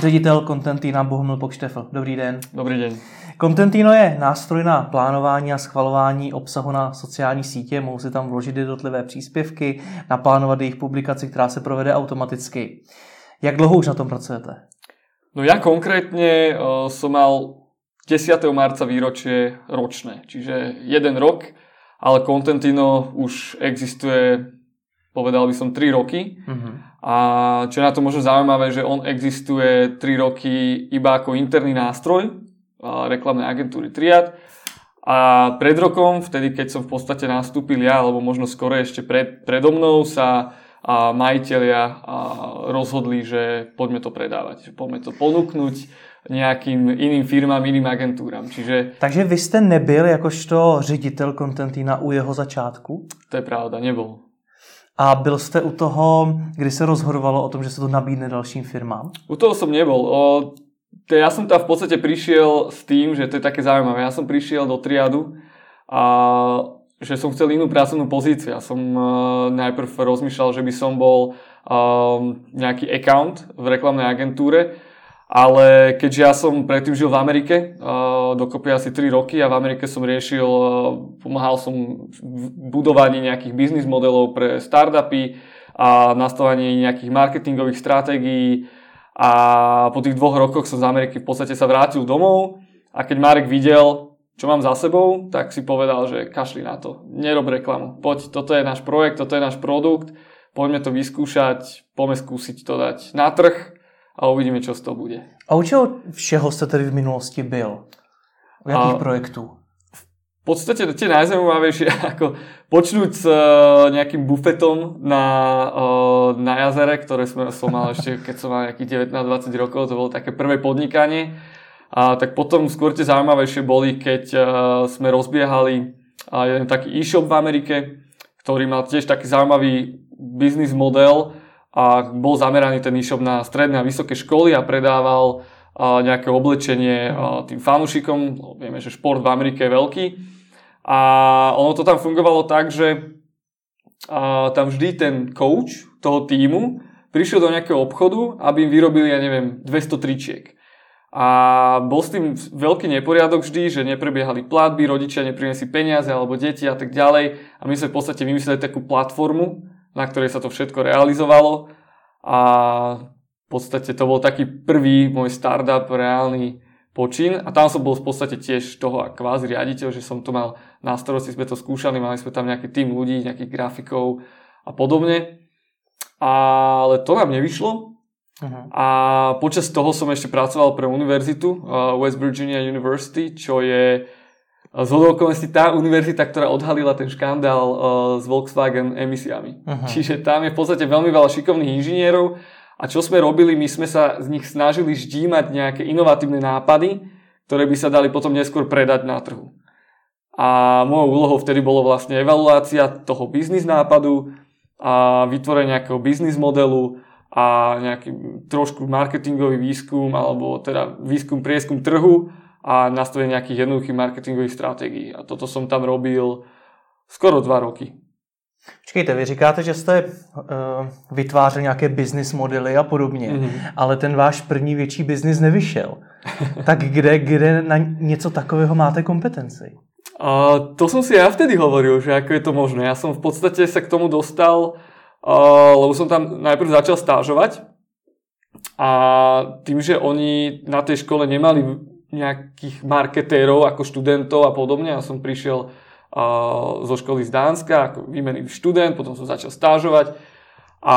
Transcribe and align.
ředitel 0.00 0.44
Contentina 0.46 1.04
Bohumil 1.04 1.36
Pokštefl. 1.36 1.88
Dobrý 1.92 2.16
den. 2.16 2.40
Dobrý 2.52 2.80
den. 2.80 2.98
Contentino 3.40 3.92
je 3.92 4.16
nástroj 4.20 4.64
na 4.64 4.82
plánování 4.82 5.52
a 5.52 5.58
schvalování 5.58 6.32
obsahu 6.32 6.72
na 6.72 6.92
sociální 6.92 7.44
sítě. 7.44 7.80
Mohou 7.80 7.98
si 7.98 8.10
tam 8.10 8.28
vložit 8.28 8.56
jednotlivé 8.56 9.02
příspěvky, 9.02 9.80
naplánovat 10.10 10.60
jejich 10.60 10.76
publikaci, 10.76 11.28
která 11.28 11.48
se 11.48 11.60
provede 11.60 11.94
automaticky. 11.94 12.82
Jak 13.42 13.56
dlouho 13.56 13.76
už 13.76 13.86
na 13.86 13.94
tom 13.94 14.08
pracujete? 14.08 14.56
No 15.36 15.44
ja 15.44 15.60
konkrétne 15.60 16.56
uh, 16.56 16.88
som 16.88 17.12
mal 17.12 17.60
10. 18.08 18.40
marca 18.56 18.88
výročie 18.88 19.60
ročné, 19.68 20.24
čiže 20.24 20.80
jeden 20.80 21.20
rok, 21.20 21.44
ale 22.00 22.24
Contentino 22.24 23.12
už 23.12 23.60
existuje, 23.60 24.48
povedal 25.12 25.44
by 25.44 25.52
som, 25.52 25.76
3 25.76 25.92
roky. 25.92 26.40
Mm-hmm. 26.48 26.74
A 27.06 27.16
čo 27.70 27.78
je 27.78 27.86
na 27.86 27.94
to 27.94 28.02
možno 28.02 28.18
zaujímavé, 28.18 28.74
že 28.74 28.82
on 28.82 29.06
existuje 29.06 29.94
3 29.94 30.02
roky 30.18 30.90
iba 30.90 31.22
ako 31.22 31.38
interný 31.38 31.70
nástroj 31.70 32.34
reklamnej 32.82 33.46
agentúry 33.46 33.94
Triad. 33.94 34.34
A 35.06 35.54
pred 35.62 35.78
rokom, 35.78 36.18
vtedy 36.18 36.50
keď 36.50 36.66
som 36.66 36.82
v 36.82 36.90
podstate 36.90 37.30
nastúpil 37.30 37.78
ja, 37.78 38.02
alebo 38.02 38.18
možno 38.18 38.50
skoro 38.50 38.74
ešte 38.74 39.06
pred, 39.06 39.46
predo 39.46 39.70
mnou, 39.70 40.02
sa 40.02 40.58
a 40.86 41.10
majiteľia 41.10 42.06
rozhodli, 42.70 43.26
že 43.26 43.74
poďme 43.74 43.98
to 43.98 44.14
predávať, 44.14 44.70
že 44.70 44.72
poďme 44.74 45.02
to 45.02 45.10
ponúknuť 45.10 45.90
nejakým 46.30 46.90
iným 46.90 47.26
firmám, 47.26 47.62
iným 47.66 47.86
agentúram. 47.86 48.46
Čiže... 48.46 48.98
Takže 48.98 49.24
vy 49.26 49.38
jste 49.38 49.60
nebyl 49.60 50.06
jakožto 50.06 50.78
ředitel 50.80 51.34
Contentina 51.34 51.98
u 51.98 52.12
jeho 52.12 52.34
začátku? 52.34 53.06
To 53.30 53.36
je 53.36 53.42
pravda, 53.42 53.78
nebol. 53.82 54.25
A 54.98 55.14
byl 55.14 55.38
jste 55.38 55.62
u 55.62 55.70
toho, 55.70 56.34
kdy 56.56 56.70
se 56.70 56.86
rozhodovalo 56.86 57.44
o 57.44 57.48
tom, 57.48 57.62
že 57.62 57.70
se 57.70 57.80
to 57.80 57.88
nabídne 57.88 58.28
dalším 58.28 58.64
firmám? 58.64 59.12
U 59.28 59.36
toho 59.36 59.54
som 59.54 59.68
nebol. 59.68 60.08
O, 60.08 60.20
to 61.04 61.14
ja 61.14 61.28
som 61.28 61.44
tam 61.44 61.60
v 61.60 61.68
podstate 61.68 62.00
prišiel 62.00 62.72
s 62.72 62.80
tým, 62.88 63.12
že 63.12 63.28
to 63.28 63.36
je 63.36 63.44
také 63.44 63.60
zaujímavé. 63.60 64.02
Ja 64.02 64.10
som 64.10 64.24
prišiel 64.24 64.64
do 64.64 64.80
triadu 64.80 65.36
a 65.84 66.02
že 66.96 67.20
som 67.20 67.28
chcel 67.28 67.52
inú 67.52 67.68
pracovnú 67.68 68.08
pozíciu. 68.08 68.56
Ja 68.56 68.64
som 68.64 68.80
uh, 68.96 69.02
najprv 69.52 69.92
rozmýšľal, 70.00 70.56
že 70.56 70.64
by 70.64 70.72
som 70.72 70.96
bol 70.96 71.36
uh, 71.36 72.18
nejaký 72.56 72.88
account 72.88 73.44
v 73.52 73.68
reklamnej 73.68 74.08
agentúre, 74.08 74.80
ale 75.26 75.98
keďže 75.98 76.20
ja 76.22 76.30
som 76.30 76.70
predtým 76.70 76.94
žil 76.94 77.10
v 77.10 77.18
Amerike, 77.18 77.56
dokopy 78.38 78.70
asi 78.70 78.94
3 78.94 79.10
roky 79.10 79.42
a 79.42 79.50
v 79.50 79.58
Amerike 79.58 79.90
som 79.90 80.06
riešil, 80.06 80.46
pomáhal 81.18 81.58
som 81.58 82.06
v 82.14 82.44
budovaní 82.70 83.18
nejakých 83.26 83.54
biznis 83.58 83.86
modelov 83.90 84.38
pre 84.38 84.62
startupy 84.62 85.42
a 85.74 86.14
nastavanie 86.14 86.78
nejakých 86.78 87.10
marketingových 87.10 87.78
stratégií. 87.82 88.70
A 89.18 89.30
po 89.90 90.04
tých 90.04 90.14
dvoch 90.14 90.36
rokoch 90.38 90.68
som 90.68 90.78
z 90.78 90.86
Ameriky 90.86 91.18
v 91.18 91.26
podstate 91.26 91.56
sa 91.58 91.66
vrátil 91.66 92.06
domov. 92.06 92.62
A 92.94 93.02
keď 93.02 93.16
Marek 93.18 93.46
videl, 93.50 94.16
čo 94.36 94.46
mám 94.46 94.60
za 94.60 94.76
sebou, 94.76 95.32
tak 95.32 95.50
si 95.50 95.64
povedal, 95.64 96.06
že 96.06 96.28
kašli 96.28 96.60
na 96.60 96.76
to, 96.76 97.04
nerob 97.08 97.48
reklamu, 97.48 98.00
poď, 98.00 98.28
toto 98.28 98.52
je 98.52 98.64
náš 98.64 98.84
projekt, 98.84 99.16
toto 99.16 99.32
je 99.36 99.40
náš 99.40 99.56
produkt, 99.56 100.12
poďme 100.52 100.80
to 100.84 100.92
vyskúšať, 100.92 101.88
poďme 101.96 102.16
skúsiť 102.20 102.56
to 102.60 102.74
dať 102.76 102.98
na 103.16 103.32
trh 103.32 103.75
a 104.18 104.28
uvidíme, 104.32 104.64
čo 104.64 104.74
z 104.74 104.80
toho 104.80 104.96
bude. 104.96 105.20
A 105.48 105.54
u 105.54 105.62
čeho 105.62 106.00
všeho 106.10 106.48
ste 106.50 106.66
tedy 106.66 106.84
v 106.88 106.94
minulosti 107.04 107.42
byl? 107.42 107.84
U 108.64 108.70
jakých 108.70 108.94
a 108.94 108.98
projektů? 108.98 109.50
V 110.46 110.54
podstate 110.54 110.86
tie 110.94 111.08
najzaujímavejšie, 111.10 111.90
ako 112.14 112.38
počnúť 112.70 113.10
s 113.10 113.24
uh, 113.26 113.90
nejakým 113.90 114.30
bufetom 114.30 115.02
na, 115.02 115.24
uh, 115.74 116.38
na 116.38 116.54
jazere, 116.66 116.98
ktoré 117.02 117.26
som, 117.26 117.50
som 117.50 117.70
mal 117.70 117.90
ešte, 117.90 118.22
keď 118.22 118.34
som 118.38 118.54
mal 118.54 118.70
nejakých 118.70 119.10
19-20 119.10 119.62
rokov, 119.62 119.90
to 119.90 119.98
bolo 119.98 120.06
také 120.06 120.30
prvé 120.30 120.62
podnikanie 120.62 121.34
a 121.90 122.14
tak 122.14 122.38
potom 122.38 122.70
skôr 122.70 122.94
tie 122.94 123.06
zaujímavejšie 123.06 123.62
boli, 123.66 123.98
keď 123.98 124.24
uh, 124.34 124.42
sme 124.86 125.10
rozbiehali 125.10 125.98
jeden 126.26 126.66
taký 126.66 126.90
e-shop 126.98 127.30
v 127.30 127.38
Amerike, 127.38 127.74
ktorý 128.42 128.66
mal 128.66 128.86
tiež 128.86 129.06
taký 129.06 129.26
zaujímavý 129.26 130.02
biznis 130.14 130.74
model 130.74 131.38
a 131.76 132.08
bol 132.08 132.40
zameraný 132.40 132.80
ten 132.80 132.96
e-shop 132.96 133.20
na 133.20 133.44
stredné 133.44 133.76
a 133.76 133.84
vysoké 133.84 134.16
školy 134.16 134.56
a 134.56 134.64
predával 134.64 135.44
nejaké 135.76 136.32
oblečenie 136.32 137.12
tým 137.44 137.60
fanúšikom. 137.60 138.40
Vieme, 138.56 138.80
že 138.80 138.88
šport 138.88 139.20
v 139.20 139.28
Amerike 139.28 139.68
je 139.68 139.76
veľký. 139.76 140.04
A 140.88 140.98
ono 141.52 141.76
to 141.76 141.84
tam 141.84 142.00
fungovalo 142.00 142.48
tak, 142.48 142.72
že 142.72 143.12
tam 144.56 144.72
vždy 144.72 144.88
ten 144.96 145.14
coach 145.36 145.84
toho 146.00 146.24
týmu 146.24 146.80
prišiel 147.12 147.44
do 147.44 147.52
nejakého 147.52 147.76
obchodu, 147.76 148.40
aby 148.40 148.64
im 148.64 148.72
vyrobili, 148.72 149.12
ja 149.12 149.20
neviem, 149.20 149.60
200 149.64 150.00
tričiek. 150.00 150.56
A 151.12 151.28
bol 151.84 152.04
s 152.04 152.12
tým 152.12 152.36
veľký 152.36 152.88
neporiadok 152.92 153.40
vždy, 153.40 153.72
že 153.72 153.88
neprebiehali 153.88 154.48
platby, 154.48 154.84
rodičia 154.84 155.24
neprinesli 155.24 155.68
peniaze 155.68 156.12
alebo 156.12 156.36
deti 156.40 156.68
a 156.68 156.76
tak 156.76 156.92
ďalej. 156.92 157.36
A 157.56 157.62
my 157.64 157.72
sme 157.72 157.88
v 157.92 157.96
podstate 157.96 158.24
vymysleli 158.24 158.60
takú 158.60 158.84
platformu, 158.84 159.64
na 159.96 160.04
ktorej 160.04 160.28
sa 160.28 160.44
to 160.44 160.52
všetko 160.52 160.84
realizovalo. 160.84 161.72
A 162.20 162.38
v 163.00 163.48
podstate 163.48 163.96
to 163.96 164.04
bol 164.04 164.20
taký 164.20 164.44
prvý 164.44 165.08
môj 165.08 165.32
startup, 165.32 165.88
reálny 165.88 166.60
počin. 166.92 167.40
A 167.40 167.48
tam 167.50 167.72
som 167.72 167.80
bol 167.80 167.96
v 167.96 168.04
podstate 168.04 168.36
tiež 168.36 168.76
toho 168.76 169.08
kvázi 169.16 169.48
riaditeľ, 169.48 169.88
že 169.90 170.04
som 170.04 170.20
to 170.20 170.36
mal 170.36 170.60
na 170.84 171.00
starosti, 171.00 171.32
sme 171.32 171.48
to 171.48 171.56
skúšali, 171.56 171.96
mali 171.96 172.20
sme 172.20 172.30
tam 172.30 172.44
nejaký 172.44 172.68
tým 172.68 172.92
ľudí, 172.92 173.24
nejakých 173.24 173.48
grafikov 173.48 174.20
a 174.68 174.70
podobne. 174.76 175.40
Ale 176.20 177.00
to 177.04 177.12
nám 177.16 177.32
nevyšlo, 177.32 177.96
Uh-huh. 178.36 178.68
A 178.68 178.86
počas 179.40 179.72
toho 179.72 179.96
som 179.96 180.12
ešte 180.12 180.28
pracoval 180.28 180.76
pre 180.76 180.84
univerzitu, 180.84 181.56
uh, 181.56 181.96
West 181.96 182.20
Virginia 182.20 182.60
University, 182.60 183.32
čo 183.32 183.64
je 183.64 184.04
z 184.84 184.90
okolností 184.92 185.48
tá 185.48 185.72
univerzita, 185.72 186.26
ktorá 186.28 186.52
odhalila 186.52 186.92
ten 186.92 187.08
škandál 187.08 187.64
uh, 187.64 187.78
s 188.20 188.28
Volkswagen 188.28 188.92
emisiami. 188.92 189.64
Uh-huh. 189.64 189.88
Čiže 189.88 190.20
tam 190.20 190.44
je 190.44 190.52
v 190.52 190.58
podstate 190.58 190.84
veľmi 190.84 191.08
veľa 191.08 191.32
šikovných 191.32 191.80
inžinierov 191.80 192.36
a 192.76 192.84
čo 192.84 193.00
sme 193.00 193.24
robili, 193.24 193.56
my 193.56 193.64
sme 193.64 193.88
sa 193.88 194.20
z 194.20 194.28
nich 194.28 194.44
snažili 194.44 194.92
ždímať 194.92 195.48
nejaké 195.48 195.82
inovatívne 195.86 196.44
nápady, 196.44 197.08
ktoré 197.48 197.64
by 197.64 197.76
sa 197.78 197.88
dali 197.88 198.12
potom 198.12 198.36
neskôr 198.36 198.68
predať 198.68 199.08
na 199.08 199.16
trhu. 199.24 199.56
A 200.36 200.84
mojou 200.84 201.08
úlohou 201.08 201.38
vtedy 201.40 201.64
bolo 201.64 201.80
vlastne 201.80 202.20
evaluácia 202.20 202.84
toho 203.08 203.24
biznis 203.24 203.64
nápadu 203.64 204.36
a 204.76 205.24
vytvorenie 205.32 205.72
nejakého 205.72 205.96
biznis 205.96 206.36
modelu, 206.36 207.00
a 207.36 207.76
nejaký 207.84 208.10
trošku 208.48 208.88
marketingový 208.88 209.60
výskum 209.60 210.08
alebo 210.16 210.56
teda 210.56 210.96
výskum, 211.04 211.44
prieskum 211.44 211.84
trhu 211.84 212.32
a 212.66 212.90
nastavenie 212.90 213.38
nejakých 213.38 213.62
jednoduchých 213.62 213.94
marketingových 213.94 214.52
stratégií. 214.52 215.14
A 215.14 215.22
toto 215.22 215.46
som 215.46 215.70
tam 215.70 215.86
robil 215.86 216.42
skoro 217.06 217.38
dva 217.38 217.62
roky. 217.62 217.94
Počkejte, 218.82 219.14
vy 219.14 219.24
říkáte, 219.24 219.62
že 219.62 219.74
jste 219.74 220.02
uh, 220.02 220.42
vytvářel 221.10 221.62
nějaké 221.62 221.88
business 221.88 222.32
modely 222.32 222.76
a 222.76 222.82
podobně, 222.82 223.30
mm-hmm. 223.30 223.50
ale 223.76 223.96
ten 223.96 224.16
váš 224.16 224.40
první 224.40 224.74
větší 224.74 225.02
biznis 225.02 225.40
nevyšel. 225.40 225.96
tak 226.64 226.78
kde, 226.78 227.18
kde 227.18 227.62
na 227.62 227.76
něco 227.78 228.30
takového 228.30 228.74
máte 228.74 229.02
kompetenci? 229.02 229.78
Uh, 230.20 230.74
to 230.74 230.88
som 230.88 231.04
si 231.04 231.12
ja 231.12 231.28
vtedy 231.28 231.60
hovoril, 231.60 232.00
že 232.00 232.08
ako 232.08 232.32
je 232.32 232.40
to 232.40 232.52
možné. 232.56 232.88
Ja 232.88 232.96
som 232.96 233.12
v 233.12 233.20
podstate 233.20 233.68
sa 233.68 233.84
k 233.84 233.90
tomu 233.90 234.08
dostal 234.08 234.80
lebo 235.74 235.90
som 235.90 236.06
tam 236.06 236.38
najprv 236.38 236.70
začal 236.70 236.94
stážovať 236.94 237.66
a 238.78 238.90
tým, 239.66 239.82
že 239.82 239.98
oni 239.98 240.62
na 240.70 240.86
tej 240.86 241.02
škole 241.02 241.26
nemali 241.26 241.66
nejakých 242.16 242.80
marketérov 242.80 243.68
ako 243.68 243.84
študentov 243.84 244.48
a 244.48 244.56
podobne, 244.56 244.96
ja 244.96 245.04
som 245.04 245.20
prišiel 245.20 245.68
zo 246.86 246.96
školy 246.96 247.28
z 247.28 247.30
Dánska 247.30 247.92
ako 247.92 248.08
výmený 248.08 248.48
študent, 248.48 248.96
potom 248.96 249.12
som 249.12 249.28
začal 249.28 249.52
stážovať 249.52 250.16
a 250.80 250.96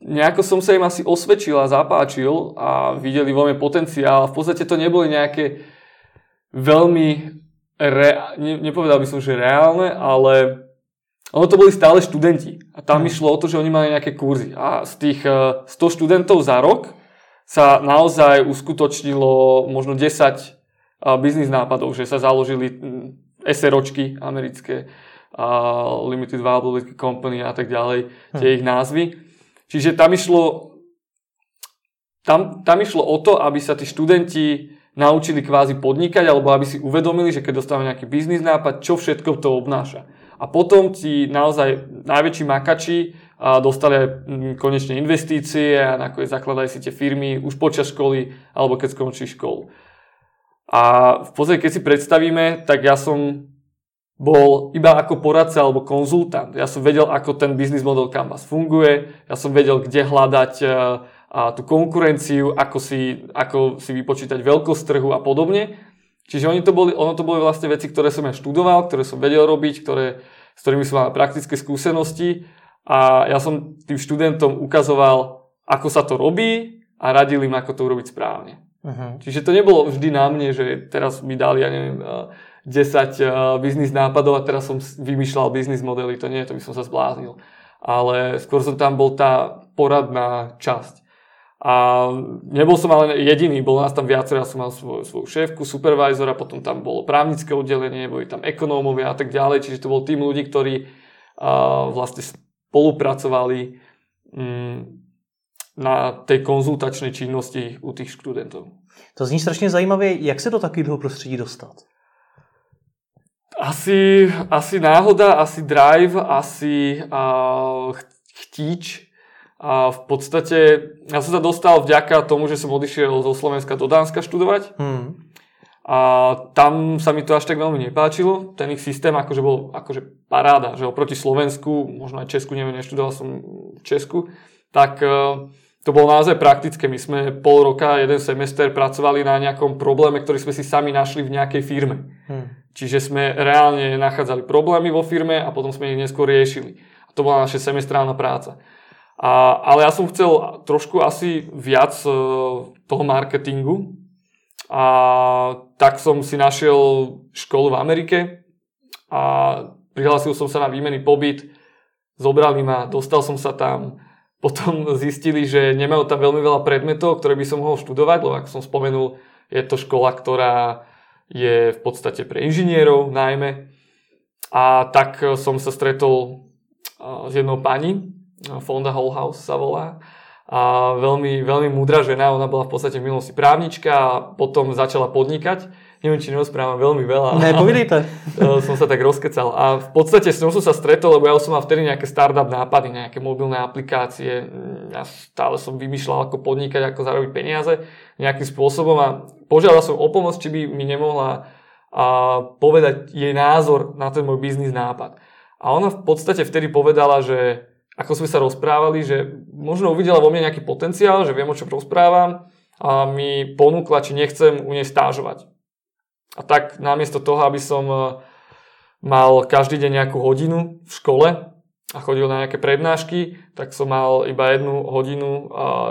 nejako 0.00 0.40
som 0.40 0.60
sa 0.64 0.72
im 0.72 0.86
asi 0.86 1.04
osvedčil 1.04 1.58
a 1.60 1.68
zapáčil 1.68 2.56
a 2.56 2.96
videli 2.96 3.34
vo 3.34 3.44
mne 3.44 3.60
potenciál. 3.60 4.30
V 4.30 4.34
podstate 4.38 4.64
to 4.64 4.80
neboli 4.80 5.12
nejaké 5.12 5.60
veľmi, 6.54 7.08
re, 7.76 8.10
ne, 8.40 8.52
nepovedal 8.64 9.02
by 9.02 9.06
som, 9.10 9.20
že 9.20 9.36
reálne, 9.36 9.92
ale 9.92 10.64
ono 11.28 11.44
to 11.44 11.60
boli 11.60 11.68
stále 11.68 12.00
študenti 12.00 12.56
a 12.72 12.80
tam 12.80 13.04
hmm. 13.04 13.10
išlo 13.12 13.28
o 13.28 13.36
to, 13.36 13.50
že 13.50 13.60
oni 13.60 13.68
mali 13.68 13.92
nejaké 13.92 14.16
kurzy 14.16 14.56
a 14.56 14.88
z 14.88 14.92
tých 14.96 15.20
100 15.20 15.68
eh, 15.68 15.92
študentov 15.92 16.40
za 16.40 16.64
rok 16.64 16.96
sa 17.48 17.80
naozaj 17.80 18.44
uskutočnilo 18.44 19.64
možno 19.72 19.96
10 19.96 20.04
eh, 20.04 20.44
biznis 21.16 21.48
nápadov, 21.48 21.96
že 21.96 22.04
sa 22.04 22.20
založili 22.20 22.68
hm, 22.68 23.06
SROčky 23.48 24.20
americké, 24.20 24.92
Limited 26.08 26.40
Viability 26.40 26.98
Company 26.98 27.44
a 27.44 27.52
tak 27.52 27.68
ďalej, 27.70 28.10
tie 28.34 28.48
hmm. 28.50 28.56
ich 28.58 28.64
názvy. 28.64 29.04
Čiže 29.68 29.94
tam 29.94 30.10
išlo, 30.16 30.74
tam, 32.24 32.64
tam 32.64 32.78
išlo 32.80 33.04
o 33.04 33.16
to, 33.20 33.38
aby 33.38 33.60
sa 33.60 33.76
tí 33.76 33.84
študenti 33.84 34.74
naučili 34.98 35.44
kvázi 35.44 35.78
podnikať, 35.78 36.26
alebo 36.26 36.50
aby 36.50 36.66
si 36.66 36.82
uvedomili, 36.82 37.30
že 37.30 37.44
keď 37.44 37.62
dostávajú 37.62 37.86
nejaký 37.86 38.06
biznis 38.10 38.42
nápad, 38.42 38.82
čo 38.82 38.98
všetko 38.98 39.38
to 39.38 39.54
obnáša. 39.54 40.10
A 40.42 40.50
potom 40.50 40.90
ti 40.90 41.30
naozaj 41.30 41.86
najväčší 42.08 42.44
makači 42.48 43.14
dostali 43.38 43.94
aj 43.94 44.06
mm, 44.26 44.52
konečne 44.58 44.98
investície 44.98 45.78
a 45.78 45.94
nakoniec 45.94 46.26
zakladajú 46.26 46.68
si 46.68 46.82
tie 46.82 46.90
firmy 46.90 47.38
už 47.38 47.54
počas 47.54 47.94
školy 47.94 48.34
alebo 48.50 48.74
keď 48.74 48.98
skončí 48.98 49.30
školu. 49.30 49.70
A 50.68 50.82
v 51.24 51.30
podstate, 51.32 51.62
keď 51.62 51.70
si 51.70 51.86
predstavíme, 51.86 52.66
tak 52.68 52.84
ja 52.84 52.98
som 52.98 53.48
bol 54.18 54.74
iba 54.74 54.98
ako 54.98 55.22
poradca 55.22 55.62
alebo 55.62 55.86
konzultant. 55.86 56.52
Ja 56.58 56.66
som 56.66 56.82
vedel, 56.82 57.06
ako 57.06 57.38
ten 57.38 57.54
business 57.54 57.86
model 57.86 58.10
Canvas 58.10 58.42
funguje, 58.42 59.14
ja 59.30 59.36
som 59.38 59.54
vedel, 59.54 59.78
kde 59.78 60.02
hľadať 60.02 60.54
e, 60.60 60.66
a 61.28 61.52
tú 61.52 61.62
konkurenciu, 61.62 62.56
ako 62.56 62.78
si, 62.80 63.28
ako 63.36 63.78
si 63.78 63.92
vypočítať 63.94 64.40
veľkosť 64.40 64.82
trhu 64.88 65.12
a 65.12 65.20
podobne. 65.20 65.76
Čiže 66.28 66.50
oni 66.50 66.60
to 66.64 66.72
boli, 66.72 66.92
ono 66.96 67.12
to 67.14 67.24
boli 67.24 67.40
vlastne 67.40 67.70
veci, 67.70 67.88
ktoré 67.88 68.08
som 68.08 68.26
ja 68.26 68.34
študoval, 68.34 68.88
ktoré 68.88 69.04
som 69.04 69.20
vedel 69.20 69.44
robiť, 69.44 69.84
ktoré, 69.84 70.24
s 70.56 70.60
ktorými 70.64 70.84
som 70.84 71.04
mal 71.04 71.12
praktické 71.12 71.54
skúsenosti 71.54 72.48
a 72.88 73.28
ja 73.28 73.36
som 73.36 73.76
tým 73.84 74.00
študentom 74.00 74.64
ukazoval, 74.64 75.44
ako 75.68 75.88
sa 75.92 76.00
to 76.08 76.16
robí 76.16 76.80
a 76.96 77.12
radil 77.12 77.44
im, 77.44 77.52
ako 77.52 77.76
to 77.76 77.84
urobiť 77.84 78.16
správne. 78.16 78.64
Uh-huh. 78.80 79.20
Čiže 79.20 79.44
to 79.44 79.52
nebolo 79.52 79.92
vždy 79.92 80.08
na 80.08 80.24
mne, 80.32 80.56
že 80.56 80.88
teraz 80.88 81.20
mi 81.20 81.36
dali, 81.36 81.60
ja 81.60 81.68
neviem, 81.68 82.00
10 82.64 82.64
uh, 82.64 83.60
biznis 83.60 83.92
nápadov 83.92 84.40
a 84.40 84.46
teraz 84.48 84.64
som 84.64 84.80
vymýšľal 84.80 85.52
biznis 85.52 85.84
modely, 85.84 86.16
to 86.16 86.32
nie, 86.32 86.40
to 86.48 86.56
by 86.56 86.62
som 86.64 86.72
sa 86.72 86.80
zbláznil. 86.80 87.36
Ale 87.84 88.40
skôr 88.40 88.64
som 88.64 88.80
tam 88.80 88.96
bol 88.96 89.12
tá 89.12 89.62
poradná 89.76 90.56
časť. 90.56 91.04
A 91.58 92.06
nebol 92.46 92.78
som 92.78 92.88
ale 92.94 93.18
jediný, 93.18 93.60
bol 93.66 93.82
nás 93.82 93.90
tam 93.90 94.06
viacero, 94.06 94.40
ja 94.40 94.46
som 94.46 94.62
mal 94.62 94.70
svoju, 94.70 95.02
svoju 95.02 95.26
šéfku, 95.26 95.66
supervisora, 95.66 96.38
potom 96.38 96.62
tam 96.62 96.86
bolo 96.86 97.02
právnické 97.02 97.50
oddelenie, 97.50 98.06
boli 98.06 98.30
tam 98.30 98.46
ekonómovia 98.46 99.10
a 99.10 99.18
tak 99.18 99.34
ďalej, 99.34 99.66
čiže 99.66 99.82
to 99.84 99.90
bol 99.90 100.06
tým 100.06 100.22
ľudí, 100.22 100.46
ktorí 100.46 100.86
uh, 100.86 101.90
vlastne 101.90 102.22
spolupracovali 102.68 103.80
um, 104.32 105.02
na 105.78 106.12
tej 106.12 106.42
konzultačnej 106.42 107.12
činnosti 107.14 107.78
u 107.80 107.92
tých 107.92 108.10
študentov. 108.10 108.68
To 109.14 109.26
zní 109.26 109.40
strašně 109.40 109.70
zajímavě. 109.70 110.24
Jak 110.24 110.40
se 110.40 110.50
do 110.50 110.58
takového 110.58 110.98
prostředí 110.98 111.36
dostat? 111.36 111.74
Asi, 113.60 114.32
asi 114.50 114.80
náhoda, 114.80 115.32
asi 115.32 115.62
drive, 115.62 116.22
asi 116.22 117.02
uh, 117.12 117.96
chtíč. 118.34 119.08
A 119.58 119.90
v 119.90 120.00
podstate 120.06 120.58
ja 121.10 121.18
som 121.18 121.34
sa 121.34 121.42
dostal 121.42 121.82
vďaka 121.82 122.22
tomu, 122.30 122.46
že 122.46 122.54
som 122.54 122.70
odišiel 122.70 123.26
zo 123.26 123.34
Slovenska 123.34 123.74
do 123.74 123.90
Dánska 123.90 124.22
študovať. 124.22 124.78
Hmm. 124.78 125.27
A 125.88 125.98
tam 126.52 127.00
sa 127.00 127.16
mi 127.16 127.24
to 127.24 127.32
až 127.32 127.48
tak 127.48 127.56
veľmi 127.56 127.80
nepáčilo. 127.88 128.52
Ten 128.60 128.76
ich 128.76 128.84
systém 128.84 129.16
akože 129.16 129.40
bol 129.40 129.72
akože 129.72 130.28
paráda, 130.28 130.76
že 130.76 130.84
oproti 130.84 131.16
Slovensku, 131.16 131.88
možno 131.88 132.20
aj 132.20 132.28
Česku, 132.28 132.52
neviem, 132.52 132.76
neštudoval 132.76 133.08
som 133.08 133.40
v 133.72 133.80
Česku, 133.88 134.28
tak 134.68 135.00
uh, 135.00 135.48
to 135.88 135.96
bolo 135.96 136.12
naozaj 136.12 136.36
praktické. 136.36 136.92
My 136.92 137.00
sme 137.00 137.32
pol 137.32 137.72
roka, 137.72 137.96
jeden 137.96 138.20
semester 138.20 138.68
pracovali 138.68 139.24
na 139.24 139.40
nejakom 139.40 139.80
probléme, 139.80 140.20
ktorý 140.20 140.36
sme 140.36 140.52
si 140.52 140.60
sami 140.60 140.92
našli 140.92 141.24
v 141.24 141.32
nejakej 141.32 141.64
firme. 141.64 142.12
Hmm. 142.28 142.52
Čiže 142.76 143.08
sme 143.08 143.32
reálne 143.32 143.96
nachádzali 143.96 144.44
problémy 144.44 144.92
vo 144.92 145.00
firme 145.00 145.40
a 145.40 145.48
potom 145.48 145.72
sme 145.72 145.96
ich 145.96 145.98
neskôr 146.04 146.28
riešili. 146.28 146.76
A 147.08 147.16
to 147.16 147.24
bola 147.24 147.48
naša 147.48 147.72
semestrálna 147.72 148.12
práca. 148.12 148.60
A, 149.16 149.56
ale 149.64 149.88
ja 149.88 149.90
som 149.90 150.06
chcel 150.06 150.62
trošku 150.68 151.02
asi 151.02 151.48
viac 151.50 151.96
e, 152.04 152.12
toho 152.86 153.02
marketingu. 153.02 153.98
A 154.68 154.84
tak 155.80 155.96
som 155.96 156.20
si 156.20 156.36
našiel 156.36 156.76
školu 157.32 157.72
v 157.72 157.80
Amerike 157.80 158.18
a 159.08 159.22
prihlásil 159.96 160.36
som 160.36 160.44
sa 160.44 160.60
na 160.60 160.68
výmenný 160.68 161.00
pobyt. 161.00 161.48
Zobrali 162.20 162.60
ma, 162.60 162.84
dostal 162.84 163.24
som 163.24 163.40
sa 163.40 163.56
tam. 163.56 163.96
Potom 164.44 164.86
zistili, 164.94 165.48
že 165.48 165.74
nemajú 165.74 166.06
tam 166.06 166.22
veľmi 166.22 166.38
veľa 166.44 166.62
predmetov, 166.62 167.18
ktoré 167.18 167.34
by 167.34 167.44
som 167.48 167.58
mohol 167.58 167.80
študovať, 167.80 168.18
lebo 168.22 168.34
ako 168.38 168.48
som 168.48 168.62
spomenul, 168.62 169.18
je 169.50 169.64
to 169.64 169.74
škola, 169.80 170.14
ktorá 170.14 170.86
je 171.32 171.74
v 171.74 171.80
podstate 171.82 172.22
pre 172.22 172.46
inžinierov 172.46 173.10
najmä. 173.10 173.72
A 174.54 174.88
tak 174.94 175.18
som 175.36 175.58
sa 175.58 175.74
stretol 175.74 176.48
s 177.00 177.32
jednou 177.34 177.58
pani, 177.60 178.14
Fonda 178.62 178.94
House 178.94 179.42
sa 179.42 179.58
volá, 179.58 179.98
a 180.48 180.96
veľmi, 180.96 181.44
veľmi 181.44 181.68
múdra 181.68 182.00
žena, 182.00 182.32
ona 182.32 182.48
bola 182.48 182.64
v 182.64 182.72
podstate 182.72 182.96
v 182.96 183.12
minulosti 183.12 183.36
právnička 183.36 183.92
a 183.92 184.08
potom 184.32 184.72
začala 184.72 185.12
podnikať 185.12 185.68
neviem, 185.98 186.22
či 186.22 186.30
nerozprávam 186.30 186.78
veľmi 186.78 187.04
veľa. 187.04 187.30
Ne, 187.42 187.50
povídejte. 187.58 188.06
som 188.66 188.78
sa 188.78 188.86
tak 188.86 189.02
rozkecal. 189.02 189.50
A 189.50 189.64
v 189.82 189.88
podstate 189.90 190.30
s 190.30 190.38
ňou 190.38 190.54
som 190.54 190.62
sa 190.62 190.70
stretol, 190.70 191.18
lebo 191.18 191.26
ja 191.26 191.34
som 191.42 191.58
mal 191.58 191.62
vtedy 191.64 191.82
nejaké 191.82 192.06
startup 192.06 192.46
nápady, 192.46 192.94
nejaké 192.94 193.18
mobilné 193.18 193.58
aplikácie. 193.58 194.46
Ja 194.94 195.02
stále 195.02 195.58
som 195.58 195.74
vymýšľal, 195.74 196.30
ako 196.30 196.38
podnikať, 196.42 196.94
ako 196.94 197.00
zarobiť 197.02 197.30
peniaze 197.34 197.72
nejakým 198.22 198.46
spôsobom 198.46 198.96
a 198.98 199.08
požiadal 199.50 199.82
som 199.82 199.98
o 199.98 200.06
pomoc, 200.10 200.38
či 200.38 200.50
by 200.50 200.70
mi 200.70 200.86
nemohla 200.86 201.50
a 201.88 202.06
povedať 202.60 203.16
jej 203.16 203.32
názor 203.32 203.96
na 203.96 204.12
ten 204.12 204.22
môj 204.22 204.38
biznis 204.38 204.76
nápad. 204.76 205.16
A 205.58 205.72
ona 205.72 205.88
v 205.88 206.04
podstate 206.04 206.44
vtedy 206.44 206.68
povedala, 206.68 207.24
že 207.24 207.66
ako 207.98 208.22
sme 208.22 208.28
sa 208.30 208.38
rozprávali, 208.38 209.02
že 209.02 209.42
možno 209.50 209.90
uvidela 209.90 210.22
vo 210.22 210.30
mne 210.30 210.46
nejaký 210.46 210.62
potenciál, 210.62 211.26
že 211.26 211.34
viem, 211.34 211.50
o 211.50 211.58
čom 211.58 211.66
rozprávam 211.66 212.46
a 212.78 213.10
mi 213.10 213.58
ponúkla, 213.58 214.06
či 214.06 214.14
nechcem 214.14 214.62
u 214.62 214.70
nej 214.70 214.86
stážovať. 214.86 215.50
A 216.38 216.46
tak 216.46 216.78
namiesto 216.78 217.18
toho, 217.18 217.42
aby 217.42 217.58
som 217.58 217.84
e, 217.90 217.98
mal 219.02 219.42
každý 219.50 219.82
deň 219.82 219.90
nejakú 219.90 220.22
hodinu 220.22 220.78
v 220.86 220.92
škole 220.94 221.28
a 221.90 221.98
chodil 221.98 222.30
na 222.30 222.46
nejaké 222.46 222.62
prednášky, 222.62 223.42
tak 223.58 223.74
som 223.74 223.90
mal 223.90 224.22
iba 224.30 224.54
jednu 224.54 224.86
hodinu, 224.86 225.30
e, 225.30 225.44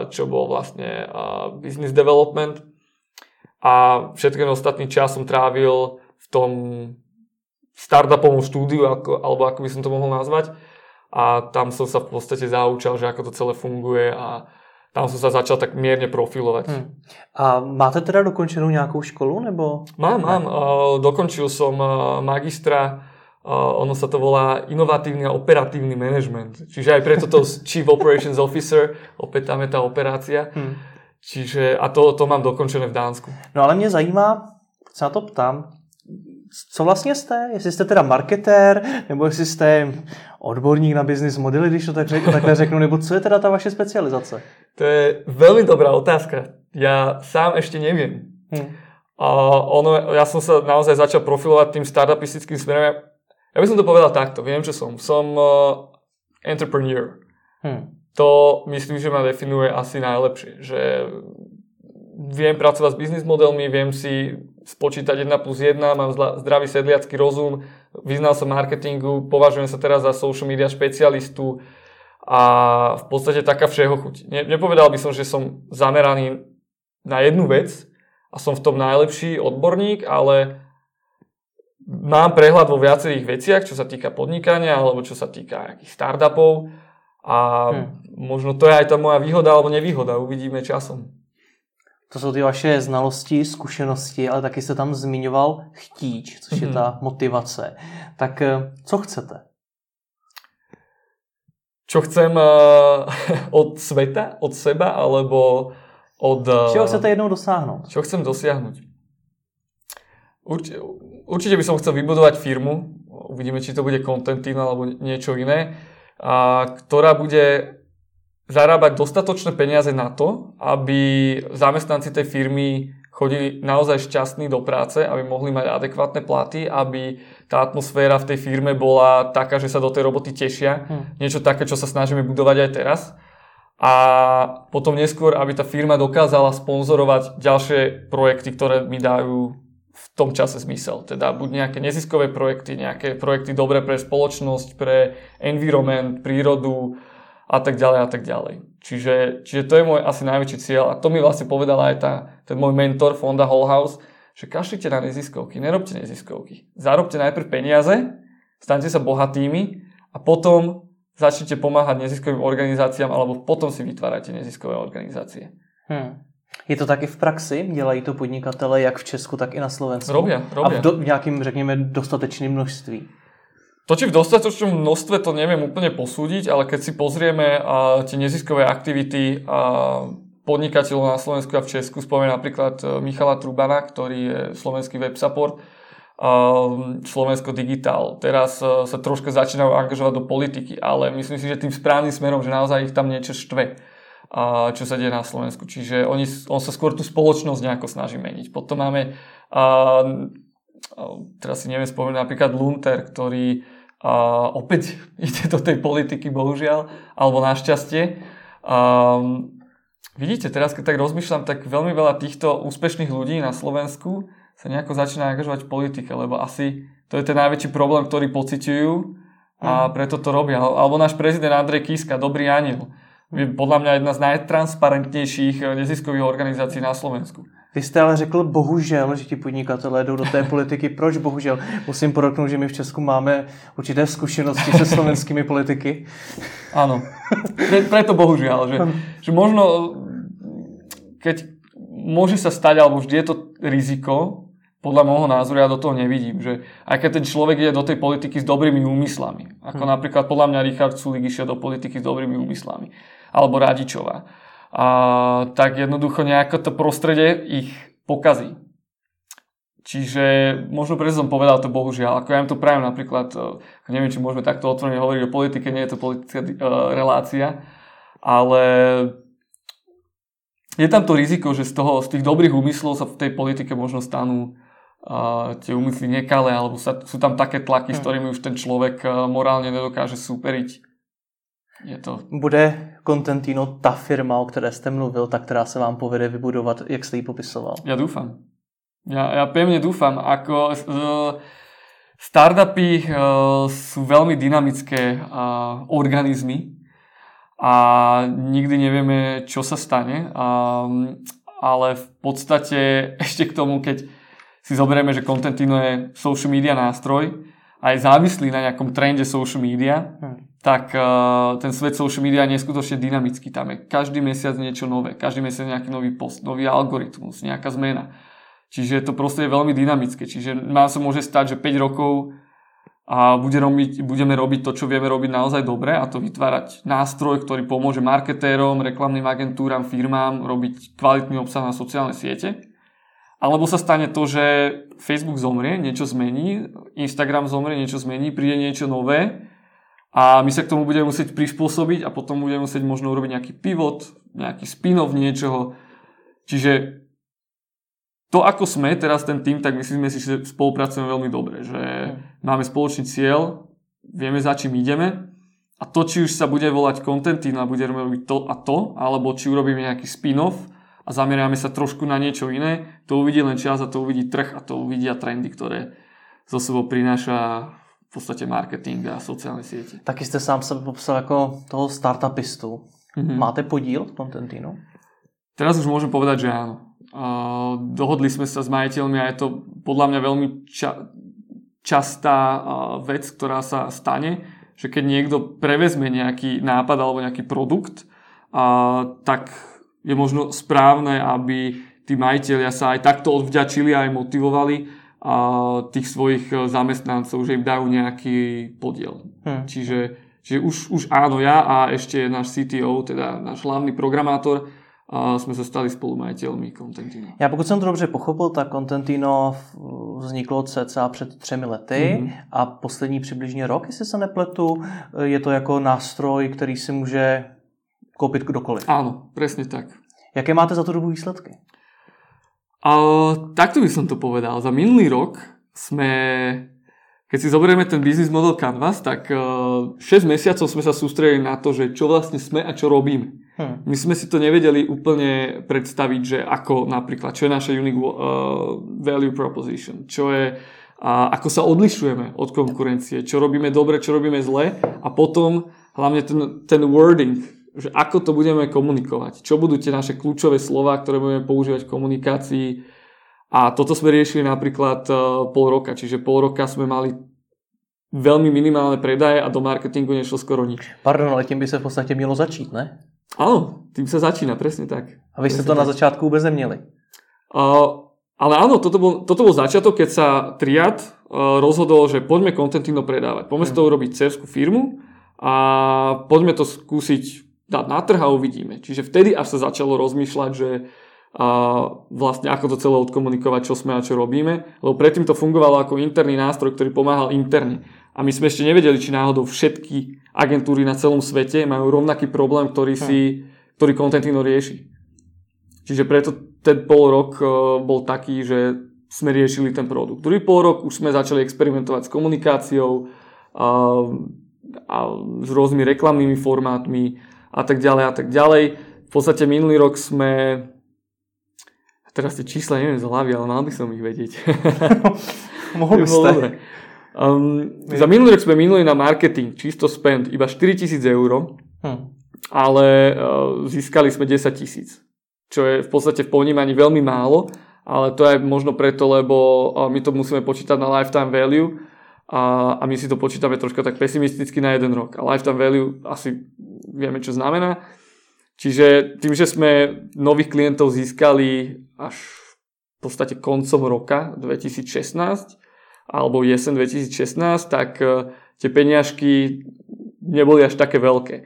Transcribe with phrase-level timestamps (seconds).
[0.07, 1.05] čo bol vlastne e,
[1.59, 2.63] business development.
[3.59, 6.51] A všetký ostatný čas som trávil v tom
[7.75, 10.55] startupovom štúdiu, alebo ako by som to mohol nazvať.
[11.13, 14.47] A tam som sa v podstate zaučal, že ako to celé funguje a
[14.97, 16.65] tam som sa začal tak mierne profilovať.
[16.73, 16.85] Hmm.
[17.37, 19.45] A máte teda dokončenú nejakú školu?
[19.45, 19.85] Nebo...
[20.01, 20.43] Mám, mám.
[20.49, 23.05] Uh, dokončil som uh, magistra,
[23.45, 26.65] uh, ono sa to volá inovatívny a operatívny management.
[26.73, 30.49] Čiže aj preto to Chief Operations Officer, opäť tam je tá operácia.
[30.57, 30.73] Hmm.
[31.21, 33.29] Čiže, a to, to mám dokončené v Dánsku.
[33.53, 34.57] No ale mě zajímá,
[34.93, 35.76] se na to ptám,
[36.71, 37.49] co vlastně jste?
[37.53, 39.93] Jestli jste teda marketér, nebo jestli jste
[40.39, 43.49] odborník na business modely, když to tak řek, takhle řeknu, nebo co je teda ta
[43.49, 44.41] vaše specializace?
[44.77, 46.61] To je veľmi dobrá otázka.
[46.77, 48.29] Ja sám ešte neviem.
[48.53, 48.77] Hm.
[49.17, 49.27] A
[49.65, 53.01] ono, ja som sa naozaj začal profilovať tým startupistickým smerom.
[53.57, 54.45] Ja by som to povedal takto.
[54.45, 55.01] Viem, čo som.
[55.01, 55.89] Som uh,
[56.45, 57.17] entrepreneur.
[57.65, 57.97] Hm.
[58.21, 60.61] To myslím, že ma definuje asi najlepšie.
[60.61, 60.79] Že
[62.37, 64.37] viem pracovať s business modelmi, viem si
[64.67, 67.63] spočítať 1 plus 1, mám zdravý sedliacký rozum,
[68.03, 71.63] vyznal som marketingu, považujem sa teraz za social media špecialistu
[72.27, 72.41] a
[72.99, 74.15] v podstate taká všeho chuť.
[74.27, 76.43] Ne, nepovedal by som, že som zameraný
[77.07, 77.87] na jednu vec
[78.27, 80.59] a som v tom najlepší odborník, ale
[81.87, 86.75] mám prehľad vo viacerých veciach, čo sa týka podnikania alebo čo sa týka nejakých startupov
[87.23, 87.37] a
[87.71, 88.19] hmm.
[88.19, 91.15] možno to je aj tá moja výhoda alebo nevýhoda, uvidíme časom.
[92.13, 96.61] To jsou ty vaše znalosti, zkušenosti, ale taky jste tam zmiňoval chtíč, což mm-hmm.
[96.61, 96.73] je mhm.
[96.73, 97.75] ta motivace.
[98.17, 99.35] Tak eh, co chcete?
[101.87, 103.07] Čo chcem uh,
[103.51, 105.71] od sveta, od seba, alebo
[106.19, 106.47] od...
[106.47, 107.87] Uh, Čeho chcete jednou dosáhnout?
[107.87, 108.75] Čo chcem dosiahnuť?
[110.43, 110.71] Urč,
[111.27, 113.03] určite by som chcel vybudovať firmu.
[113.07, 115.75] Uvidíme, či to bude Contentin alebo niečo iné
[116.19, 117.77] a, ktorá bude
[118.47, 120.99] zarábať dostatočné peniaze na to, aby
[121.51, 127.17] zamestnanci tej firmy chodili naozaj šťastní do práce, aby mohli mať adekvátne platy, aby
[127.49, 130.85] tá atmosféra v tej firme bola taká, že sa do tej roboty tešia.
[130.85, 131.03] Hmm.
[131.17, 133.01] Niečo také, čo sa snažíme budovať aj teraz.
[133.77, 133.93] A
[134.73, 139.53] potom neskôr, aby tá firma dokázala sponzorovať ďalšie projekty, ktoré mi dajú
[139.97, 141.01] v tom čase zmysel.
[141.01, 147.01] Teda buď nejaké neziskové projekty, nejaké projekty dobré pre spoločnosť, pre environment, prírodu
[147.47, 148.55] a tak ďalej a tak ďalej.
[148.83, 149.15] Čiže,
[149.47, 152.13] čiže to je môj asi najväčší cieľ a to mi vlastne povedala aj tá,
[152.43, 153.99] ten môj mentor Fonda Hall House,
[154.35, 156.69] že kašlite na neziskovky, nerobte neziskovky.
[156.75, 158.13] Zarobte najprv peniaze,
[158.59, 159.81] staňte sa bohatými
[160.13, 160.87] a potom
[161.17, 165.55] začnite pomáhať neziskovým organizáciám alebo potom si vytvárate neziskové organizácie.
[165.89, 166.21] Hmm.
[166.67, 167.69] Je to taky v praxi?
[167.73, 170.13] Dělají to podnikatele jak v Česku, tak i na Slovensku?
[170.13, 170.77] Robia, robia.
[170.77, 173.07] A v, do, v nějakým, řekněme, dostatečným množství?
[173.87, 178.19] To, či v dostatočnom množstve, to neviem úplne posúdiť, ale keď si pozrieme a, tie
[178.19, 179.59] neziskové aktivity a
[180.43, 185.15] podnikateľov na Slovensku a v Česku, spomiem napríklad e, Michala Trubana, ktorý je slovenský web
[185.15, 185.63] support,
[187.05, 188.17] Slovensko Digitál.
[188.17, 192.41] Teraz e, sa troška začínajú angažovať do politiky, ale myslím si, že tým správnym smerom,
[192.41, 193.77] že naozaj ich tam niečo štve,
[194.33, 195.63] a čo sa deje na Slovensku.
[195.63, 198.49] Čiže oni, on sa skôr tú spoločnosť nejako snaží meniť.
[198.49, 199.15] Potom máme,
[199.53, 199.63] a,
[201.37, 207.41] teraz si neviem spomenúť, napríklad Lunter, ktorý a opäť ide do tej politiky, bohužiaľ, alebo
[207.41, 208.21] našťastie.
[208.67, 208.77] A,
[210.17, 214.97] vidíte, teraz keď tak rozmýšľam, tak veľmi veľa týchto úspešných ľudí na Slovensku sa nejako
[214.97, 218.93] začína angažovať v politike, lebo asi to je ten najväčší problém, ktorý pociťujú
[219.61, 219.91] a mhm.
[219.93, 220.61] preto to robia.
[220.61, 222.89] Alebo náš prezident Andrej Kiska, dobrý aniel.
[223.35, 227.43] Je podľa mňa jedna z najtransparentnejších neziskových organizácií na Slovensku.
[227.75, 230.89] Vy jste ale řekl bohužel, že ti podnikatelé jdou do té politiky.
[230.89, 231.59] Proč bohužel?
[231.87, 233.45] Musím podotknout, že my v Česku máme
[233.77, 236.05] určité zkušenosti se slovenskými politiky.
[236.73, 237.01] Áno.
[237.55, 238.77] Pre, preto bohužiaľ, že,
[239.21, 239.93] že možno
[241.17, 241.43] keď
[241.91, 244.47] môže sa stať, alebo vždy je to riziko,
[244.79, 247.97] podľa môjho názoru ja do toho nevidím, že aj keď ten človek ide do tej
[247.99, 249.91] politiky s dobrými úmyslami, ako hmm.
[249.91, 252.93] napríklad podľa mňa Richard Sulik išiel do politiky s dobrými úmyslami,
[253.33, 254.29] alebo Radičová,
[254.71, 254.87] a,
[255.55, 257.69] tak jednoducho nejako to prostredie ich
[258.07, 258.55] pokazí.
[259.87, 262.19] Čiže možno preto som povedal to bohužiaľ.
[262.19, 265.71] Ako ja im to prajem napríklad, e, neviem, či môžeme takto otvorene hovoriť o politike,
[265.71, 267.63] nie je to politická uh, relácia,
[268.19, 268.63] ale
[270.75, 273.79] je tam to riziko, že z, toho, z tých dobrých úmyslov sa v tej politike
[273.79, 274.59] možno stanú
[275.07, 277.97] uh, tie úmysly nekalé, alebo sa, sú tam také tlaky, hmm.
[277.97, 280.83] s ktorými už ten človek uh, morálne nedokáže súperiť.
[281.87, 282.27] Je to...
[282.27, 287.05] Bude Contentino ta firma, o které jste mluvil, ta, která se vám povede vybudovat, jak
[287.05, 287.75] jste ji popisoval?
[287.85, 288.43] Ja dúfam.
[289.07, 290.19] Ja, ja pevne dúfam.
[290.19, 291.39] Ako, uh,
[292.19, 296.75] startupy uh, sú veľmi dynamické uh, organizmy
[297.55, 297.73] a
[298.27, 300.27] nikdy nevieme, čo sa stane.
[300.35, 301.23] Um,
[301.63, 302.79] ale v podstate
[303.23, 304.03] ešte k tomu, keď
[304.59, 307.31] si zoberieme, že Contentino je social media nástroj,
[307.79, 310.56] aj závislí na nejakom trende social media, hmm.
[310.67, 313.55] Tak uh, ten svet social media je neskutočne dynamický.
[313.55, 318.11] Tam je každý mesiac niečo nové, každý mesiac nejaký nový post, nový algoritmus, nejaká zmena.
[318.67, 320.27] Čiže to proste je veľmi dynamické.
[320.27, 322.35] Čiže nám sa môže stať, že 5 rokov
[323.07, 327.47] a bude robiť, budeme robiť to, čo vieme robiť naozaj dobre a to vytvárať nástroj,
[327.47, 332.67] ktorý pomôže marketérom, reklamným agentúram, firmám robiť kvalitný obsah na sociálne siete.
[333.39, 334.43] Alebo sa stane to, že
[334.99, 336.67] Facebook zomrie, niečo zmení,
[336.99, 339.47] Instagram zomrie, niečo zmení, príde niečo nové
[340.17, 343.53] a my sa k tomu budeme musieť prispôsobiť a potom budeme musieť možno urobiť nejaký
[343.53, 345.77] pivot, nejaký spin-off niečoho.
[346.49, 347.05] Čiže
[348.33, 352.65] to, ako sme teraz ten tým, tak myslíme si, že spolupracujeme veľmi dobre, že máme
[352.65, 353.69] spoločný cieľ,
[354.01, 355.37] vieme za čím ideme
[355.77, 359.37] a to, či už sa bude volať Contentina a budeme robiť to a to, alebo
[359.37, 360.57] či urobíme nejaký spin-off,
[361.07, 364.51] a zameriame sa trošku na niečo iné, to uvidí len čas a to uvidí trh
[364.51, 365.95] a to uvidia trendy, ktoré
[366.43, 367.71] zo sebou prináša
[368.17, 370.01] v podstate marketing a sociálne siete.
[370.01, 372.89] Taky jste sám sebe popsal jako toho startupistu.
[373.17, 373.37] Mm-hmm.
[373.37, 374.81] Máte podíl v Contentinu?
[375.53, 376.97] Teraz už môžem povedať, že áno.
[377.13, 379.47] Uh, dohodli sme sa s majiteľmi a je to
[379.85, 381.09] podľa mňa veľmi ča-
[381.81, 382.61] častá uh,
[383.05, 384.45] vec, ktorá sa stane,
[384.77, 388.05] že keď niekto prevezme nejaký nápad alebo nejaký produkt,
[388.53, 389.49] uh, tak
[390.05, 394.96] je možno správne, aby tí majiteľia sa aj takto odvďačili a aj motivovali
[395.91, 398.37] tých svojich e, zamestnancov, že im dajú nejaký
[398.77, 399.25] podiel.
[399.41, 399.65] Hmm.
[399.65, 400.13] Čiže,
[400.45, 404.69] čiže už, už áno, ja a ešte náš CTO, teda náš hlavný programátor,
[405.09, 407.27] a jsme se stali spolumajitelmi Contentino.
[407.39, 409.55] Já pokud jsem to dobře pochopil, tak Contentino
[410.17, 412.31] vzniklo cca před třemi lety mm-hmm.
[412.51, 414.83] a poslední přibližně rok, jestli se nepletu,
[415.23, 417.45] je to jako nástroj, který si může
[418.17, 418.89] koupit kdokoliv.
[418.89, 419.85] Áno, presne tak.
[420.35, 421.57] Jaké máte za to dobu výsledky?
[422.85, 422.91] A,
[423.57, 424.61] takto by som to povedal.
[424.61, 425.41] Za minulý rok
[425.73, 426.11] sme
[427.27, 431.59] keď si zoberieme ten business model Canvas, tak 6 eh, mesiacov sme sa sústredili na
[431.59, 433.51] to, že čo vlastne sme a čo robíme.
[433.59, 433.83] Hmm.
[433.83, 438.79] My sme si to nevedeli úplne predstaviť, že ako napríklad, čo je naša unique uh,
[439.01, 444.39] value proposition, čo je, uh, ako sa odlišujeme od konkurencie, čo robíme dobre, čo robíme
[444.39, 447.43] zle a potom hlavne ten, ten wording,
[447.77, 451.91] že ako to budeme komunikovať, čo budú tie naše kľúčové slova, ktoré budeme používať v
[451.93, 452.67] komunikácii,
[453.47, 457.15] a toto sme riešili napríklad uh, pol roka, čiže pol roka sme mali
[458.11, 460.83] veľmi minimálne predaje a do marketingu nešlo skoro nič.
[461.03, 463.03] Pardon, ale tím by se v podstatě mělo začít, ne?
[463.37, 465.19] Áno, tým sa začína, presne tak.
[465.35, 465.83] A vy ste to tak.
[465.83, 466.79] na začiatku vôbec neměli?
[467.51, 468.07] Uh,
[468.39, 473.03] ale áno, toto bol, toto bol začiatok, keď sa Triad uh, rozhodol, že poďme Contentino
[473.03, 473.51] predávať.
[473.51, 473.71] Poďme hmm.
[473.71, 475.03] z toho urobiť cerskú firmu
[475.39, 475.53] a
[476.27, 478.79] poďme to skúsiť dať na trh a uvidíme.
[478.79, 480.69] Čiže vtedy až sa začalo rozmýšľať, že
[481.37, 481.47] a
[482.09, 484.65] vlastne ako to celé odkomunikovať, čo sme a čo robíme.
[484.81, 487.85] Lebo predtým to fungovalo ako interný nástroj, ktorý pomáhal interne.
[488.17, 492.73] A my sme ešte nevedeli, či náhodou všetky agentúry na celom svete majú rovnaký problém,
[492.73, 493.01] ktorý, hm.
[493.05, 493.19] si,
[493.77, 494.89] ktorý Contentino rieši.
[495.85, 496.33] Čiže preto
[496.65, 497.45] ten pol rok e,
[497.85, 498.75] bol taký, že
[499.07, 500.25] sme riešili ten produkt.
[500.25, 503.07] Druhý pol rok už sme začali experimentovať s komunikáciou
[503.55, 503.67] a,
[504.89, 504.97] a
[505.45, 507.03] s rôznymi reklamnými formátmi
[507.57, 508.63] a tak ďalej a tak ďalej.
[509.07, 510.61] V podstate minulý rok sme
[512.17, 514.41] Teraz tie čísla neviem z hlavy, ale mal by som ich vedieť.
[515.81, 516.33] Mohol by ste.
[517.13, 521.99] Um, za minulý rok sme minuli na marketing, čisto spend, iba 4000 eur, hm.
[522.49, 524.97] ale uh, získali sme 10 tisíc,
[525.53, 527.53] čo je v podstate v ponímaní veľmi málo,
[527.85, 529.37] ale to je možno preto, lebo
[529.77, 531.77] uh, my to musíme počítať na lifetime value
[532.27, 535.15] a, a my si to počítame troška tak pesimisticky na jeden rok.
[535.15, 536.43] A lifetime value asi
[536.91, 537.79] vieme, čo znamená.
[538.59, 542.17] Čiže tým, že sme nových klientov získali až
[542.97, 545.61] v podstate koncom roka 2016
[546.07, 547.37] alebo jesen 2016,
[547.67, 549.63] tak e, tie peniažky
[550.23, 551.45] neboli až také veľké.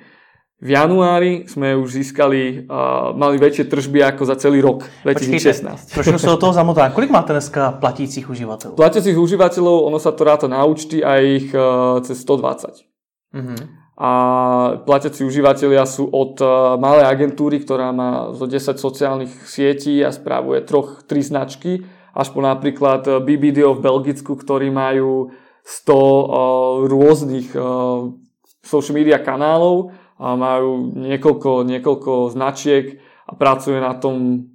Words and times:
V 0.61 0.69
januári 0.77 1.49
sme 1.49 1.73
už 1.73 1.89
získali, 1.89 2.69
uh, 2.69 3.17
mali 3.17 3.41
väčšie 3.41 3.65
tržby 3.65 4.05
ako 4.13 4.29
za 4.29 4.37
celý 4.37 4.61
rok 4.61 4.85
2016. 5.01 5.65
Počkejte, 5.65 5.89
trošku 5.89 6.21
sa 6.21 6.37
do 6.37 6.39
toho 6.39 6.53
zamotám. 6.53 6.93
Kolik 6.93 7.09
máte 7.09 7.33
dneska 7.33 7.81
platícich 7.81 8.29
užívateľov? 8.29 8.77
Platícich 8.77 9.17
užívateľov, 9.17 9.89
ono 9.89 9.97
sa 9.97 10.13
to 10.13 10.21
ráta 10.21 10.45
na 10.45 10.61
účty 10.61 11.01
a 11.01 11.17
ich 11.17 11.49
uh, 11.49 11.97
cez 12.05 12.21
120. 12.21 12.77
Uh-huh 13.33 13.81
a 14.01 14.11
platiaci 14.81 15.21
užívateľia 15.21 15.85
sú 15.85 16.09
od 16.09 16.41
e, 16.41 16.45
malej 16.81 17.05
agentúry, 17.05 17.61
ktorá 17.61 17.93
má 17.93 18.33
zo 18.33 18.49
10 18.49 18.81
sociálnych 18.81 19.29
sietí 19.45 20.01
a 20.01 20.09
správuje 20.09 20.65
troch, 20.65 21.05
tri 21.05 21.21
značky, 21.21 21.85
až 22.09 22.33
po 22.33 22.41
napríklad 22.41 23.05
e, 23.05 23.11
BBDO 23.21 23.77
v 23.77 23.83
Belgicku, 23.85 24.33
ktorí 24.33 24.73
majú 24.73 25.29
100 25.61 25.93
uh, 25.93 26.25
rôznych 26.89 27.53
uh, 27.53 28.09
social 28.65 28.97
media 28.97 29.21
kanálov 29.21 29.93
a 30.21 30.37
majú 30.37 30.93
niekoľko, 30.93 31.65
niekoľko 31.65 32.29
značiek 32.29 33.01
a 33.25 33.33
pracuje 33.33 33.81
na 33.81 33.97
tom, 33.97 34.45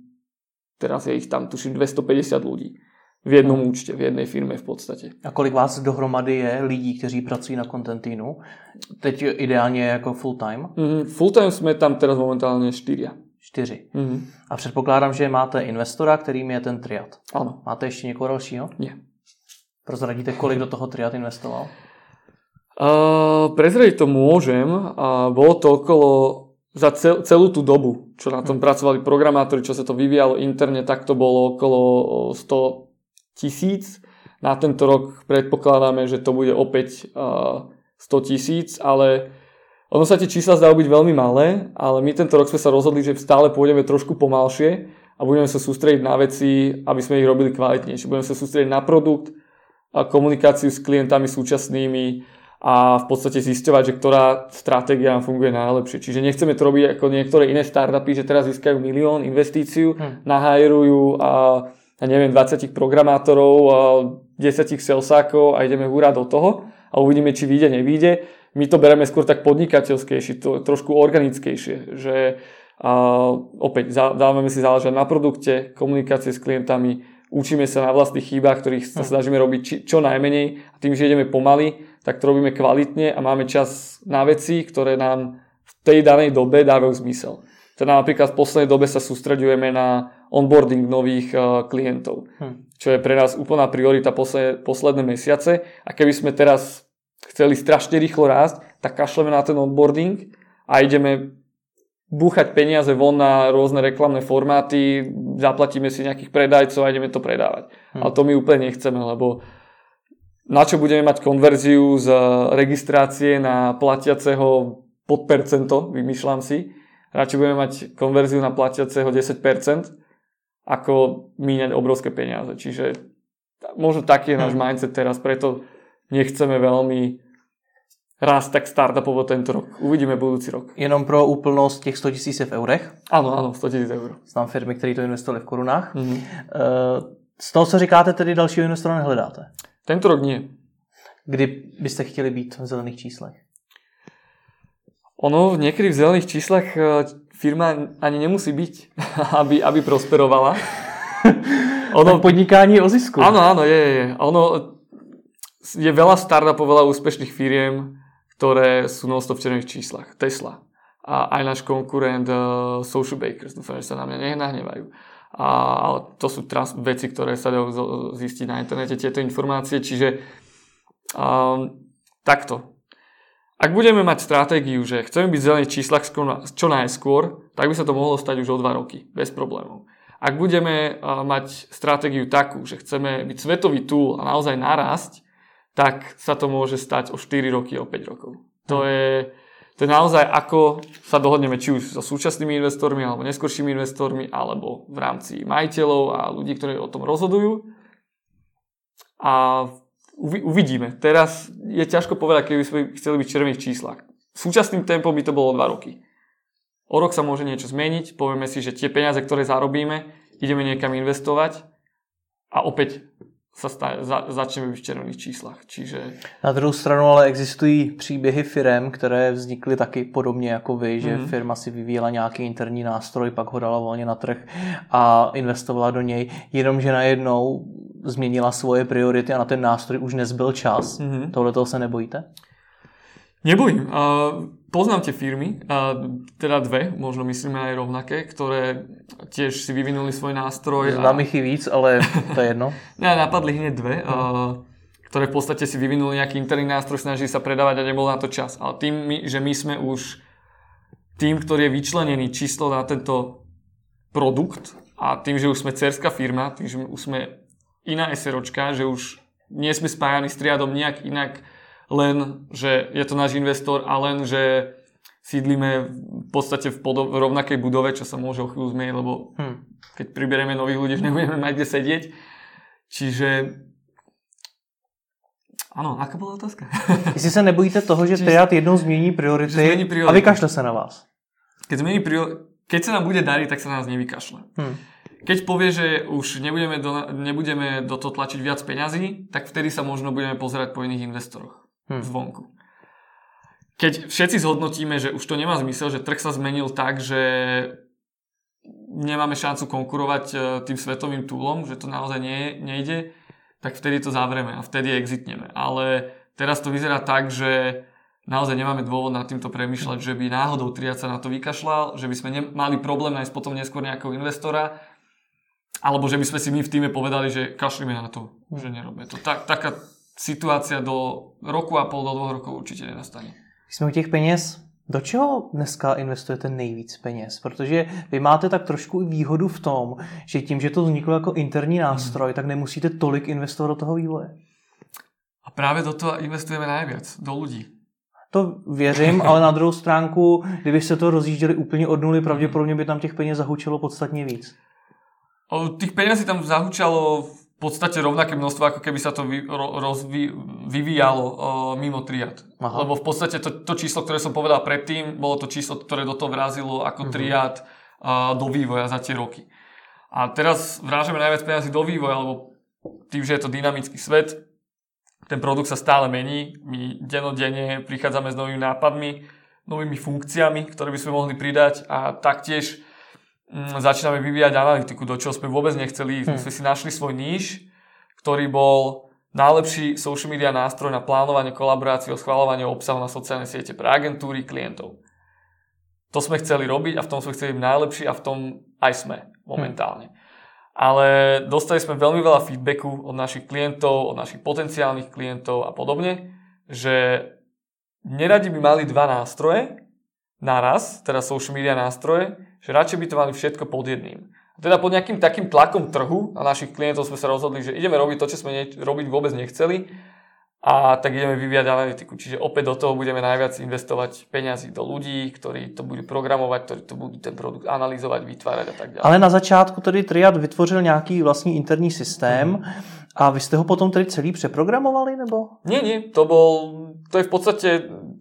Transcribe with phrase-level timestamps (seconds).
[0.79, 2.79] teraz je ich tam tuším 250 ľudí
[3.27, 5.11] v jednom účte, v jednej firme v podstate.
[5.27, 8.39] A kolik vás dohromady je lidí, kteří pracují na Contentinu?
[9.01, 10.69] Teď ideálně jako full time?
[10.77, 13.09] Mm, full time jsme tam teraz momentálně čtyři.
[13.41, 13.91] Čtyři.
[13.95, 14.27] Mm.
[14.51, 17.19] A předpokládám, že máte investora, kterým je ten Triad.
[17.35, 17.63] Ano.
[17.67, 18.71] Máte ještě někoho dalšího?
[18.79, 18.97] Nie.
[19.85, 21.69] Prozradíte, kolik do toho Triad investoval?
[22.77, 24.69] Uh, prezradiť to môžem.
[24.69, 26.11] Uh, bolo to okolo
[26.77, 28.65] za cel, celú tú dobu, čo na tom mm.
[28.69, 31.81] pracovali programátori, čo sa to vyvíjalo interne, tak to bolo okolo
[32.37, 34.05] 100 tisíc.
[34.45, 39.33] Na tento rok predpokladáme, že to bude opäť uh, 100 tisíc, ale
[39.89, 43.01] ono sa tie čísla zdajú byť veľmi malé, ale my tento rok sme sa rozhodli,
[43.01, 47.57] že stále pôjdeme trošku pomalšie a budeme sa sústrediť na veci, aby sme ich robili
[47.57, 48.05] kvalitnejšie.
[48.05, 49.33] Budeme sa sústrediť na produkt,
[49.97, 52.36] a komunikáciu s klientami súčasnými
[52.67, 56.03] a v podstate zisťovať, že ktorá stratégia nám funguje najlepšie.
[56.03, 60.27] Čiže nechceme to robiť ako niektoré iné startupy, že teraz získajú milión investíciu, hm.
[60.27, 61.31] nahajerujú a
[61.97, 63.55] ja neviem, 20 programátorov,
[64.35, 68.13] 10 salesákov a ideme hurá do toho a uvidíme, či vyjde, nevyjde.
[68.59, 72.43] My to bereme skôr tak podnikateľskejšie, to, trošku organickejšie, že
[72.77, 72.93] a
[73.57, 78.89] opäť dávame si záležať na produkte, komunikácie s klientami, učíme sa na vlastných chýbach, ktorých
[78.89, 79.09] sa hm.
[79.13, 83.19] snažíme robiť či, čo najmenej a tým, že ideme pomaly, tak to robíme kvalitne a
[83.21, 87.45] máme čas na veci, ktoré nám v tej danej dobe dávajú zmysel.
[87.77, 92.73] Teda napríklad v poslednej dobe sa sústredujeme na onboarding nových uh, klientov, hm.
[92.81, 95.61] čo je pre nás úplná priorita posledné, posledné mesiace.
[95.85, 96.89] A keby sme teraz
[97.29, 100.33] chceli strašne rýchlo rásť, tak kašleme na ten onboarding
[100.65, 101.36] a ideme
[102.07, 105.07] búchať peniaze von na rôzne reklamné formáty,
[105.43, 107.73] zaplatíme si nejakých predajcov a ideme to predávať.
[107.95, 108.01] Hm.
[108.03, 109.43] Ale to my úplne nechceme, lebo
[110.47, 112.07] na čo budeme mať konverziu z
[112.55, 116.71] registrácie na platiaceho pod percento, vymýšľam si,
[117.17, 119.41] Radšej budeme mať konverziu na platiaceho 10%,
[120.69, 120.95] ako
[121.41, 122.53] míňať obrovské peniaze.
[122.61, 122.93] Čiže
[123.81, 124.61] možno taký je náš hmm.
[124.61, 125.65] mindset teraz, preto
[126.13, 127.26] nechceme veľmi
[128.21, 129.67] rásť tak startupovo tento rok.
[129.81, 130.73] Uvidíme budúci rok.
[130.77, 132.95] Jenom pro úplnost těch 100 tisíc v eurech?
[133.11, 134.17] Ano, ano, 100 tisíc eur.
[134.27, 135.95] Znám firmy, které to investovali v korunách.
[135.95, 136.23] Mm-hmm.
[137.41, 139.53] Z toho, co říkáte, tedy dalšího investora nehledáte?
[139.85, 140.49] Tento rok nie.
[141.27, 143.35] Kdy byste chtěli být v zelených číslech?
[145.17, 148.75] Ono niekedy v zelených číslach eh, firma ani nemusí byť,
[149.41, 150.57] aby, aby prosperovala.
[152.01, 153.23] ono, podnikání o zisku.
[153.23, 154.05] Áno, áno, je, je.
[154.21, 154.43] Ono,
[155.75, 157.97] je veľa startupov, veľa úspešných firiem,
[158.37, 160.13] ktoré sú non v červených číslach.
[160.21, 160.61] Tesla.
[161.07, 163.57] A aj náš konkurent uh, Social Bakers.
[163.57, 164.85] Dúfam, že sa na mňa nenahnevajú.
[165.37, 165.47] A,
[165.89, 167.73] ale to sú trans- veci, ktoré sa dajú
[168.13, 169.81] zistiť na internete, tieto informácie.
[169.81, 170.21] Čiže
[171.17, 171.81] um,
[172.27, 172.77] takto.
[173.57, 176.05] Ak budeme mať stratégiu, že chceme byť v zelených číslach
[176.53, 179.89] čo najskôr, tak by sa to mohlo stať už o 2 roky, bez problémov.
[180.21, 185.26] Ak budeme uh, mať stratégiu takú, že chceme byť svetový tool a naozaj narásť,
[185.77, 188.41] tak sa to môže stať o 4 roky, o 5 rokov.
[188.73, 188.89] To hm.
[188.89, 189.07] je,
[189.77, 194.89] to je naozaj ako sa dohodneme či už so súčasnými investormi alebo neskoršími investormi alebo
[194.89, 197.77] v rámci majiteľov a ľudí, ktorí o tom rozhodujú.
[199.21, 199.69] A
[200.17, 200.97] uvidíme.
[200.97, 204.01] Teraz je ťažko povedať, keby sme chceli byť v červených číslach.
[204.33, 206.01] Súčasným tempom by to bolo 2 roky.
[206.89, 210.07] O rok sa môže niečo zmeniť, povieme si, že tie peniaze, ktoré zarobíme,
[210.39, 211.67] ideme niekam investovať
[212.55, 213.03] a opäť
[213.57, 215.57] sa stá, za, začneme v červených číslach.
[215.67, 216.21] Čiže...
[216.45, 221.27] Na druhou stranu ale existují příběhy firm, které vznikly taky podobně jako vy, že mm-hmm.
[221.27, 224.37] firma si vyvíjela nějaký interní nástroj, pak ho dala volně na trh
[224.91, 227.65] a investovala do něj, jenomže najednou
[228.05, 231.01] změnila svoje priority a na ten nástroj už nezbyl čas.
[231.01, 231.31] Mm-hmm.
[231.31, 232.25] Tohle toho se nebojíte?
[233.47, 233.87] Nebojím.
[233.87, 238.91] Uh, poznám tie firmy, uh, teda dve, možno myslíme aj rovnaké, ktoré
[239.31, 240.99] tiež si vyvinuli svoj nástroj.
[240.99, 241.25] Znám a...
[241.25, 242.03] ich víc, ale
[242.35, 242.75] to je jedno.
[243.03, 244.67] ne, napadli hneď dve, uh,
[245.07, 248.27] ktoré v podstate si vyvinuli nejaký interný nástroj, snažili sa predávať a nebol na to
[248.27, 248.59] čas.
[248.59, 250.19] Ale tým, že my sme už
[251.23, 253.47] tým, ktorý je vyčlenený číslo na tento
[254.11, 257.47] produkt a tým, že už sme cerská firma, tým, že už sme
[257.87, 259.23] iná SROčka, že už
[259.55, 261.47] nie sme spájani s triadom nejak inak,
[261.91, 264.75] len, že je to náš investor a len, že
[265.27, 269.35] sídlime v podstate v, podob- v rovnakej budove, čo sa môže o chvíľu zmeniť, lebo
[269.35, 269.55] hm.
[269.99, 272.03] keď priberieme nových ľudí, už nebudeme mať kde sedieť.
[272.87, 273.29] Čiže
[275.77, 276.65] Áno, aká bola otázka?
[277.13, 280.09] Jestli sa nebojíte toho, že Triad jednou zmení priority, zmení priority.
[280.09, 281.05] a vykašle sa na vás.
[281.69, 282.49] Keď, zmení prior...
[282.65, 284.41] keď sa nám bude dariť, tak sa na nás nevykašle.
[284.57, 284.75] Hm.
[285.29, 289.85] Keď povie, že už nebudeme do, nebudeme do toho tlačiť viac peňazí, tak vtedy sa
[289.85, 292.03] možno budeme pozerať po iných investoroch hmm.
[292.03, 292.43] zvonku.
[293.77, 297.21] Keď všetci zhodnotíme, že už to nemá zmysel, že trh sa zmenil tak, že
[298.89, 303.13] nemáme šancu konkurovať e, tým svetovým túlom, že to naozaj nie, nejde,
[303.61, 305.53] tak vtedy to zavrieme a vtedy exitneme.
[305.53, 307.85] Ale teraz to vyzerá tak, že
[308.25, 312.09] naozaj nemáme dôvod nad týmto premyšľať, že by náhodou Triad sa na to vykašľal, že
[312.09, 314.83] by sme mali problém nájsť potom neskôr nejakého investora,
[315.85, 319.07] alebo že by sme si my v týme povedali, že kašlíme na to, že nerobíme
[319.07, 319.21] to.
[319.21, 319.77] Tak, taká
[320.19, 323.35] situácia do roku a pol, do dvoch rokov určitě nenastane.
[323.71, 324.67] Jsme u těch peněz.
[324.89, 327.41] Do čeho dneska investujete nejvíc peněz?
[327.41, 331.79] Protože vy máte tak trošku výhodu v tom, že tím, že to vzniklo jako interní
[331.79, 334.39] nástroj, tak nemusíte tolik investovat do toho vývoje.
[335.45, 337.67] A právě do toho investujeme najviac, do lidí.
[338.31, 342.85] To věřím, ale na druhou stránku, kdyby se to rozjížděli úplně od nuly, pravděpodobně by
[342.85, 344.57] tam těch peněz zahučilo podstatně víc.
[345.51, 349.41] O, tých penězí tam zahučalo v podstate rovnaké množstvo, ako keby sa to vy,
[349.81, 350.29] rozvi,
[350.69, 351.37] vyvíjalo uh,
[351.81, 352.45] mimo triad.
[352.61, 352.85] Aha.
[352.85, 356.13] Lebo v podstate to, to číslo, ktoré som povedal predtým, bolo to číslo, ktoré do
[356.13, 357.15] toho vrazilo ako uh-huh.
[357.17, 359.49] triad uh, do vývoja za tie roky.
[360.13, 362.53] A teraz vrážeme najviac peniazy do vývoja, lebo
[363.09, 364.37] tým, že je to dynamický svet,
[365.27, 369.27] ten produkt sa stále mení, my denodenne prichádzame s novými nápadmi,
[369.67, 372.79] novými funkciami, ktoré by sme mohli pridať a taktiež
[373.81, 376.29] začíname vyvíjať analytiku, do čoho sme vôbec nechceli.
[376.29, 376.37] Hmm.
[376.37, 377.65] Sme si našli svoj níž,
[378.21, 383.89] ktorý bol najlepší social media nástroj na plánovanie kolaborácií, schváľovanie obsahu na sociálne siete pre
[383.89, 385.01] agentúry, klientov.
[386.13, 388.39] To sme chceli robiť a v tom sme chceli byť najlepší a v tom
[388.81, 389.17] aj sme
[389.49, 390.13] momentálne.
[390.13, 390.17] Hmm.
[390.77, 391.07] Ale
[391.49, 396.37] dostali sme veľmi veľa feedbacku od našich klientov, od našich potenciálnych klientov a podobne,
[396.69, 397.25] že
[398.05, 399.86] neradi by mali dva nástroje
[400.41, 404.33] naraz, teda social media nástroje, že radšej by to mali všetko pod jedným.
[404.57, 408.01] A teda pod nejakým takým tlakom trhu a našich klientov sme sa rozhodli, že ideme
[408.01, 409.89] robiť to, čo sme ne- robiť vôbec nechceli
[410.67, 412.19] a tak ideme vyvíjať analytiku.
[412.19, 416.81] Čiže opäť do toho budeme najviac investovať peniazy do ľudí, ktorí to budú programovať, ktorí
[416.83, 419.05] to budú ten produkt analyzovať, vytvárať a tak ďalej.
[419.07, 422.65] Ale na začátku tedy Triad vytvořil nějaký vlastní interní systém mm.
[423.15, 425.49] a vy jste ho potom tedy celý přeprogramovali, nebo?
[425.65, 426.75] Nie, nie, to bol,
[427.11, 427.69] to je v podstate,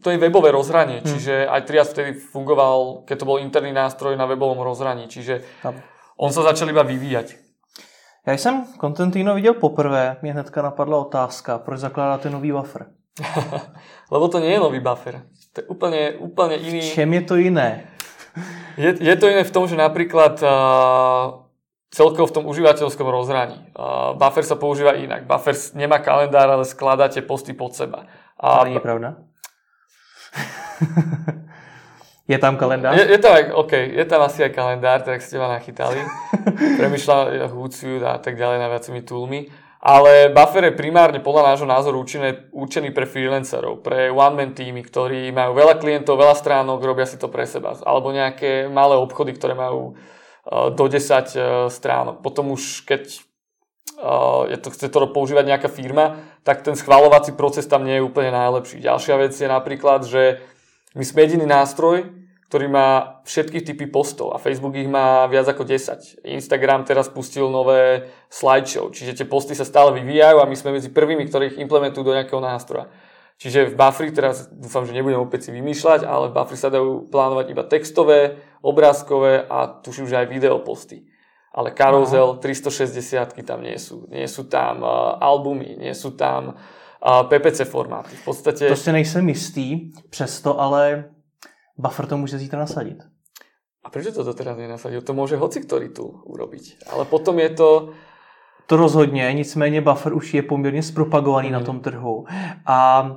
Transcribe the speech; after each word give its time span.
to 0.04 0.12
je 0.12 0.18
webové 0.18 0.52
rozhranie, 0.52 1.02
mm. 1.02 1.08
čiže 1.08 1.34
aj 1.48 1.62
Triad 1.68 1.88
vtedy 1.88 2.12
fungoval, 2.18 3.04
keď 3.08 3.16
to 3.20 3.30
bol 3.30 3.38
interný 3.38 3.72
nástroj 3.72 4.18
na 4.18 4.26
webovom 4.26 4.60
rozhraní, 4.62 5.08
čiže 5.08 5.44
Tam. 5.62 5.76
on 6.18 6.32
sa 6.32 6.44
začal 6.44 6.70
iba 6.70 6.84
vyvíjať. 6.84 7.46
Já 8.28 8.34
jsem 8.34 8.66
Contentino 8.82 9.36
viděl 9.36 9.54
poprvé, 9.54 10.18
mě 10.22 10.34
hnedka 10.34 10.62
napadla 10.62 10.98
otázka, 10.98 11.58
proč 11.58 11.80
zakládáte 11.80 12.30
nový 12.30 12.52
buffer? 12.52 12.86
Lebo 14.12 14.28
to 14.28 14.40
nie 14.40 14.52
je 14.52 14.60
nový 14.60 14.80
buffer. 14.80 15.22
To 15.54 15.62
je 15.62 15.68
úplne, 15.68 16.20
úplne 16.20 16.56
iný... 16.60 16.82
V 16.84 16.94
čem 16.94 17.14
je 17.14 17.22
to 17.22 17.36
iné? 17.40 17.88
Je, 18.76 18.92
je 19.00 19.16
to 19.16 19.32
iné 19.32 19.48
v 19.48 19.52
tom, 19.56 19.64
že 19.64 19.80
napríklad 19.80 20.44
uh, 20.44 21.48
celkovo 21.88 22.28
v 22.28 22.36
tom 22.36 22.44
užívateľskom 22.44 23.08
rozhraní. 23.08 23.72
Uh, 23.72 24.12
buffer 24.20 24.44
sa 24.44 24.60
používa 24.60 25.00
inak. 25.00 25.24
Buffer 25.24 25.56
nemá 25.80 26.04
kalendár, 26.04 26.52
ale 26.52 26.68
skladáte 26.68 27.24
posty 27.24 27.56
pod 27.56 27.72
seba. 27.72 28.04
A, 28.36 28.68
to 28.68 28.68
nie 28.68 28.76
je 28.76 28.84
pravda? 28.84 29.16
Je 32.26 32.42
tam 32.42 32.58
kalendár? 32.58 32.98
Je, 32.98 33.06
je 33.06 33.20
tam 33.22 33.38
aj, 33.38 33.54
OK, 33.54 33.74
je 33.78 34.06
tam 34.10 34.26
asi 34.26 34.42
aj 34.42 34.52
kalendár, 34.58 35.06
tak 35.06 35.22
ste 35.22 35.38
ma 35.38 35.46
nachytali. 35.46 36.02
Premýšľam 36.82 37.54
Hootsuite 37.54 38.02
a 38.02 38.18
tak 38.18 38.34
ďalej 38.34 38.66
na 38.66 38.68
viacimi 38.74 39.06
toolmi. 39.06 39.46
Ale 39.86 40.34
buffer 40.34 40.66
je 40.66 40.74
primárne 40.74 41.22
podľa 41.22 41.54
nášho 41.54 41.70
názoru 41.70 42.02
určený, 42.02 42.50
určený 42.50 42.90
pre 42.90 43.06
freelancerov, 43.06 43.86
pre 43.86 44.10
one-man 44.10 44.58
týmy, 44.58 44.82
ktorí 44.82 45.30
majú 45.30 45.54
veľa 45.54 45.78
klientov, 45.78 46.18
veľa 46.18 46.34
stránok, 46.34 46.82
robia 46.82 47.06
si 47.06 47.22
to 47.22 47.30
pre 47.30 47.46
seba. 47.46 47.78
Alebo 47.86 48.10
nejaké 48.10 48.74
malé 48.74 48.98
obchody, 48.98 49.38
ktoré 49.38 49.54
majú 49.54 49.94
uh, 49.94 50.74
do 50.74 50.90
10 50.90 50.98
uh, 50.98 51.70
stránok. 51.70 52.26
Potom 52.26 52.50
už 52.50 52.90
keď 52.90 53.22
je 54.52 54.58
to, 54.60 54.70
chce 54.76 54.92
to 54.92 55.00
používať 55.08 55.46
nejaká 55.48 55.70
firma, 55.72 56.20
tak 56.44 56.68
ten 56.68 56.76
schvalovací 56.76 57.32
proces 57.32 57.64
tam 57.64 57.88
nie 57.88 57.96
je 57.96 58.04
úplne 58.04 58.28
najlepší. 58.36 58.84
Ďalšia 58.84 59.16
vec 59.16 59.32
je 59.32 59.48
napríklad, 59.48 60.04
že 60.04 60.44
my 60.96 61.04
sme 61.04 61.28
jediný 61.28 61.44
nástroj, 61.44 62.08
ktorý 62.48 62.72
má 62.72 63.20
všetky 63.28 63.68
typy 63.68 63.92
postov 63.92 64.32
a 64.32 64.40
Facebook 64.40 64.80
ich 64.80 64.88
má 64.88 65.28
viac 65.28 65.44
ako 65.50 65.68
10. 65.68 66.24
Instagram 66.24 66.88
teraz 66.88 67.12
pustil 67.12 67.52
nové 67.52 68.08
slideshow, 68.32 68.88
čiže 68.94 69.12
tie 69.12 69.28
posty 69.28 69.52
sa 69.58 69.68
stále 69.68 69.92
vyvíjajú 70.00 70.40
a 70.40 70.48
my 70.48 70.56
sme 70.56 70.80
medzi 70.80 70.94
prvými, 70.94 71.28
ktorí 71.28 71.52
ich 71.52 71.60
implementujú 71.60 72.06
do 72.08 72.16
nejakého 72.16 72.40
nástroja. 72.40 72.88
Čiže 73.36 73.68
v 73.68 73.76
Bufferi, 73.76 74.16
teraz 74.16 74.48
dúfam, 74.48 74.88
že 74.88 74.96
nebudem 74.96 75.20
opäť 75.20 75.50
si 75.50 75.52
vymýšľať, 75.52 76.08
ale 76.08 76.32
v 76.32 76.36
Bufferi 76.40 76.56
sa 76.56 76.72
dajú 76.72 77.12
plánovať 77.12 77.46
iba 77.52 77.68
textové, 77.68 78.40
obrázkové 78.64 79.44
a 79.44 79.68
tuším, 79.84 80.08
že 80.08 80.24
aj 80.24 80.32
video 80.32 80.64
posty. 80.64 81.04
Ale 81.52 81.76
karuzel 81.76 82.40
360 82.40 83.36
tam 83.44 83.60
nie 83.64 83.76
sú. 83.76 84.08
Nie 84.08 84.32
sú 84.32 84.48
tam 84.48 84.84
uh, 84.84 85.20
albumy, 85.20 85.76
nie 85.76 85.92
sú 85.92 86.16
tam 86.16 86.56
PPC 87.24 87.66
formáty. 87.66 88.16
V 88.16 88.26
podstate... 88.26 88.68
To 88.68 88.76
si 88.76 88.92
nejsem 88.92 89.30
jistý, 89.30 89.92
přesto 90.10 90.60
ale 90.60 91.06
buffer 91.78 92.06
to 92.06 92.18
může 92.18 92.38
zítra 92.38 92.60
nasadit. 92.60 92.98
A 93.86 93.90
prečo 93.90 94.10
to 94.10 94.34
teraz 94.34 94.58
nenasadil? 94.58 95.06
To 95.06 95.14
môže 95.14 95.38
hoci 95.38 95.62
ktorý 95.62 95.94
tu 95.94 96.10
urobiť. 96.26 96.90
Ale 96.90 97.06
potom 97.06 97.38
je 97.38 97.50
to... 97.54 97.70
To 98.66 98.76
rozhodně, 98.76 99.34
nicméně 99.34 99.82
buffer 99.82 100.14
už 100.14 100.34
je 100.34 100.42
poměrně 100.42 100.84
zpropagovaný 100.84 101.48
mm. 101.48 101.54
na 101.54 101.60
tom 101.60 101.80
trhu. 101.80 102.26
A 102.66 103.08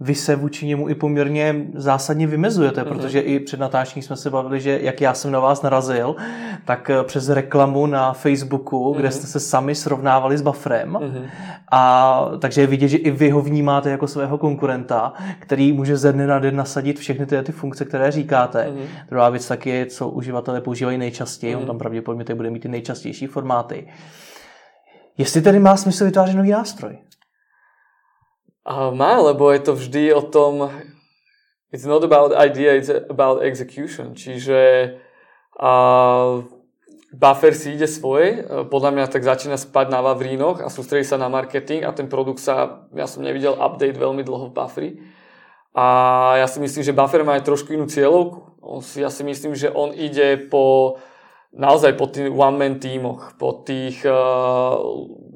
vy 0.00 0.14
se 0.14 0.36
vůči 0.36 0.66
němu 0.66 0.88
i 0.88 0.94
poměrně 0.94 1.66
zásadně 1.74 2.26
vymezujete, 2.26 2.82
mm-hmm. 2.82 2.88
protože 2.88 3.20
i 3.20 3.40
před 3.40 3.60
natáčením 3.60 4.02
jsme 4.02 4.16
se 4.16 4.30
bavili, 4.30 4.60
že 4.60 4.78
jak 4.82 5.00
já 5.00 5.14
jsem 5.14 5.30
na 5.30 5.40
vás 5.40 5.62
narazil, 5.62 6.16
tak 6.64 6.90
eh, 6.90 7.04
přes 7.04 7.28
reklamu 7.28 7.86
na 7.86 8.12
Facebooku, 8.12 8.84
mm-hmm. 8.84 8.96
kde 8.96 9.10
jste 9.10 9.26
se 9.26 9.40
sami 9.40 9.74
srovnávali 9.74 10.38
s 10.38 10.42
Bufferem. 10.42 10.92
Mm-hmm. 10.92 11.28
A 11.72 12.20
takže 12.38 12.60
je 12.60 12.66
vidět, 12.66 12.88
že 12.88 12.96
i 12.96 13.10
vy 13.10 13.30
ho 13.30 13.42
vnímáte 13.42 13.90
jako 13.90 14.06
svého 14.06 14.38
konkurenta, 14.38 15.12
který 15.38 15.72
může 15.72 15.96
ze 15.96 16.12
dne 16.12 16.26
na 16.26 16.38
den 16.38 16.56
nasadit 16.56 16.98
všechny 16.98 17.26
ty, 17.26 17.42
ty 17.42 17.52
funkce, 17.52 17.84
které 17.84 18.10
říkáte. 18.10 18.70
Mm-hmm. 18.70 18.86
Druhá 19.10 19.28
věc 19.30 19.48
taky 19.48 19.70
je, 19.70 19.86
co 19.86 20.08
uživatelé 20.08 20.60
používají 20.60 20.98
nejčastěji, 20.98 21.54
mm-hmm. 21.54 21.60
on 21.60 21.66
tam 21.66 21.78
pravděpodobně 21.78 22.34
bude 22.34 22.50
mít 22.50 22.60
ty 22.60 22.68
nejčastější 22.68 23.26
formáty. 23.26 23.86
Jestli 25.18 25.42
tedy 25.42 25.58
má 25.58 25.76
smysl 25.76 26.04
vytvářet 26.04 26.36
nový 26.36 26.50
nástroj? 26.50 26.98
A 28.66 28.90
má, 28.90 29.22
lebo 29.22 29.46
je 29.54 29.62
to 29.62 29.78
vždy 29.78 30.10
o 30.10 30.26
tom, 30.26 30.74
it's 31.70 31.86
not 31.86 32.02
about 32.02 32.34
idea, 32.34 32.74
it's 32.74 32.90
about 32.90 33.46
execution. 33.46 34.18
Čiže 34.18 34.90
a, 35.54 35.70
buffer 37.14 37.54
si 37.54 37.78
ide 37.78 37.86
svoje, 37.86 38.42
podľa 38.66 38.90
mňa 38.90 39.04
tak 39.06 39.22
začína 39.22 39.54
spať 39.54 39.94
na 39.94 40.02
Vavrínoch 40.02 40.58
a 40.58 40.66
sústredí 40.66 41.06
sa 41.06 41.14
na 41.14 41.30
marketing 41.30 41.86
a 41.86 41.94
ten 41.94 42.10
produkt 42.10 42.42
sa, 42.42 42.90
ja 42.90 43.06
som 43.06 43.22
nevidel 43.22 43.54
update 43.54 43.94
veľmi 43.94 44.26
dlho 44.26 44.50
v 44.50 44.56
Bufferi. 44.58 44.90
A 45.76 45.86
ja 46.42 46.50
si 46.50 46.58
myslím, 46.58 46.82
že 46.82 46.96
Buffer 46.96 47.22
má 47.22 47.38
aj 47.38 47.46
trošku 47.46 47.70
inú 47.70 47.86
cieľovku. 47.86 48.58
Ja 48.98 49.14
si 49.14 49.22
myslím, 49.22 49.54
že 49.54 49.70
on 49.70 49.94
ide 49.94 50.50
po 50.50 50.98
naozaj 51.56 51.96
po 51.96 52.08
tých 52.08 52.28
one-man 52.28 52.82
tímoch, 52.82 53.36
po 53.40 53.64
tých 53.64 54.04
uh, 54.04 54.76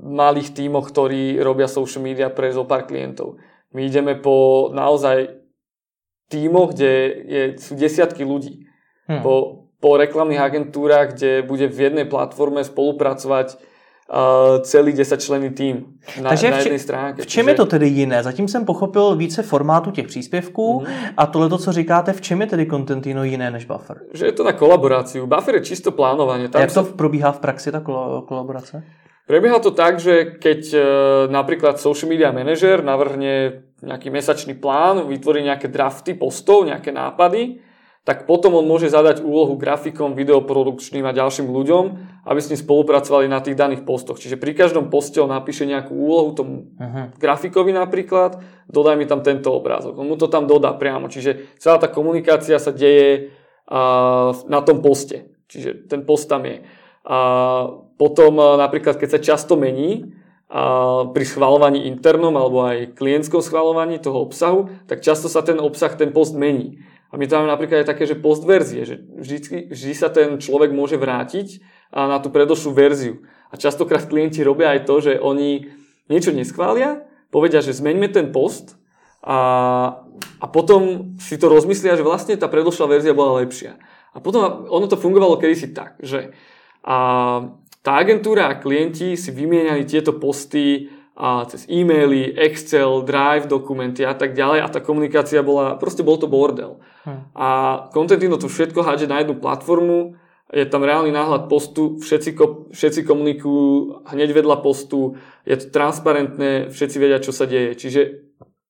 malých 0.01 0.57
tímoch, 0.57 0.89
ktorí 0.89 1.39
robia 1.39 1.69
social 1.69 2.03
media 2.03 2.33
pre 2.33 2.51
zo 2.51 2.65
pár 2.65 2.89
klientov. 2.89 3.37
My 3.77 3.87
ideme 3.87 4.17
po 4.17 4.69
naozaj 4.73 5.41
tímoch, 6.31 6.75
kde 6.75 6.93
je, 7.27 7.43
sú 7.59 7.77
desiatky 7.77 8.25
ľudí. 8.25 8.67
Hmm. 9.07 9.23
Po, 9.23 9.35
po 9.81 9.97
reklamných 9.97 10.41
agentúrach, 10.41 11.15
kde 11.15 11.43
bude 11.43 11.67
v 11.67 11.91
jednej 11.91 12.07
platforme 12.07 12.63
spolupracovať 12.63 13.59
uh, 14.11 14.63
celý 14.63 14.93
10 14.93 15.23
členný 15.23 15.51
tým 15.51 15.99
na, 16.23 16.31
Takže 16.31 16.51
na 16.51 16.59
jednej 16.59 16.79
stránke. 16.79 17.23
V 17.23 17.27
čem 17.27 17.49
je 17.49 17.55
to 17.55 17.67
tedy 17.67 17.89
jiné? 17.89 18.23
Zatím 18.23 18.49
jsem 18.49 18.65
pochopil 18.65 19.17
více 19.17 19.43
formátu 19.43 19.91
těch 19.91 20.07
příspěvků 20.07 20.81
mm-hmm. 20.81 21.15
a 21.17 21.27
tohle, 21.27 21.59
co 21.59 21.73
říkáte, 21.73 22.13
v 22.13 22.21
čem 22.21 22.41
je 22.41 22.47
tedy 22.47 22.67
Contentino 22.67 23.25
jiné 23.25 23.51
než 23.51 23.65
Buffer? 23.65 24.01
Že 24.15 24.27
je 24.27 24.33
to 24.33 24.45
na 24.45 24.53
kolaboráciu. 24.53 25.27
Buffer 25.27 25.55
je 25.55 25.61
čisto 25.61 25.91
plánovanie. 25.91 26.49
Tam 26.49 26.61
Jak 26.63 26.73
to 26.73 26.85
sa... 26.85 26.93
probíhá 26.93 27.33
v 27.33 27.41
praxi, 27.41 27.73
ta 27.73 27.81
kolaborace? 28.27 28.83
Prebieha 29.31 29.63
to 29.63 29.71
tak, 29.71 30.03
že 30.03 30.43
keď 30.43 30.61
e, 30.75 30.79
napríklad 31.31 31.79
social 31.79 32.11
media 32.11 32.35
manager 32.35 32.83
navrhne 32.83 33.63
nejaký 33.79 34.11
mesačný 34.11 34.59
plán, 34.59 35.07
vytvorí 35.07 35.47
nejaké 35.47 35.71
drafty 35.71 36.19
postov, 36.19 36.67
nejaké 36.67 36.91
nápady, 36.91 37.63
tak 38.03 38.27
potom 38.27 38.59
on 38.59 38.67
môže 38.67 38.91
zadať 38.91 39.23
úlohu 39.23 39.55
grafikom, 39.55 40.19
videoprodukčným 40.19 41.07
a 41.07 41.15
ďalším 41.15 41.47
ľuďom, 41.47 41.85
aby 42.27 42.39
s 42.43 42.51
ním 42.51 42.59
spolupracovali 42.59 43.31
na 43.31 43.39
tých 43.39 43.55
daných 43.55 43.87
postoch. 43.87 44.19
Čiže 44.19 44.35
pri 44.35 44.51
každom 44.51 44.91
poste 44.91 45.23
on 45.23 45.31
napíše 45.31 45.63
nejakú 45.63 45.95
úlohu 45.95 46.35
tomu 46.35 46.75
uh-huh. 46.75 47.15
grafikovi 47.15 47.71
napríklad, 47.71 48.43
dodaj 48.67 48.99
mi 48.99 49.07
tam 49.07 49.23
tento 49.23 49.55
obrázok. 49.55 49.95
On 49.95 50.11
mu 50.11 50.19
to 50.19 50.27
tam 50.27 50.51
dodá 50.51 50.75
priamo. 50.75 51.07
Čiže 51.07 51.55
celá 51.63 51.79
tá 51.79 51.87
komunikácia 51.87 52.59
sa 52.59 52.75
deje 52.75 53.31
uh, 53.71 54.35
na 54.51 54.59
tom 54.67 54.83
poste. 54.83 55.31
Čiže 55.47 55.87
ten 55.87 56.03
post 56.03 56.27
tam 56.27 56.51
je. 56.51 56.67
A 57.07 57.19
potom 58.01 58.41
uh, 58.41 58.57
napríklad, 58.57 58.97
keď 58.97 59.09
sa 59.13 59.21
často 59.21 59.61
mení, 59.61 60.17
a 60.51 61.07
pri 61.15 61.23
schvalovaní 61.23 61.87
internom 61.87 62.35
alebo 62.35 62.67
aj 62.67 62.99
klientskom 62.99 63.39
schvalovaní 63.39 64.03
toho 64.03 64.19
obsahu, 64.27 64.67
tak 64.91 64.99
často 64.99 65.31
sa 65.31 65.47
ten 65.47 65.63
obsah, 65.63 65.95
ten 65.95 66.11
post 66.11 66.35
mení. 66.35 66.83
A 67.11 67.19
my 67.19 67.31
tam 67.31 67.47
máme 67.47 67.55
napríklad 67.55 67.87
aj 67.87 67.91
také, 67.95 68.03
že 68.03 68.19
postverzie, 68.19 68.83
že 68.83 68.99
vždy, 68.99 69.71
vždy 69.71 69.95
sa 69.95 70.11
ten 70.11 70.43
človek 70.43 70.75
môže 70.75 70.99
vrátiť 70.99 71.63
na 71.95 72.19
tú 72.19 72.35
predošlú 72.35 72.75
verziu. 72.75 73.23
A 73.51 73.59
častokrát 73.59 74.11
klienti 74.11 74.43
robia 74.43 74.75
aj 74.75 74.91
to, 74.91 74.95
že 74.99 75.23
oni 75.23 75.71
niečo 76.11 76.35
neschvália, 76.35 77.07
povedia, 77.31 77.63
že 77.63 77.75
zmeňme 77.75 78.11
ten 78.11 78.35
post 78.35 78.75
a, 79.23 79.39
a 80.43 80.47
potom 80.51 81.15
si 81.23 81.39
to 81.39 81.47
rozmyslia, 81.47 81.95
že 81.95 82.07
vlastne 82.07 82.35
tá 82.35 82.51
predošlá 82.51 82.91
verzia 82.91 83.15
bola 83.15 83.43
lepšia. 83.43 83.79
A 84.15 84.19
potom 84.19 84.67
ono 84.67 84.87
to 84.91 84.99
fungovalo 84.99 85.39
kedysi 85.39 85.71
tak, 85.71 85.99
že 86.03 86.35
a, 86.83 86.99
tá 87.81 88.01
agentúra 88.01 88.53
a 88.53 88.59
klienti 88.61 89.17
si 89.17 89.31
vymieniali 89.33 89.89
tieto 89.89 90.17
posty 90.17 90.89
a 91.21 91.45
cez 91.45 91.69
e-maily, 91.69 92.33
Excel, 92.33 93.05
Drive 93.05 93.45
dokumenty 93.45 94.09
a 94.09 94.17
tak 94.17 94.33
ďalej 94.33 94.65
a 94.65 94.73
tá 94.73 94.81
komunikácia 94.81 95.45
bola, 95.45 95.77
proste 95.77 96.01
bol 96.01 96.17
to 96.17 96.25
bordel. 96.25 96.81
Hm. 97.05 97.21
A 97.37 97.49
Contentino 97.93 98.41
to 98.41 98.49
všetko 98.49 98.81
hádže 98.81 99.05
na 99.11 99.21
jednu 99.21 99.37
platformu, 99.37 100.17
je 100.51 100.67
tam 100.67 100.83
reálny 100.83 101.15
náhľad 101.15 101.47
postu, 101.47 102.03
všetci, 102.03 102.35
všetci 102.75 103.01
komunikujú 103.07 104.03
hneď 104.11 104.35
vedľa 104.35 104.59
postu, 104.67 105.15
je 105.47 105.55
to 105.55 105.71
transparentné, 105.71 106.75
všetci 106.75 106.97
vedia, 106.99 107.23
čo 107.23 107.31
sa 107.31 107.47
deje. 107.47 107.79
Čiže 107.79 108.03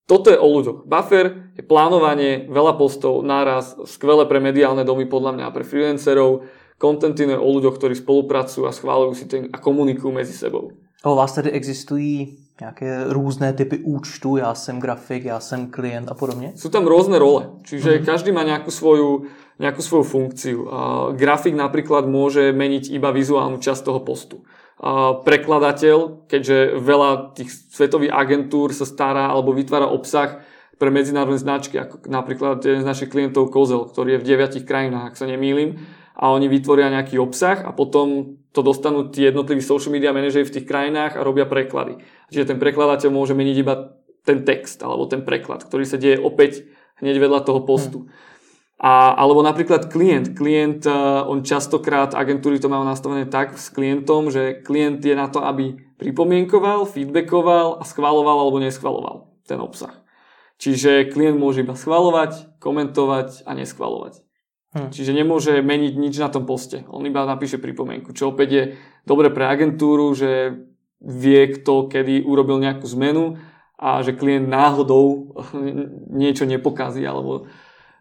toto 0.04 0.28
je 0.28 0.36
o 0.36 0.44
ľuďoch. 0.44 0.84
Buffer 0.84 1.56
je 1.56 1.64
plánovanie, 1.64 2.50
veľa 2.52 2.76
postov, 2.76 3.24
náraz, 3.24 3.80
skvelé 3.88 4.28
pre 4.28 4.44
mediálne 4.44 4.84
domy 4.84 5.08
podľa 5.08 5.38
mňa 5.38 5.44
a 5.48 5.54
pre 5.54 5.64
freelancerov. 5.64 6.44
Contentino 6.80 7.36
je 7.36 7.44
o 7.44 7.48
ľuďoch, 7.60 7.76
ktorí 7.76 7.92
spolupracujú 7.92 8.64
a 8.64 8.72
schválujú 8.72 9.12
si 9.12 9.28
ten 9.28 9.52
a 9.52 9.60
komunikujú 9.60 10.16
medzi 10.16 10.32
sebou. 10.32 10.72
O 11.04 11.16
vás 11.16 11.32
tedy 11.36 11.52
existují 11.52 12.36
nějaké 12.60 13.04
různé 13.08 13.52
typy 13.52 13.78
účtu, 13.78 14.36
já 14.36 14.54
jsem 14.54 14.80
grafik, 14.80 15.24
já 15.24 15.40
jsem 15.40 15.70
klient 15.70 16.08
a 16.08 16.14
podobně? 16.14 16.52
Sú 16.56 16.68
tam 16.68 16.84
rôzne 16.84 17.16
role, 17.16 17.60
čiže 17.64 18.00
mm-hmm. 18.00 18.04
každý 18.04 18.32
má 18.36 18.44
nejakú 18.44 18.68
svoju, 18.68 19.32
nejakú 19.56 19.80
svoju 19.80 20.04
funkciu. 20.04 20.58
Uh, 20.68 20.68
grafik 21.16 21.56
napríklad 21.56 22.04
môže 22.04 22.52
meniť 22.52 22.92
iba 22.92 23.12
vizuálnu 23.16 23.64
časť 23.64 23.80
toho 23.80 24.00
postu. 24.04 24.44
Uh, 24.76 25.24
prekladateľ, 25.24 26.28
keďže 26.28 26.80
veľa 26.84 27.32
tých 27.32 27.48
svetových 27.48 28.12
agentúr 28.12 28.76
sa 28.76 28.84
stará 28.84 29.32
alebo 29.32 29.56
vytvára 29.56 29.88
obsah 29.88 30.44
pre 30.76 30.92
medzinárodné 30.92 31.40
značky, 31.40 31.80
ako 31.80 32.08
napríklad 32.08 32.60
jeden 32.60 32.84
z 32.84 32.88
našich 32.88 33.12
klientov 33.12 33.52
Kozel, 33.52 33.88
ktorý 33.88 34.16
je 34.16 34.20
v 34.20 34.28
deviatich 34.36 34.64
krajinách, 34.68 35.12
ak 35.12 35.16
sa 35.16 35.24
nemýlim, 35.24 35.80
a 36.16 36.34
oni 36.34 36.50
vytvoria 36.50 36.90
nejaký 36.90 37.18
obsah 37.18 37.62
a 37.62 37.70
potom 37.70 38.38
to 38.50 38.60
dostanú 38.66 39.08
tí 39.08 39.22
jednotliví 39.22 39.62
social 39.62 39.94
media 39.94 40.10
manažeri 40.10 40.46
v 40.46 40.54
tých 40.58 40.66
krajinách 40.66 41.14
a 41.14 41.24
robia 41.24 41.46
preklady. 41.46 42.02
Čiže 42.34 42.54
ten 42.54 42.58
prekladateľ 42.58 43.08
môže 43.14 43.38
meniť 43.38 43.56
iba 43.62 43.94
ten 44.26 44.42
text 44.42 44.82
alebo 44.82 45.06
ten 45.06 45.22
preklad, 45.22 45.64
ktorý 45.64 45.86
sa 45.86 45.96
deje 45.96 46.18
opäť 46.18 46.66
hneď 47.00 47.16
vedľa 47.16 47.40
toho 47.46 47.60
postu. 47.64 47.98
Hmm. 48.04 48.10
A, 48.80 49.12
alebo 49.12 49.44
napríklad 49.44 49.92
klient. 49.92 50.32
Klient, 50.32 50.88
uh, 50.88 51.28
on 51.28 51.44
častokrát, 51.44 52.16
agentúry 52.16 52.56
to 52.56 52.72
majú 52.72 52.80
nastavené 52.88 53.28
tak 53.28 53.60
s 53.60 53.68
klientom, 53.68 54.32
že 54.32 54.64
klient 54.64 55.04
je 55.04 55.12
na 55.12 55.28
to, 55.28 55.44
aby 55.44 55.76
pripomienkoval, 56.00 56.88
feedbackoval 56.88 57.76
a 57.76 57.84
schvaloval 57.84 58.48
alebo 58.48 58.56
neschvaloval 58.56 59.28
ten 59.44 59.60
obsah. 59.60 59.92
Čiže 60.56 61.12
klient 61.12 61.36
môže 61.36 61.60
iba 61.60 61.76
schvalovať, 61.76 62.56
komentovať 62.56 63.44
a 63.44 63.52
neschvalovať. 63.52 64.24
Hm. 64.70 64.94
Čiže 64.94 65.10
nemôže 65.10 65.58
meniť 65.58 65.94
nič 65.98 66.14
na 66.22 66.30
tom 66.30 66.46
poste. 66.46 66.86
On 66.86 67.02
iba 67.02 67.26
napíše 67.26 67.58
pripomienku, 67.58 68.14
čo 68.14 68.30
opäť 68.30 68.48
je 68.50 68.64
dobre 69.02 69.34
pre 69.34 69.50
agentúru, 69.50 70.14
že 70.14 70.62
vie 71.02 71.42
kto 71.58 71.90
kedy 71.90 72.22
urobil 72.22 72.62
nejakú 72.62 72.86
zmenu 72.94 73.40
a 73.80 74.04
že 74.04 74.14
klient 74.14 74.46
náhodou 74.46 75.34
niečo 76.22 76.46
nepokazí 76.46 77.02
alebo 77.02 77.50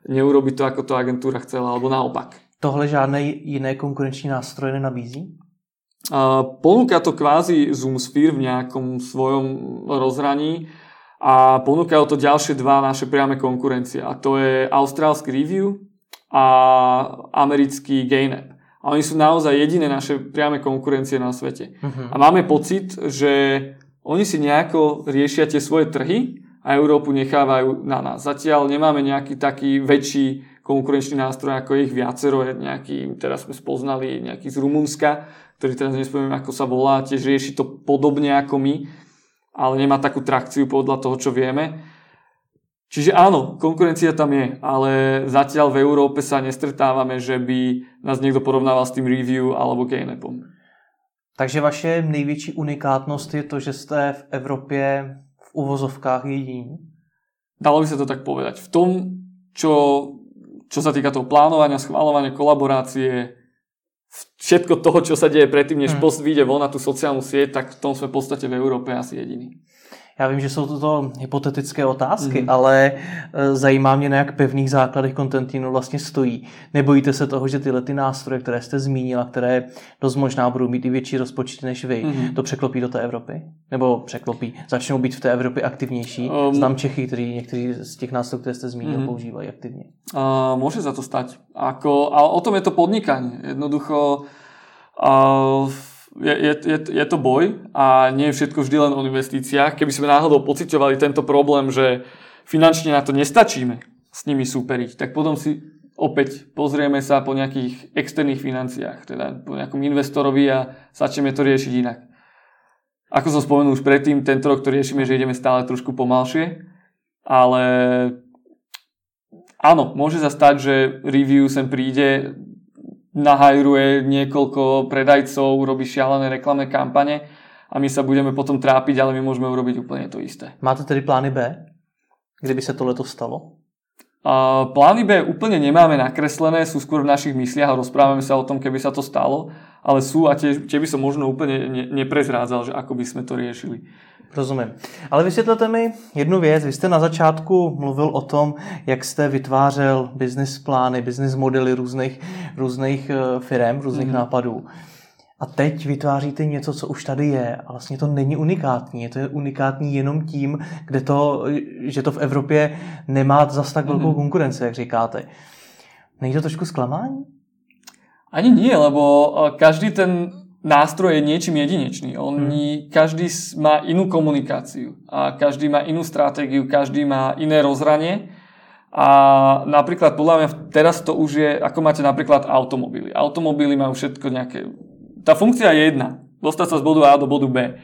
neurobi 0.06 0.54
to, 0.54 0.64
ako 0.64 0.86
to 0.86 0.94
agentúra 0.94 1.42
chcela, 1.42 1.74
alebo 1.74 1.90
naopak. 1.90 2.38
Tohle 2.60 2.88
žádné 2.88 3.22
jiné 3.24 3.76
konkurenční 3.76 4.30
nástroje 4.30 4.74
nenabízí? 4.74 5.38
Uh, 6.10 6.58
ponúka 6.64 7.00
to 7.00 7.14
kvázi 7.14 7.76
Zoomsphere 7.76 8.32
v 8.32 8.48
nejakom 8.48 8.98
svojom 9.04 9.46
rozhraní 9.86 10.72
a 11.20 11.60
ponúkajú 11.62 12.04
to 12.08 12.16
ďalšie 12.16 12.56
dva 12.56 12.82
naše 12.82 13.06
priame 13.06 13.36
konkurencie 13.36 14.00
a 14.00 14.16
to 14.16 14.40
je 14.40 14.66
austrálsky 14.72 15.30
review 15.30 15.89
a 16.30 16.46
americký 17.34 18.06
Gainap. 18.06 18.54
A 18.80 18.96
oni 18.96 19.04
sú 19.04 19.20
naozaj 19.20 19.60
jediné 19.60 19.92
naše 19.92 20.22
priame 20.22 20.64
konkurencie 20.64 21.20
na 21.20 21.36
svete. 21.36 21.76
Uh-huh. 21.84 22.08
A 22.10 22.16
máme 22.16 22.48
pocit, 22.48 22.96
že 22.96 23.60
oni 24.08 24.24
si 24.24 24.40
nejako 24.40 25.04
riešia 25.04 25.52
tie 25.52 25.60
svoje 25.60 25.92
trhy 25.92 26.40
a 26.64 26.80
Európu 26.80 27.12
nechávajú 27.12 27.84
na 27.84 28.00
nás. 28.00 28.24
Zatiaľ 28.24 28.72
nemáme 28.72 29.04
nejaký 29.04 29.36
taký 29.36 29.84
väčší 29.84 30.48
konkurenčný 30.64 31.20
nástroj, 31.20 31.60
ako 31.60 31.82
ich 31.82 31.92
viacero. 31.92 32.46
Nejaký, 32.46 33.20
teraz 33.20 33.44
sme 33.44 33.58
spoznali 33.58 34.24
nejaký 34.24 34.48
z 34.48 34.58
Rumunska, 34.64 35.28
ktorý 35.60 35.74
teraz 35.76 35.94
nespomínam, 35.98 36.40
ako 36.40 36.52
sa 36.56 36.64
volá, 36.64 37.04
tiež 37.04 37.26
rieši 37.26 37.52
to 37.58 37.68
podobne 37.84 38.32
ako 38.32 38.56
my, 38.64 38.88
ale 39.52 39.74
nemá 39.76 40.00
takú 40.00 40.24
trakciu 40.24 40.72
podľa 40.72 41.04
toho, 41.04 41.16
čo 41.20 41.30
vieme. 41.36 41.84
Čiže 42.90 43.14
áno, 43.14 43.62
konkurencia 43.62 44.18
tam 44.18 44.34
je, 44.34 44.58
ale 44.66 45.24
zatiaľ 45.30 45.70
v 45.70 45.86
Európe 45.86 46.26
sa 46.26 46.42
nestretávame, 46.42 47.22
že 47.22 47.38
by 47.38 47.86
nás 48.02 48.18
niekto 48.18 48.42
porovnával 48.42 48.82
s 48.82 48.98
tým 48.98 49.06
review 49.06 49.54
alebo 49.54 49.86
Gainapom. 49.86 50.42
Takže 51.38 51.62
vaše 51.62 52.02
největší 52.02 52.54
unikátnost 52.54 53.34
je 53.34 53.44
to, 53.44 53.60
že 53.60 53.74
jste 53.74 54.14
v 54.14 54.24
Evropě 54.32 55.16
v 55.42 55.50
uvozovkách 55.54 56.26
jediní? 56.26 56.78
Dalo 57.62 57.80
by 57.80 57.88
sa 57.88 58.00
to 58.00 58.10
tak 58.10 58.24
povedať. 58.24 58.60
V 58.60 58.68
tom, 58.72 58.90
čo, 59.52 59.74
čo 60.72 60.80
sa 60.80 60.96
týka 60.96 61.12
toho 61.12 61.28
plánovania, 61.28 61.80
schváľovania, 61.80 62.32
kolaborácie, 62.32 63.36
všetko 64.40 64.80
toho, 64.80 65.00
čo 65.04 65.16
sa 65.20 65.28
deje 65.28 65.46
predtým, 65.48 65.80
než 65.80 65.94
hmm. 65.94 66.02
post 66.02 66.24
vyjde 66.24 66.48
von 66.48 66.64
na 66.64 66.72
tú 66.72 66.80
sociálnu 66.80 67.22
sieť, 67.22 67.54
tak 67.54 67.66
v 67.76 67.80
tom 67.80 67.94
sme 67.94 68.08
v 68.10 68.16
podstate 68.16 68.48
v 68.48 68.58
Európe 68.58 68.96
asi 68.96 69.20
jediní. 69.20 69.60
Já 70.20 70.28
vím, 70.28 70.40
že 70.40 70.50
jsou 70.50 70.80
to 70.80 71.12
hypotetické 71.20 71.86
otázky, 71.86 72.42
mm. 72.42 72.50
ale 72.50 72.92
e, 73.34 73.56
zajímá 73.56 73.96
mě, 73.96 74.10
na 74.10 74.18
jak 74.18 74.36
pevných 74.36 74.72
základech 74.72 75.14
Contentino 75.16 75.72
vlastně 75.72 76.00
stojí. 76.00 76.48
Nebojíte 76.74 77.14
se 77.14 77.28
toho, 77.28 77.48
že 77.48 77.60
tyhle 77.60 77.82
ty 77.82 77.94
nástroje, 77.94 78.42
které 78.42 78.62
jste 78.62 78.80
zmínila, 78.80 79.26
které 79.26 79.64
dost 80.02 80.16
možná 80.16 80.50
budou 80.50 80.68
mít 80.68 80.86
i 80.86 80.90
větší 80.90 81.18
rozpočty 81.18 81.66
než 81.66 81.86
vy, 81.86 82.04
mm. 82.04 82.36
to 82.36 82.44
překlopí 82.44 82.82
do 82.82 82.90
té 82.90 83.02
Evropy? 83.02 83.42
Nebo 83.72 84.00
překlopí? 84.00 84.54
Začnou 84.70 84.98
být 84.98 85.16
v 85.16 85.20
té 85.20 85.32
Evropě 85.32 85.64
aktivnější? 85.64 86.30
Um, 86.30 86.56
Znám 86.56 86.76
Čechy, 86.76 87.08
kteří 87.08 87.34
někteří 87.36 87.74
z 87.74 87.96
těch 87.96 88.12
nástrojů, 88.12 88.42
které 88.42 88.54
jste 88.54 88.70
zmínil, 88.70 89.00
mm. 89.00 89.06
používají 89.06 89.50
aktivně. 89.50 89.84
Uh, 90.16 90.60
může 90.60 90.82
za 90.82 90.94
to 90.94 91.02
stať. 91.02 91.38
Ako, 91.56 92.14
ale 92.14 92.30
o 92.30 92.42
tom 92.42 92.56
je 92.56 92.62
to 92.62 92.72
podnikanie. 92.72 93.32
Jednoducho 93.44 94.22
uh, 95.04 95.72
je, 96.20 96.56
je, 96.60 96.78
je, 96.92 97.06
to 97.08 97.18
boj 97.18 97.64
a 97.72 98.12
nie 98.12 98.30
je 98.30 98.36
všetko 98.36 98.60
vždy 98.62 98.78
len 98.78 98.92
o 98.92 99.06
investíciách. 99.08 99.80
Keby 99.80 99.92
sme 99.92 100.12
náhodou 100.12 100.44
pociťovali 100.44 101.00
tento 101.00 101.24
problém, 101.24 101.72
že 101.72 102.04
finančne 102.44 102.92
na 102.92 103.02
to 103.02 103.16
nestačíme 103.16 103.80
s 104.12 104.20
nimi 104.28 104.44
súperiť, 104.44 105.00
tak 105.00 105.16
potom 105.16 105.40
si 105.40 105.64
opäť 106.00 106.48
pozrieme 106.56 107.00
sa 107.04 107.20
po 107.24 107.36
nejakých 107.36 107.92
externých 107.96 108.40
financiách, 108.44 109.00
teda 109.08 109.44
po 109.44 109.56
nejakom 109.56 109.80
investorovi 109.84 110.48
a 110.48 110.60
začneme 110.96 111.36
to 111.36 111.44
riešiť 111.44 111.74
inak. 111.76 112.00
Ako 113.10 113.34
som 113.34 113.42
spomenul 113.42 113.74
už 113.74 113.82
predtým, 113.82 114.22
tento 114.22 114.48
rok 114.48 114.62
to 114.62 114.70
riešime, 114.70 115.04
že 115.04 115.18
ideme 115.18 115.34
stále 115.34 115.66
trošku 115.66 115.98
pomalšie, 115.98 116.62
ale 117.26 117.64
áno, 119.60 119.98
môže 119.98 120.22
sa 120.22 120.30
stať, 120.30 120.56
že 120.62 120.74
review 121.04 121.50
sem 121.50 121.68
príde, 121.68 122.38
nahajruje 123.20 124.08
niekoľko 124.08 124.88
predajcov, 124.88 125.60
robí 125.68 125.84
šialené 125.84 126.32
reklamné 126.32 126.72
kampane 126.72 127.28
a 127.70 127.76
my 127.78 127.86
sa 127.92 128.02
budeme 128.02 128.32
potom 128.32 128.58
trápiť, 128.58 128.98
ale 128.98 129.14
my 129.20 129.22
môžeme 129.22 129.52
urobiť 129.52 129.84
úplne 129.84 130.08
to 130.08 130.24
isté. 130.24 130.58
Máte 130.64 130.88
tedy 130.88 131.04
plány 131.04 131.30
B? 131.30 131.40
Kdyby 132.40 132.62
sa 132.64 132.74
to 132.74 132.88
leto 132.88 133.04
stalo? 133.04 133.60
A 134.20 134.68
plány 134.76 135.08
B 135.08 135.24
úplne 135.24 135.60
nemáme 135.64 135.96
nakreslené, 135.96 136.68
sú 136.68 136.84
skôr 136.84 137.08
v 137.08 137.12
našich 137.12 137.32
mysliach 137.32 137.72
a 137.72 137.80
rozprávame 137.80 138.20
sa 138.20 138.36
o 138.36 138.44
tom, 138.44 138.60
keby 138.60 138.76
sa 138.76 138.92
to 138.92 139.00
stalo, 139.00 139.52
ale 139.80 140.04
sú 140.04 140.28
a 140.28 140.36
tie, 140.36 140.60
tie 140.68 140.76
by 140.76 140.88
som 140.88 141.00
možno 141.00 141.32
úplne 141.32 141.72
ne, 141.72 141.84
neprezrádzal, 142.04 142.68
že 142.68 142.76
ako 142.76 143.00
by 143.00 143.06
sme 143.08 143.22
to 143.24 143.40
riešili. 143.40 143.88
Rozumím. 144.36 144.72
Ale 145.12 145.24
vysvětlete 145.24 145.68
mi 145.68 145.94
jednu 146.16 146.40
věc. 146.40 146.66
Vy 146.66 146.74
jste 146.74 146.90
na 146.90 147.00
začátku 147.00 147.76
mluvil 147.80 148.06
o 148.06 148.22
tom, 148.22 148.56
jak 148.86 149.06
jste 149.06 149.28
vytvářel 149.28 150.10
business 150.14 150.60
plány, 150.60 151.02
business 151.02 151.36
modely 151.36 151.74
různých, 151.74 152.20
různých 152.58 153.10
eh, 153.10 153.40
firm, 153.40 153.80
různých 153.80 154.08
mm. 154.08 154.14
nápadů. 154.14 154.66
A 155.40 155.46
teď 155.46 155.86
vytváříte 155.86 156.46
něco, 156.46 156.74
co 156.74 156.88
už 156.88 157.04
tady 157.04 157.28
je 157.28 157.56
a 157.56 157.72
vlastně 157.72 157.98
to 157.98 158.08
není 158.08 158.38
unikátní. 158.38 159.04
Je 159.04 159.10
to 159.10 159.20
unikátní 159.32 159.96
jenom 159.96 160.26
tím, 160.26 160.58
kde 160.86 161.02
to, 161.02 161.46
že 161.82 162.02
to 162.02 162.12
v 162.12 162.18
Evropě 162.18 162.80
nemá 163.08 163.46
zas 163.46 163.74
tak 163.74 163.86
velkou 163.86 164.08
mm. 164.08 164.16
konkurenci, 164.16 164.64
jak 164.64 164.74
říkáte. 164.74 165.24
Není 166.22 166.34
to 166.34 166.42
trošku 166.42 166.66
zklamání? 166.66 167.26
Ani 168.32 168.52
nie, 168.52 168.78
lebo 168.78 169.34
eh, 169.46 169.52
každý 169.58 169.92
ten 169.92 170.32
nástroj 170.64 171.16
je 171.16 171.22
niečím 171.24 171.56
jedinečný. 171.60 172.20
Oni, 172.20 172.84
hmm. 172.84 172.92
každý 172.92 173.28
má 173.56 173.84
inú 173.88 174.12
komunikáciu 174.12 175.00
a 175.08 175.36
každý 175.36 175.72
má 175.72 175.84
inú 175.88 176.04
stratégiu, 176.04 176.68
každý 176.68 177.08
má 177.08 177.36
iné 177.40 177.64
rozhranie. 177.64 178.36
A 178.90 179.08
napríklad 179.70 180.18
podľa 180.18 180.36
mňa 180.36 180.50
teraz 180.74 181.06
to 181.06 181.14
už 181.14 181.32
je, 181.38 181.52
ako 181.62 181.80
máte 181.86 182.02
napríklad 182.02 182.50
automobily. 182.50 183.14
Automobily 183.14 183.78
majú 183.78 183.94
všetko 183.94 184.26
nejaké... 184.34 184.66
Tá 185.22 185.38
funkcia 185.38 185.70
je 185.78 185.94
jedna. 185.94 186.26
Dostať 186.42 186.68
sa 186.74 186.80
z 186.82 186.84
bodu 186.88 187.06
A 187.06 187.20
do 187.22 187.30
bodu 187.30 187.46
B. 187.46 187.78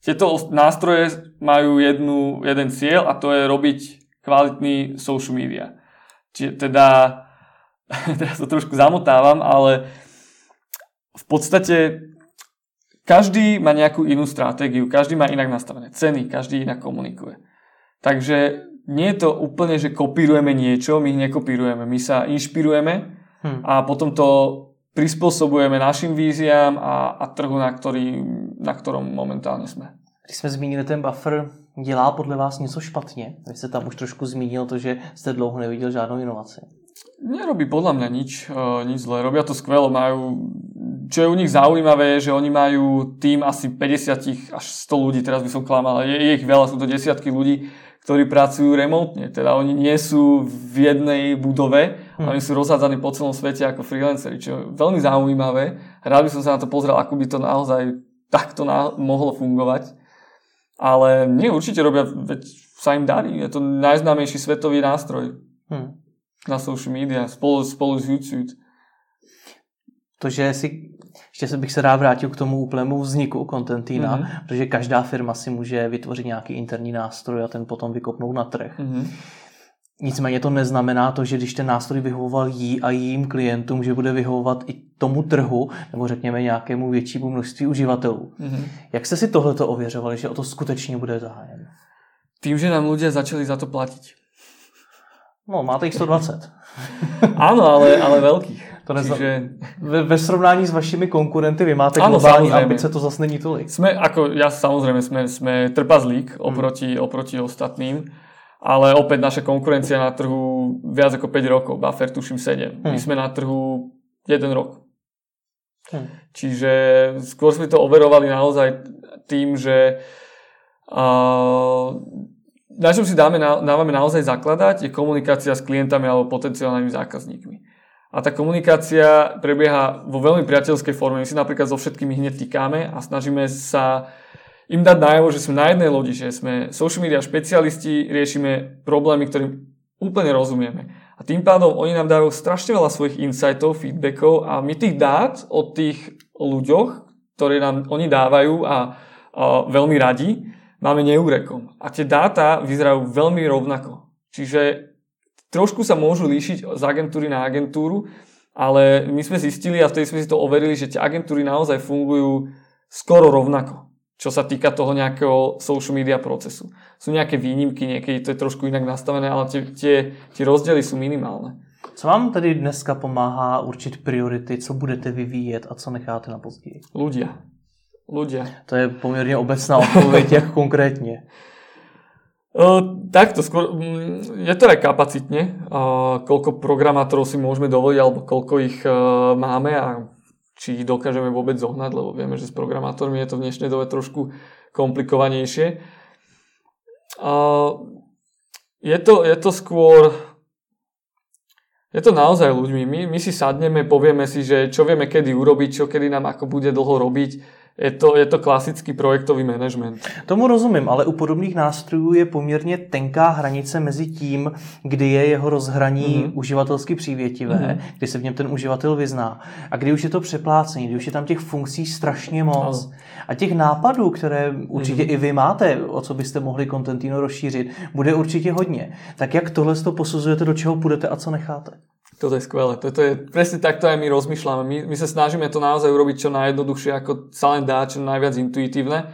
Tieto 0.00 0.30
nástroje 0.54 1.34
majú 1.42 1.82
jednu, 1.82 2.46
jeden 2.46 2.72
cieľ 2.72 3.10
a 3.10 3.18
to 3.18 3.34
je 3.34 3.50
robiť 3.50 3.78
kvalitný 4.24 4.96
social 4.96 5.36
media. 5.36 5.76
Čiže 6.32 6.56
teda, 6.56 6.86
teraz 8.20 8.40
to 8.40 8.48
trošku 8.48 8.72
zamotávam, 8.72 9.44
ale 9.44 9.90
v 11.18 11.24
podstate 11.26 11.76
každý 13.02 13.58
má 13.58 13.74
nejakú 13.74 14.06
inú 14.06 14.28
stratégiu, 14.28 14.86
každý 14.86 15.18
má 15.18 15.26
inak 15.26 15.50
nastavené 15.50 15.90
ceny, 15.90 16.30
každý 16.30 16.62
inak 16.62 16.78
komunikuje. 16.78 17.42
Takže 17.98 18.68
nie 18.86 19.10
je 19.10 19.26
to 19.26 19.34
úplne, 19.34 19.80
že 19.80 19.90
kopírujeme 19.90 20.54
niečo, 20.54 21.02
my 21.02 21.10
nekopírujeme, 21.28 21.82
my 21.82 21.98
sa 21.98 22.24
inšpirujeme 22.30 22.94
hmm. 23.42 23.60
a 23.64 23.82
potom 23.82 24.14
to 24.14 24.26
prispôsobujeme 24.94 25.78
našim 25.78 26.14
víziám 26.14 26.78
a, 26.78 27.16
a 27.18 27.24
trhu, 27.30 27.58
na, 27.58 27.70
ktorý, 27.70 28.18
na 28.58 28.74
ktorom 28.74 29.08
momentálne 29.14 29.66
sme. 29.66 29.94
Když 30.26 30.36
jsme 30.36 30.50
zmínili 30.50 30.84
ten 30.84 31.02
buffer, 31.02 31.50
dělá 31.84 32.12
podle 32.12 32.36
vás 32.36 32.58
něco 32.58 32.80
špatně? 32.80 33.36
Vy 33.48 33.56
jste 33.56 33.68
tam 33.68 33.86
už 33.86 33.96
trošku 33.96 34.26
zmínil 34.26 34.66
to, 34.66 34.78
že 34.78 34.98
jste 35.14 35.32
dlouho 35.32 35.58
neviděl 35.58 35.90
žádnou 35.90 36.18
inovaci. 36.18 36.60
Nerobí 37.18 37.66
podľa 37.66 37.92
mňa 37.98 38.08
nič, 38.10 38.30
uh, 38.50 38.82
nič 38.86 39.04
zlé. 39.04 39.22
Robia 39.22 39.42
to 39.42 39.54
skvelo, 39.54 39.90
majú 39.90 40.50
čo 41.08 41.24
je 41.24 41.28
u 41.28 41.36
nich 41.36 41.48
zaujímavé, 41.48 42.16
je, 42.16 42.28
že 42.30 42.36
oni 42.36 42.52
majú 42.52 43.16
tým 43.16 43.40
asi 43.40 43.72
50 43.72 44.52
až 44.52 44.64
100 44.84 45.04
ľudí, 45.08 45.20
teraz 45.24 45.40
by 45.40 45.48
som 45.48 45.64
klamal, 45.64 46.04
je, 46.04 46.12
je 46.12 46.32
ich 46.36 46.44
veľa, 46.44 46.68
sú 46.68 46.76
to 46.76 46.84
desiatky 46.84 47.32
ľudí, 47.32 47.72
ktorí 48.04 48.28
pracujú 48.28 48.76
remotne. 48.76 49.32
Teda 49.32 49.56
oni 49.56 49.72
nie 49.72 49.96
sú 49.96 50.44
v 50.44 50.92
jednej 50.92 51.36
budove, 51.36 51.96
hmm. 52.20 52.28
oni 52.28 52.40
sú 52.40 52.52
rozhádzaní 52.56 53.00
po 53.00 53.12
celom 53.12 53.32
svete 53.32 53.64
ako 53.68 53.84
freelanceri, 53.84 54.36
čo 54.40 54.48
je 54.52 54.60
veľmi 54.76 55.00
zaujímavé. 55.00 55.80
Rád 56.04 56.28
by 56.28 56.30
som 56.32 56.44
sa 56.44 56.56
na 56.56 56.60
to 56.60 56.68
pozrel, 56.68 56.96
ako 56.96 57.16
by 57.16 57.26
to 57.28 57.38
naozaj 57.40 57.82
takto 58.28 58.68
na, 58.68 58.92
mohlo 58.96 59.32
fungovať. 59.36 59.96
Ale 60.78 61.26
nie, 61.26 61.50
určite 61.50 61.82
robia, 61.82 62.06
veď 62.06 62.46
sa 62.78 62.94
im 62.94 63.08
darí. 63.08 63.34
Je 63.42 63.50
to 63.50 63.58
najznámejší 63.58 64.38
svetový 64.38 64.78
nástroj 64.78 65.42
hmm. 65.66 65.97
Na 66.48 66.58
social 66.58 66.92
media 66.92 67.28
spolu, 67.28 67.64
spolu 67.64 67.98
s 67.98 68.08
YouTube 68.08 68.52
to, 70.18 70.30
že 70.30 70.54
si, 70.54 70.90
ještě 71.40 71.56
bych 71.56 71.72
se 71.72 71.82
rád 71.82 71.96
vrátil 71.96 72.28
k 72.30 72.36
tomu 72.36 72.60
úplnému 72.60 73.00
vzniku 73.00 73.46
Contentina, 73.50 74.18
mm-hmm. 74.18 74.46
protože 74.46 74.66
každá 74.66 75.02
firma 75.02 75.34
si 75.34 75.50
může 75.50 75.88
vytvořit 75.88 76.26
nějaký 76.26 76.54
interní 76.54 76.92
nástroj 76.92 77.44
a 77.44 77.48
ten 77.48 77.66
potom 77.66 77.92
vykopnout 77.92 78.34
na 78.34 78.44
trh. 78.44 78.78
Mm-hmm. 78.78 79.06
Nicméně 80.02 80.40
to 80.40 80.50
neznamená 80.50 81.12
to, 81.12 81.24
že 81.24 81.36
když 81.36 81.54
ten 81.54 81.66
nástroj 81.66 82.00
vyhovoval 82.00 82.48
jí 82.48 82.80
a 82.80 82.90
jím 82.90 83.28
klientům, 83.28 83.84
že 83.84 83.94
bude 83.94 84.12
vyhovovat 84.12 84.64
i 84.66 84.82
tomu 84.98 85.22
trhu, 85.22 85.70
nebo 85.92 86.08
řekněme 86.08 86.42
nějakému 86.42 86.90
většímu 86.90 87.30
množství 87.30 87.66
uživatelů. 87.66 88.32
Mm-hmm. 88.40 88.64
Jak 88.92 89.06
jste 89.06 89.16
si 89.16 89.28
tohleto 89.28 89.68
ověřovali, 89.68 90.16
že 90.16 90.28
o 90.28 90.34
to 90.34 90.44
skutečně 90.44 90.96
bude 90.96 91.18
zájem? 91.18 91.66
Tým, 92.38 92.54
že 92.58 92.70
nám 92.70 92.86
ľudia 92.86 93.10
začali 93.10 93.42
za 93.42 93.58
to 93.58 93.66
platiť. 93.66 94.14
No, 95.48 95.64
máte 95.64 95.88
ich 95.88 95.96
120. 95.96 96.44
Áno, 97.40 97.64
ale, 97.64 97.96
ale 97.96 98.20
veľkých. 98.20 98.84
To 98.84 98.92
nezna... 98.92 99.16
Čiže... 99.16 99.30
ve, 99.80 100.02
ve 100.02 100.18
srovnání 100.18 100.66
s 100.66 100.70
vašimi 100.70 101.06
konkurenty 101.08 101.64
vy 101.64 101.74
máte 101.74 102.00
ano, 102.00 102.18
globální 102.18 102.52
ambice, 102.52 102.88
to 102.88 103.00
zase 103.00 103.22
není 103.22 103.38
tolik. 103.38 103.70
Sme, 103.70 103.96
ako, 103.96 104.32
ja 104.32 104.52
samozrejme, 104.52 105.00
sme, 105.02 105.28
sme 105.28 105.52
trpazlík 105.72 106.36
hmm. 106.36 106.40
oproti, 106.40 106.98
oproti 107.00 107.40
ostatným, 107.40 108.04
ale 108.60 108.92
opäť 108.92 109.20
naša 109.20 109.42
konkurencia 109.44 109.96
na 109.96 110.12
trhu 110.12 110.76
viac 110.84 111.16
ako 111.16 111.28
5 111.32 111.48
rokov, 111.48 111.74
Buffer 111.80 112.12
tuším 112.12 112.36
7. 112.36 112.84
Hmm. 112.84 112.92
My 112.92 112.98
sme 113.00 113.14
na 113.16 113.28
trhu 113.32 113.92
1 114.28 114.40
rok. 114.52 114.84
Hmm. 115.88 116.12
Čiže 116.36 116.72
skôr 117.24 117.56
sme 117.56 117.72
to 117.72 117.80
overovali 117.80 118.28
naozaj 118.28 118.84
tým, 119.24 119.56
že 119.56 120.04
uh, 120.92 121.88
na 122.78 122.94
čom 122.94 123.02
si 123.02 123.18
dáme, 123.18 123.42
dávame 123.42 123.90
naozaj 123.90 124.22
zakladať, 124.22 124.86
je 124.86 124.94
komunikácia 124.94 125.50
s 125.50 125.66
klientami 125.66 126.06
alebo 126.06 126.30
potenciálnymi 126.30 126.94
zákazníkmi. 126.94 127.56
A 128.08 128.24
tá 128.24 128.32
komunikácia 128.32 129.36
prebieha 129.42 130.06
vo 130.08 130.22
veľmi 130.22 130.48
priateľskej 130.48 130.96
forme. 130.96 131.20
My 131.20 131.28
si 131.28 131.36
napríklad 131.36 131.68
so 131.68 131.76
všetkými 131.76 132.16
hneď 132.16 132.40
týkame 132.40 132.88
a 132.88 133.02
snažíme 133.04 133.44
sa 133.50 134.08
im 134.70 134.80
dať 134.80 134.96
najavo, 134.96 135.28
že 135.28 135.44
sme 135.44 135.60
na 135.60 135.66
jednej 135.74 135.90
lodi, 135.92 136.12
že 136.16 136.32
sme 136.32 136.72
social 136.72 137.04
media 137.04 137.20
špecialisti, 137.20 138.08
riešime 138.08 138.84
problémy, 138.88 139.28
ktorým 139.28 139.52
úplne 140.00 140.32
rozumieme. 140.32 140.94
A 141.18 141.26
tým 141.26 141.42
pádom 141.42 141.74
oni 141.74 141.98
nám 141.98 142.06
dajú 142.06 142.30
strašne 142.30 142.78
veľa 142.78 142.88
svojich 142.88 143.18
insightov, 143.18 143.76
feedbackov 143.76 144.46
a 144.46 144.62
my 144.62 144.72
tých 144.78 144.94
dát 144.94 145.34
od 145.50 145.74
tých 145.74 145.98
ľuďoch, 146.38 147.10
ktoré 147.34 147.58
nám 147.58 147.90
oni 147.90 148.06
dávajú 148.06 148.62
a, 148.62 148.70
a 148.70 148.76
veľmi 149.66 149.96
radi, 149.98 150.48
máme 150.78 151.02
neúrekom. 151.02 151.74
A 151.78 151.90
tie 151.90 152.06
dáta 152.06 152.62
vyzerajú 152.62 153.10
veľmi 153.10 153.42
rovnako. 153.46 154.08
Čiže 154.34 154.94
trošku 155.50 155.82
sa 155.82 155.98
môžu 155.98 156.28
líšiť 156.30 156.64
z 156.64 156.82
agentúry 156.82 157.26
na 157.26 157.42
agentúru, 157.42 158.06
ale 158.58 159.06
my 159.06 159.22
sme 159.22 159.38
zistili 159.38 159.78
a 159.78 159.90
vtedy 159.90 160.06
sme 160.10 160.22
si 160.22 160.28
to 160.30 160.38
overili, 160.38 160.74
že 160.74 160.90
tie 160.90 161.00
agentúry 161.00 161.46
naozaj 161.46 161.78
fungujú 161.78 162.50
skoro 162.90 163.30
rovnako, 163.30 163.94
čo 164.18 164.34
sa 164.34 164.42
týka 164.42 164.74
toho 164.74 164.94
nejakého 164.98 165.62
social 165.62 165.94
media 165.94 166.18
procesu. 166.18 166.66
Sú 166.98 167.14
nejaké 167.14 167.38
výnimky, 167.38 167.86
niekedy 167.86 168.18
to 168.26 168.34
je 168.34 168.42
trošku 168.42 168.66
inak 168.66 168.82
nastavené, 168.82 169.30
ale 169.30 169.46
tie, 169.46 169.62
tie, 169.70 169.96
tie 170.34 170.42
rozdiely 170.42 170.82
sú 170.82 170.98
minimálne. 170.98 171.62
Co 171.94 172.08
vám 172.08 172.32
tedy 172.32 172.54
dneska 172.54 172.94
pomáhá 172.94 173.60
určit 173.60 174.02
priority, 174.02 174.58
co 174.58 174.74
budete 174.74 175.10
vyvíjet 175.10 175.66
a 175.70 175.74
co 175.74 175.90
necháte 175.90 176.30
na 176.30 176.38
později? 176.38 176.80
Ľudia. 176.94 177.38
Ľudia. 178.08 178.64
To 178.66 178.76
je 178.76 178.88
poměrně 178.88 179.36
obecná 179.36 179.78
odpověď, 179.78 180.32
jak 180.32 180.52
konkrétně. 180.52 181.22
Uh, 182.56 182.80
takto, 183.12 183.44
skôr, 183.44 183.76
mm, 183.76 184.42
je 184.48 184.54
to 184.56 184.64
aj 184.66 184.80
kapacitne, 184.80 185.68
uh, 185.68 186.24
koľko 186.24 186.58
programátorov 186.58 187.28
si 187.28 187.36
môžeme 187.36 187.68
dovoliť, 187.68 187.98
alebo 188.00 188.24
koľko 188.24 188.54
ich 188.64 188.80
uh, 188.88 189.36
máme 189.36 189.72
a 189.76 190.08
či 190.56 190.80
ich 190.80 190.88
dokážeme 190.88 191.28
vôbec 191.28 191.60
zohnať, 191.60 191.92
lebo 191.92 192.16
vieme, 192.16 192.40
že 192.40 192.48
s 192.48 192.56
programátormi 192.56 193.20
je 193.20 193.28
to 193.28 193.36
v 193.38 193.44
dnešnej 193.46 193.70
dobe 193.70 193.86
trošku 193.86 194.34
komplikovanejšie. 194.74 195.78
Je, 198.82 198.98
to, 198.98 199.14
je 199.22 199.36
to 199.38 199.50
skôr 199.54 200.10
je 201.94 202.02
to 202.02 202.10
naozaj 202.10 202.50
ľuďmi. 202.52 202.82
My, 202.84 203.00
my 203.06 203.18
si 203.22 203.30
sadneme, 203.30 203.86
povieme 203.86 204.26
si, 204.26 204.42
že 204.42 204.66
čo 204.68 204.82
vieme 204.82 205.06
kedy 205.06 205.30
urobiť, 205.30 205.70
čo 205.72 205.84
kedy 205.86 206.10
nám 206.10 206.26
ako 206.26 206.50
bude 206.50 206.74
dlho 206.74 207.06
robiť 207.06 207.30
je 207.78 207.90
to, 207.90 208.16
je 208.16 208.26
to 208.26 208.38
klasický 208.38 208.92
projektový 208.92 209.44
management. 209.44 210.08
Tomu 210.26 210.46
rozumím, 210.46 210.88
ale 210.88 211.04
u 211.04 211.12
podobných 211.12 211.54
nástrojů 211.54 212.12
je 212.12 212.24
poměrně 212.26 212.78
tenká 212.78 213.28
hranice 213.28 213.80
mezi 213.80 214.06
tím, 214.06 214.52
kdy 214.82 215.08
je 215.08 215.26
jeho 215.26 215.50
rozhraní 215.50 216.24
mm-hmm. 216.24 216.30
uživatelsky 216.34 216.94
přívětivé, 216.94 217.54
mm-hmm. 217.54 217.78
kdy 217.98 218.06
se 218.06 218.18
v 218.18 218.22
něm 218.22 218.34
ten 218.34 218.46
uživatel 218.46 218.96
vyzná, 218.96 219.40
a 219.70 219.76
kdy 219.76 219.92
už 219.92 220.04
je 220.04 220.10
to 220.10 220.20
přeplácení, 220.20 220.86
kdy 220.86 220.96
už 220.96 221.06
je 221.06 221.12
tam 221.12 221.24
těch 221.24 221.38
funkcí 221.38 221.86
strašně 221.86 222.44
moc. 222.44 222.86
No. 222.86 222.92
A 223.28 223.34
těch 223.34 223.54
nápadů, 223.54 224.10
které 224.10 224.54
určitě 224.68 225.02
mm-hmm. 225.02 225.12
i 225.12 225.16
vy 225.16 225.32
máte, 225.32 225.76
o 225.86 226.00
co 226.00 226.14
byste 226.14 226.40
mohli 226.40 226.66
Contentino 226.66 227.20
rozšířit, 227.20 227.70
bude 227.94 228.14
určitě 228.14 228.52
hodně. 228.52 228.92
Tak 229.16 229.34
jak 229.34 229.50
tohle 229.50 229.74
to 229.74 229.92
posuzujete, 229.92 230.44
do 230.44 230.54
čeho 230.54 230.76
půjdete 230.76 231.08
a 231.08 231.16
co 231.16 231.30
necháte? 231.30 231.70
Toto 232.18 232.34
je 232.34 232.42
skvelé. 232.42 232.74
Toto 232.82 232.98
je 232.98 233.14
presne 233.14 233.62
takto 233.62 233.86
aj 233.86 233.94
my 233.94 234.10
rozmýšľame. 234.10 234.62
My, 234.66 234.76
my 234.90 234.96
sa 234.98 235.06
snažíme 235.06 235.46
to 235.46 235.62
naozaj 235.62 235.86
urobiť 235.86 236.26
čo 236.26 236.34
najjednoduchšie, 236.34 236.90
ako 236.98 237.30
sa 237.30 237.54
len 237.54 237.62
dá, 237.62 237.86
čo 237.86 238.02
najviac 238.02 238.34
intuitívne. 238.34 239.06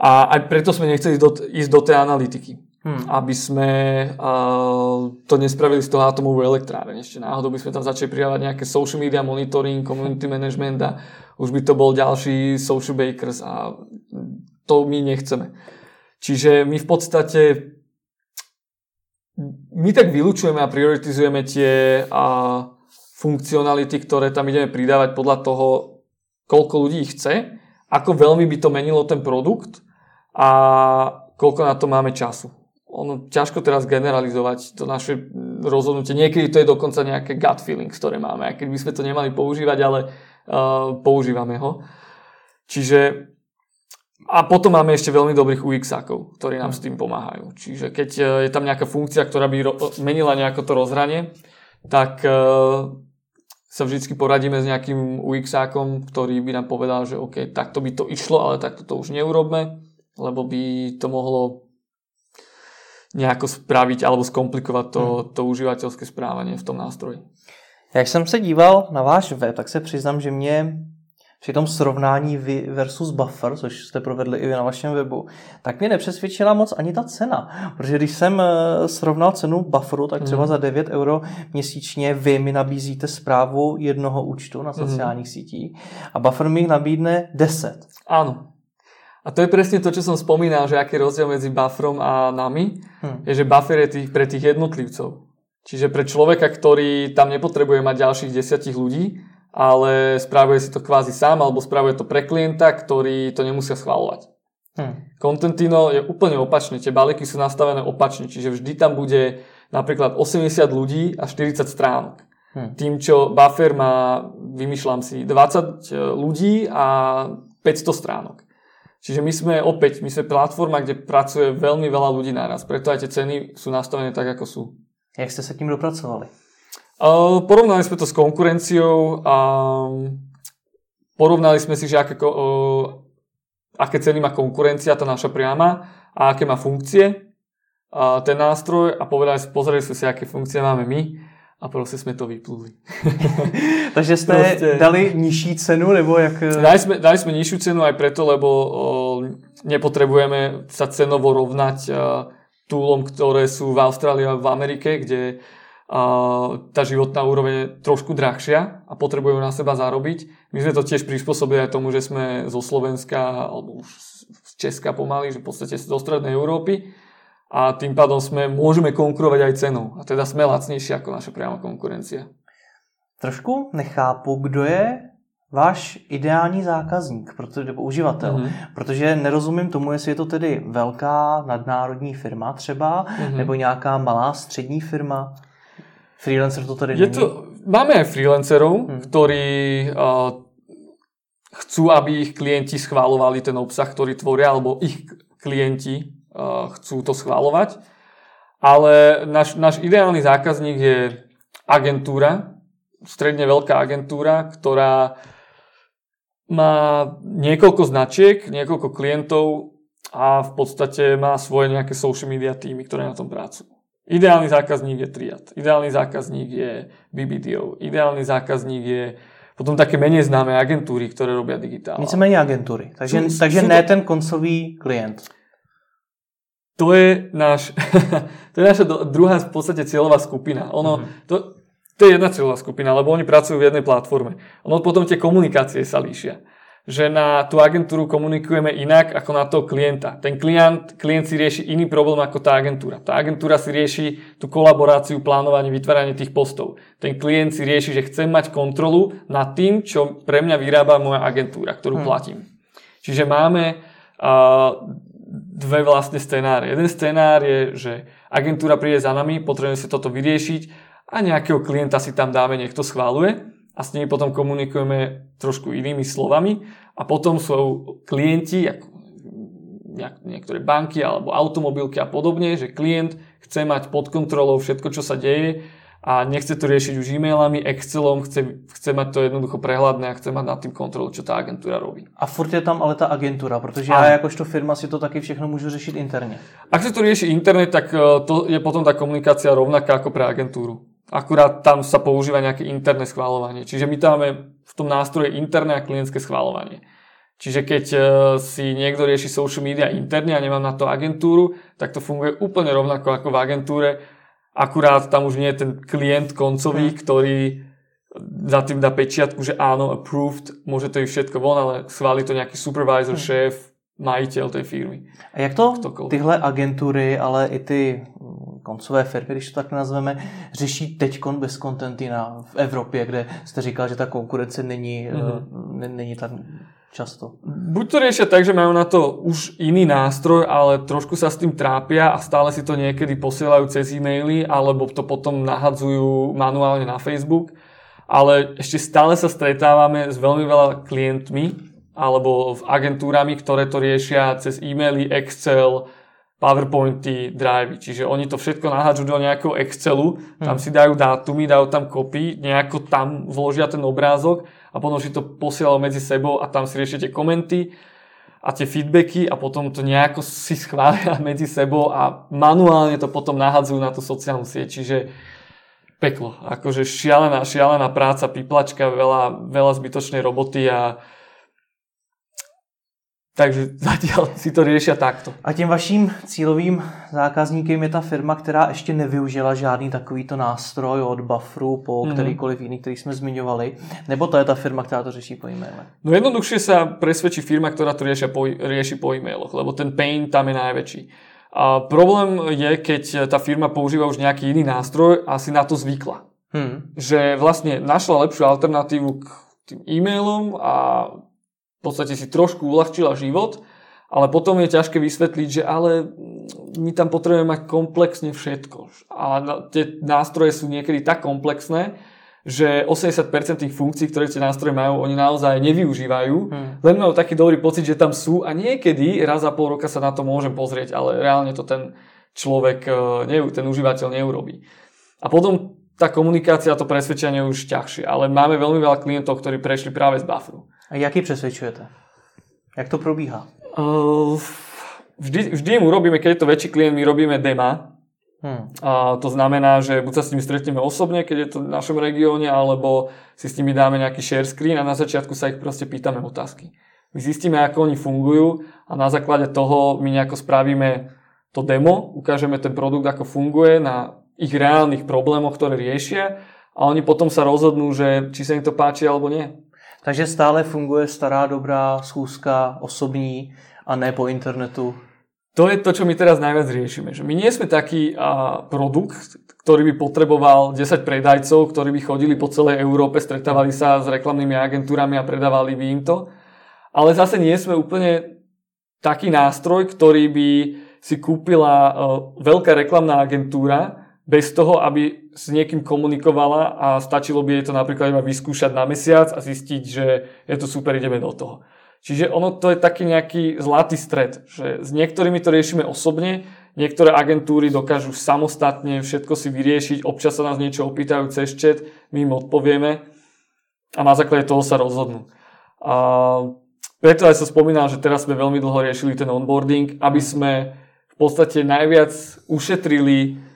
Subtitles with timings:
[0.00, 2.52] A aj preto sme nechceli ísť do, ísť do tej analytiky.
[2.82, 3.06] Hmm.
[3.06, 3.70] Aby sme
[4.18, 6.98] uh, to nespravili z toho atomovú elektráreň.
[6.98, 10.98] Ešte náhodou by sme tam začali pridávať nejaké social media monitoring, community management a
[11.38, 13.78] už by to bol ďalší social bakers a
[14.66, 15.54] to my nechceme.
[16.18, 17.40] Čiže my v podstate
[19.82, 22.24] my tak vylučujeme a prioritizujeme tie a,
[23.18, 25.66] funkcionality, ktoré tam ideme pridávať podľa toho,
[26.46, 27.58] koľko ľudí ich chce,
[27.90, 29.82] ako veľmi by to menilo ten produkt
[30.34, 30.48] a
[31.38, 32.50] koľko na to máme času.
[32.92, 35.16] Ono ťažko teraz generalizovať to naše
[35.64, 36.12] rozhodnutie.
[36.12, 39.28] Niekedy to je dokonca nejaké gut feelings, ktoré máme, aj keď by sme to nemali
[39.32, 41.80] používať, ale uh, používame ho.
[42.68, 43.31] Čiže
[44.28, 47.54] a potom máme ešte veľmi dobrých UX-ákov, ktorí nám s tým pomáhajú.
[47.58, 51.34] Čiže keď e, je tam nejaká funkcia, ktorá by ro- menila nejako to rozhranie,
[51.82, 52.94] tak uh,
[53.66, 58.04] sa vždy poradíme s nejakým UX-ákom, ktorý by nám povedal, že OK, takto by to
[58.06, 59.82] išlo, ale takto to už neurobme,
[60.14, 61.66] lebo by to mohlo
[63.18, 65.24] nejako spraviť alebo skomplikovať to, hmm.
[65.34, 67.18] to užívateľské správanie v tom nástroji.
[67.94, 70.76] Jak jsem se díval na váš web, tak se přiznám, že mě
[71.42, 75.26] při tom srovnání vy versus buffer, což jste provedli i vy na vašem webu,
[75.62, 77.48] tak mě nepřesvědčila moc ani ta cena.
[77.76, 80.48] Protože když jsem eh, srovnal cenu bufferu, tak třeba mm.
[80.48, 81.20] za 9 euro
[81.52, 84.88] měsíčně vy mi nabízíte zprávu jednoho účtu na mhm.
[84.88, 85.30] sociálních mm.
[85.30, 85.76] sítích
[86.14, 87.86] a buffer mi nabídne 10.
[88.08, 88.34] Áno.
[89.24, 92.34] A to je presne to, čo som spomínal, že aký je rozdiel medzi bufferom a
[92.34, 93.22] nami, hmm.
[93.22, 95.30] je, že buffer je tých, pre tých jednotlivcov.
[95.62, 99.22] Čiže pre človeka, ktorý tam nepotrebuje mať ďalších desiatich ľudí,
[99.52, 104.32] ale spravuje si to kvázi sám alebo spravuje to pre klienta, ktorí to nemusia schváľovať.
[104.72, 105.04] Hmm.
[105.20, 110.48] Contentino je úplne opačný, tie balíky sú nastavené opačne, čiže vždy tam bude napríklad 80
[110.72, 112.24] ľudí a 40 stránok.
[112.56, 112.72] Hmm.
[112.72, 116.86] Tým, čo buffer má, vymýšľam si, 20 e, ľudí a
[117.64, 118.44] 500 stránok.
[119.04, 123.04] Čiže my sme opäť, my sme platforma, kde pracuje veľmi veľa ľudí naraz, preto aj
[123.04, 124.62] tie ceny sú nastavené tak, ako sú.
[125.16, 126.41] Jak ste sa k tým dopracovali?
[127.50, 129.36] Porovnali sme to s konkurenciou a
[131.18, 132.14] porovnali sme si, že aké,
[133.74, 137.32] aké ceny má konkurencia, tá naša priama a aké má funkcie
[138.24, 141.00] ten nástroj a povedali, pozreli sme si, aké funkcie máme my
[141.62, 142.74] a proste sme to vypluli.
[143.96, 144.68] Takže ste proste...
[144.80, 146.40] dali nižší cenu, nebo jak...
[146.40, 148.66] Dali sme, dali sme nižšiu cenu aj preto, lebo o,
[149.62, 151.94] nepotrebujeme sa cenovo rovnať o,
[152.66, 155.44] túlom, ktoré sú v Austrálii a v Amerike, kde
[156.72, 160.48] tá životná úroveň je trošku drahšia a potrebujeme na seba zarobiť.
[160.56, 163.20] My sme to tiež prispôsobili aj tomu, že sme zo Slovenska
[163.52, 163.88] alebo už
[164.32, 166.96] z Česka pomaly, že v podstate zo strednej Európy
[167.52, 169.92] a tým pádom sme, môžeme konkurovať aj cenou.
[170.00, 172.32] A teda sme lacnejší ako naša priama konkurencia.
[173.20, 175.12] Trošku nechápu, kdo je
[175.52, 178.50] váš ideální zákazník, protože, nebo uživatel, mm-hmm.
[178.74, 183.36] protože nerozumím tomu, jestli je to tedy velká nadnárodní firma třeba, mm-hmm.
[183.36, 185.34] nebo nějaká malá střední firma.
[186.22, 187.10] Freelancer to tady je?
[187.18, 189.00] To, máme aj freelancerov, hmm.
[189.10, 189.46] ktorí
[189.90, 190.38] uh,
[191.50, 195.02] chcú, aby ich klienti schválovali ten obsah, ktorý tvoria, alebo ich
[195.42, 197.82] klienti uh, chcú to schválovať.
[198.62, 200.98] Ale náš, náš ideálny zákazník je
[201.66, 202.54] agentúra,
[203.02, 205.18] stredne veľká agentúra, ktorá
[206.46, 206.74] má
[207.18, 209.74] niekoľko značiek, niekoľko klientov
[210.14, 213.71] a v podstate má svoje nejaké social media týmy, ktoré na tom pracujú.
[214.02, 216.72] Ideálny zákazník je Triad, ideálny zákazník je
[217.14, 219.04] BBDO, ideálny zákazník je
[219.54, 222.00] potom také menej známe agentúry, ktoré robia digitál.
[222.00, 223.88] Nicméně agentury, takže, sú, takže sú ne to...
[223.88, 225.22] ten koncový klient.
[226.80, 227.70] To je, náš,
[228.52, 230.72] to je naša druhá v podstate cieľová skupina.
[230.72, 231.28] Ono, mm-hmm.
[231.30, 231.34] to,
[231.94, 234.40] to je jedna cieľová skupina, lebo oni pracujú v jednej platforme.
[234.66, 236.42] Ono potom tie komunikácie sa líšia
[236.82, 240.18] že na tú agentúru komunikujeme inak ako na toho klienta.
[240.18, 242.98] Ten klient, klient si rieši iný problém ako tá agentúra.
[242.98, 244.06] Tá agentúra si rieši
[244.42, 246.82] tú kolaboráciu, plánovanie, vytváranie tých postov.
[246.98, 251.22] Ten klient si rieši, že chcem mať kontrolu nad tým, čo pre mňa vyrába moja
[251.22, 252.06] agentúra, ktorú hmm.
[252.06, 252.50] platím.
[252.98, 253.78] Čiže máme
[254.18, 254.82] uh,
[255.54, 256.74] dve vlastne scenáre.
[256.74, 257.92] Jeden scenár je, že
[258.26, 260.62] agentúra príde za nami, potrebujeme si toto vyriešiť
[261.14, 265.72] a nejakého klienta si tam dáme, nech to schváluje a s nimi potom komunikujeme trošku
[265.72, 266.60] inými slovami
[266.92, 268.86] a potom sú klienti, ako
[270.24, 275.20] niektoré banky alebo automobilky a podobne, že klient chce mať pod kontrolou všetko, čo sa
[275.20, 275.68] deje
[276.02, 280.34] a nechce to riešiť už e-mailami, Excelom, chce, chce mať to jednoducho prehľadné a chce
[280.34, 282.10] mať nad tým kontrolu, čo tá agentúra robí.
[282.18, 284.10] A furt je tam ale tá agentúra, protože a...
[284.10, 286.42] ja jakožto firma si to taky všechno môžu riešiť interne.
[286.74, 290.26] Ak sa to rieši internet, tak e, to je potom tá komunikácia rovnaká ako pre
[290.26, 290.90] agentúru.
[291.12, 293.68] Akurát tam sa používa nejaké interné schváľovanie.
[293.68, 296.80] Čiže my tam máme v tom nástroje interné a klientské schváľovanie.
[297.36, 297.98] Čiže keď e,
[298.40, 302.72] si niekto rieši social media interne a nemá na to agentúru, tak to funguje úplne
[302.72, 303.90] rovnako ako v agentúre.
[304.56, 306.98] Akurát tam už nie je ten klient koncový, hmm.
[307.02, 307.38] ktorý
[308.46, 312.36] za tým dá pečiatku, že áno, approved, môže to ísť všetko von, ale schváli to
[312.36, 313.24] nejaký supervisor, hmm.
[313.24, 314.98] šéf, majiteľ tej firmy.
[315.34, 316.12] A jak to Ktokoľvek.
[316.12, 317.80] tyhle agentury, ale i ty
[318.62, 320.16] koncové firmy, když to tak nazveme,
[320.52, 325.96] řeší teď bez kontentina v Evropě, kde jste říkal, že ta konkurence není, mm-hmm.
[325.96, 326.30] není tak
[326.92, 327.40] často.
[327.44, 331.40] Buď to riešia tak, že majú na to už iný nástroj, ale trošku sa s
[331.40, 336.84] tým trápia a stále si to niekedy posielajú cez e-maily, alebo to potom nahadzujú manuálne
[336.84, 337.56] na Facebook.
[338.04, 344.36] Ale ešte stále sa stretávame s veľmi veľa klientmi, alebo v agentúrami, ktoré to riešia
[344.36, 345.88] cez e-maily, Excel,
[346.42, 347.78] PowerPointy, Drive.
[347.78, 350.62] Čiže oni to všetko nahádžu do nejakého Excelu, tam hmm.
[350.62, 355.22] si dajú dátumy, dajú tam kopy, nejako tam vložia ten obrázok a potom si to
[355.22, 357.70] posielajú medzi sebou a tam si riešite komenty
[358.42, 363.38] a tie feedbacky a potom to nejako si schvália medzi sebou a manuálne to potom
[363.38, 364.82] nahádzajú na tú sociálnu sieť.
[364.82, 364.96] Čiže
[366.02, 366.34] peklo.
[366.42, 370.98] Akože šialená, šialená práca, piplačka, veľa, veľa zbytočnej roboty a
[373.32, 375.32] takže zatiaľ si to riešia takto.
[375.44, 381.20] A tím vaším cílovým zákazníkem je ta firma, která ještě nevyužila žádný takovýto nástroj od
[381.20, 382.12] Bufferu po mm-hmm.
[382.12, 383.76] kterýkoliv jiný, který jsme zmiňovali,
[384.08, 385.86] nebo to je ta firma, která to řeší po e-maile?
[386.04, 390.28] No jednoduchšie sa presvedčí firma, ktorá to rieši po, rieši po e-mailoch, lebo ten pain
[390.28, 391.02] tam je najväčší.
[391.52, 395.76] A problém je, keď tá firma používa už nejaký iný nástroj a si na to
[395.76, 396.24] zvykla.
[396.52, 396.92] Hmm.
[396.96, 399.26] Že vlastne našla lepšiu alternatívu k
[399.68, 400.74] tým e-mailom a
[401.82, 403.66] v podstate si trošku uľahčila život,
[404.06, 406.14] ale potom je ťažké vysvetliť, že ale
[406.78, 409.10] my tam potrebujeme mať komplexne všetko.
[409.10, 409.42] A
[409.74, 411.98] tie nástroje sú niekedy tak komplexné,
[412.46, 416.36] že 80% tých funkcií, ktoré tie nástroje majú, oni naozaj nevyužívajú.
[416.54, 416.70] Hmm.
[416.86, 419.98] Len majú taký dobrý pocit, že tam sú a niekedy raz za pol roka sa
[419.98, 421.98] na to môžem pozrieť, ale reálne to ten
[422.34, 422.86] človek,
[423.26, 424.62] e, ten užívateľ neurobí.
[425.22, 428.02] A potom tá komunikácia, to presvedčenie už ťažšie.
[428.02, 430.66] Ale máme veľmi veľa klientov, ktorí prešli práve z bufferu.
[430.92, 431.86] A jak je přesvědčujete?
[432.78, 433.48] Jak to probíhá?
[433.78, 434.40] Uh,
[435.18, 437.96] vždy, vždy im urobíme, keď je to väčší klient, my robíme dema.
[438.44, 438.68] Hmm.
[438.84, 441.96] A to znamená, že buď sa s nimi stretneme osobne, keď je to v našom
[441.96, 445.88] regióne, alebo si s nimi dáme nejaký share screen a na začiatku sa ich proste
[445.88, 446.74] pýtame otázky.
[447.16, 451.14] My zistíme, ako oni fungujú a na základe toho my nejako spravíme
[451.56, 456.42] to demo, ukážeme ten produkt, ako funguje na ich reálnych problémoch, ktoré riešia
[456.74, 459.54] a oni potom sa rozhodnú, že či sa im to páči alebo nie.
[460.02, 463.54] Takže stále funguje stará dobrá schůzka osobní
[463.86, 464.94] a ne po internetu?
[465.54, 467.12] To je to, čo my teraz najviac riešime.
[467.14, 472.34] Že my nie sme taký a, produkt, ktorý by potreboval 10 predajcov, ktorí by chodili
[472.34, 476.32] po celej Európe, stretávali sa s reklamnými agentúrami a predávali by im to.
[476.90, 478.42] Ale zase nie sme úplne
[479.04, 480.50] taký nástroj, ktorý by
[480.98, 481.90] si kúpila a,
[482.42, 488.12] veľká reklamná agentúra bez toho, aby s niekým komunikovala a stačilo by jej to napríklad
[488.12, 490.06] iba vyskúšať na mesiac a zistiť, že
[490.46, 491.54] je to super, ideme do toho.
[492.02, 496.42] Čiže ono to je taký nejaký zlatý stred, že s niektorými to riešime osobne,
[496.74, 501.78] niektoré agentúry dokážu samostatne všetko si vyriešiť, občas sa nás niečo opýtajú cez chat,
[502.10, 503.06] my im odpovieme
[503.94, 505.30] a na základe toho sa rozhodnú.
[505.78, 505.94] A
[506.98, 510.74] preto aj som spomínal, že teraz sme veľmi dlho riešili ten onboarding, aby sme
[511.06, 512.10] v podstate najviac
[512.50, 513.51] ušetrili